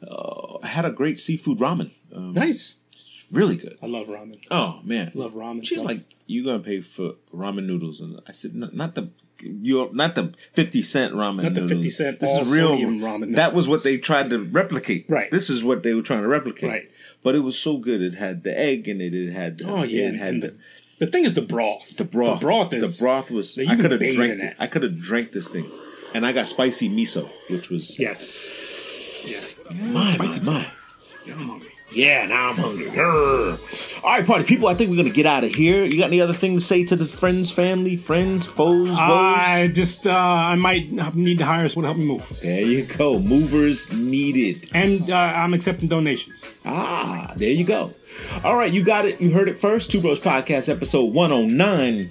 [0.05, 1.91] uh, I had a great seafood ramen.
[2.13, 2.75] Um, nice.
[3.31, 3.77] really good.
[3.81, 4.39] I love ramen.
[4.51, 5.65] Oh man, Love ramen.
[5.65, 9.09] She's like, "You're gonna pay for ramen noodles?" And I said, "Not, the."
[9.39, 11.43] You're not the fifty cent ramen.
[11.43, 11.43] Noodles.
[11.43, 11.71] Not the noodles.
[11.83, 12.71] 50 cent This all is real.
[12.77, 15.05] ramen That was what they tried to replicate.
[15.09, 15.29] Right.
[15.29, 16.69] This is what they were trying to replicate.
[16.69, 16.91] Right.
[17.27, 18.01] But it was so good.
[18.01, 19.13] It had the egg in it.
[19.13, 19.57] It had.
[19.57, 20.55] The, Oh yeah, It had the, the,
[20.99, 21.97] the thing is the broth.
[21.97, 22.39] the broth.
[22.39, 23.53] The broth is the broth was.
[23.55, 24.37] that you I could have drank it.
[24.39, 24.55] that.
[24.57, 25.65] I could have drank this thing,
[26.15, 28.45] and I got spicy miso, which was Yes.
[29.27, 29.41] Yeah.
[29.91, 30.67] my, spicy my, my.
[31.33, 31.73] I'm hungry.
[31.89, 32.87] Yeah, now I'm hungry.
[32.87, 34.03] Grr.
[34.03, 34.67] All right, party people.
[34.67, 35.85] I think we're gonna get out of here.
[35.85, 38.97] You got any other thing to say to the friends, family, friends, foes, woes?
[38.99, 42.83] I just uh, I might need to hire someone to help me move, There you
[42.83, 43.19] go.
[43.19, 44.69] Movers needed.
[44.73, 46.59] and uh, I'm accepting donations.
[46.65, 47.91] Ah, there you go.
[48.43, 49.21] All right, you got it.
[49.21, 49.89] You heard it first.
[49.89, 52.09] Two Bros Podcast, episode 109.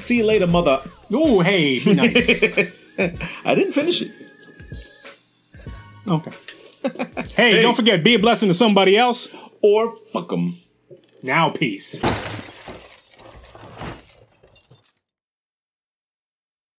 [0.00, 0.82] See you later, mother.
[1.12, 2.42] Oh hey, be nice.
[3.44, 4.10] I didn't finish it.
[6.08, 6.30] okay.
[7.34, 9.28] Hey, don't forget, be a blessing to somebody else.
[9.62, 10.60] Or fuck them.
[11.22, 12.00] Now, peace.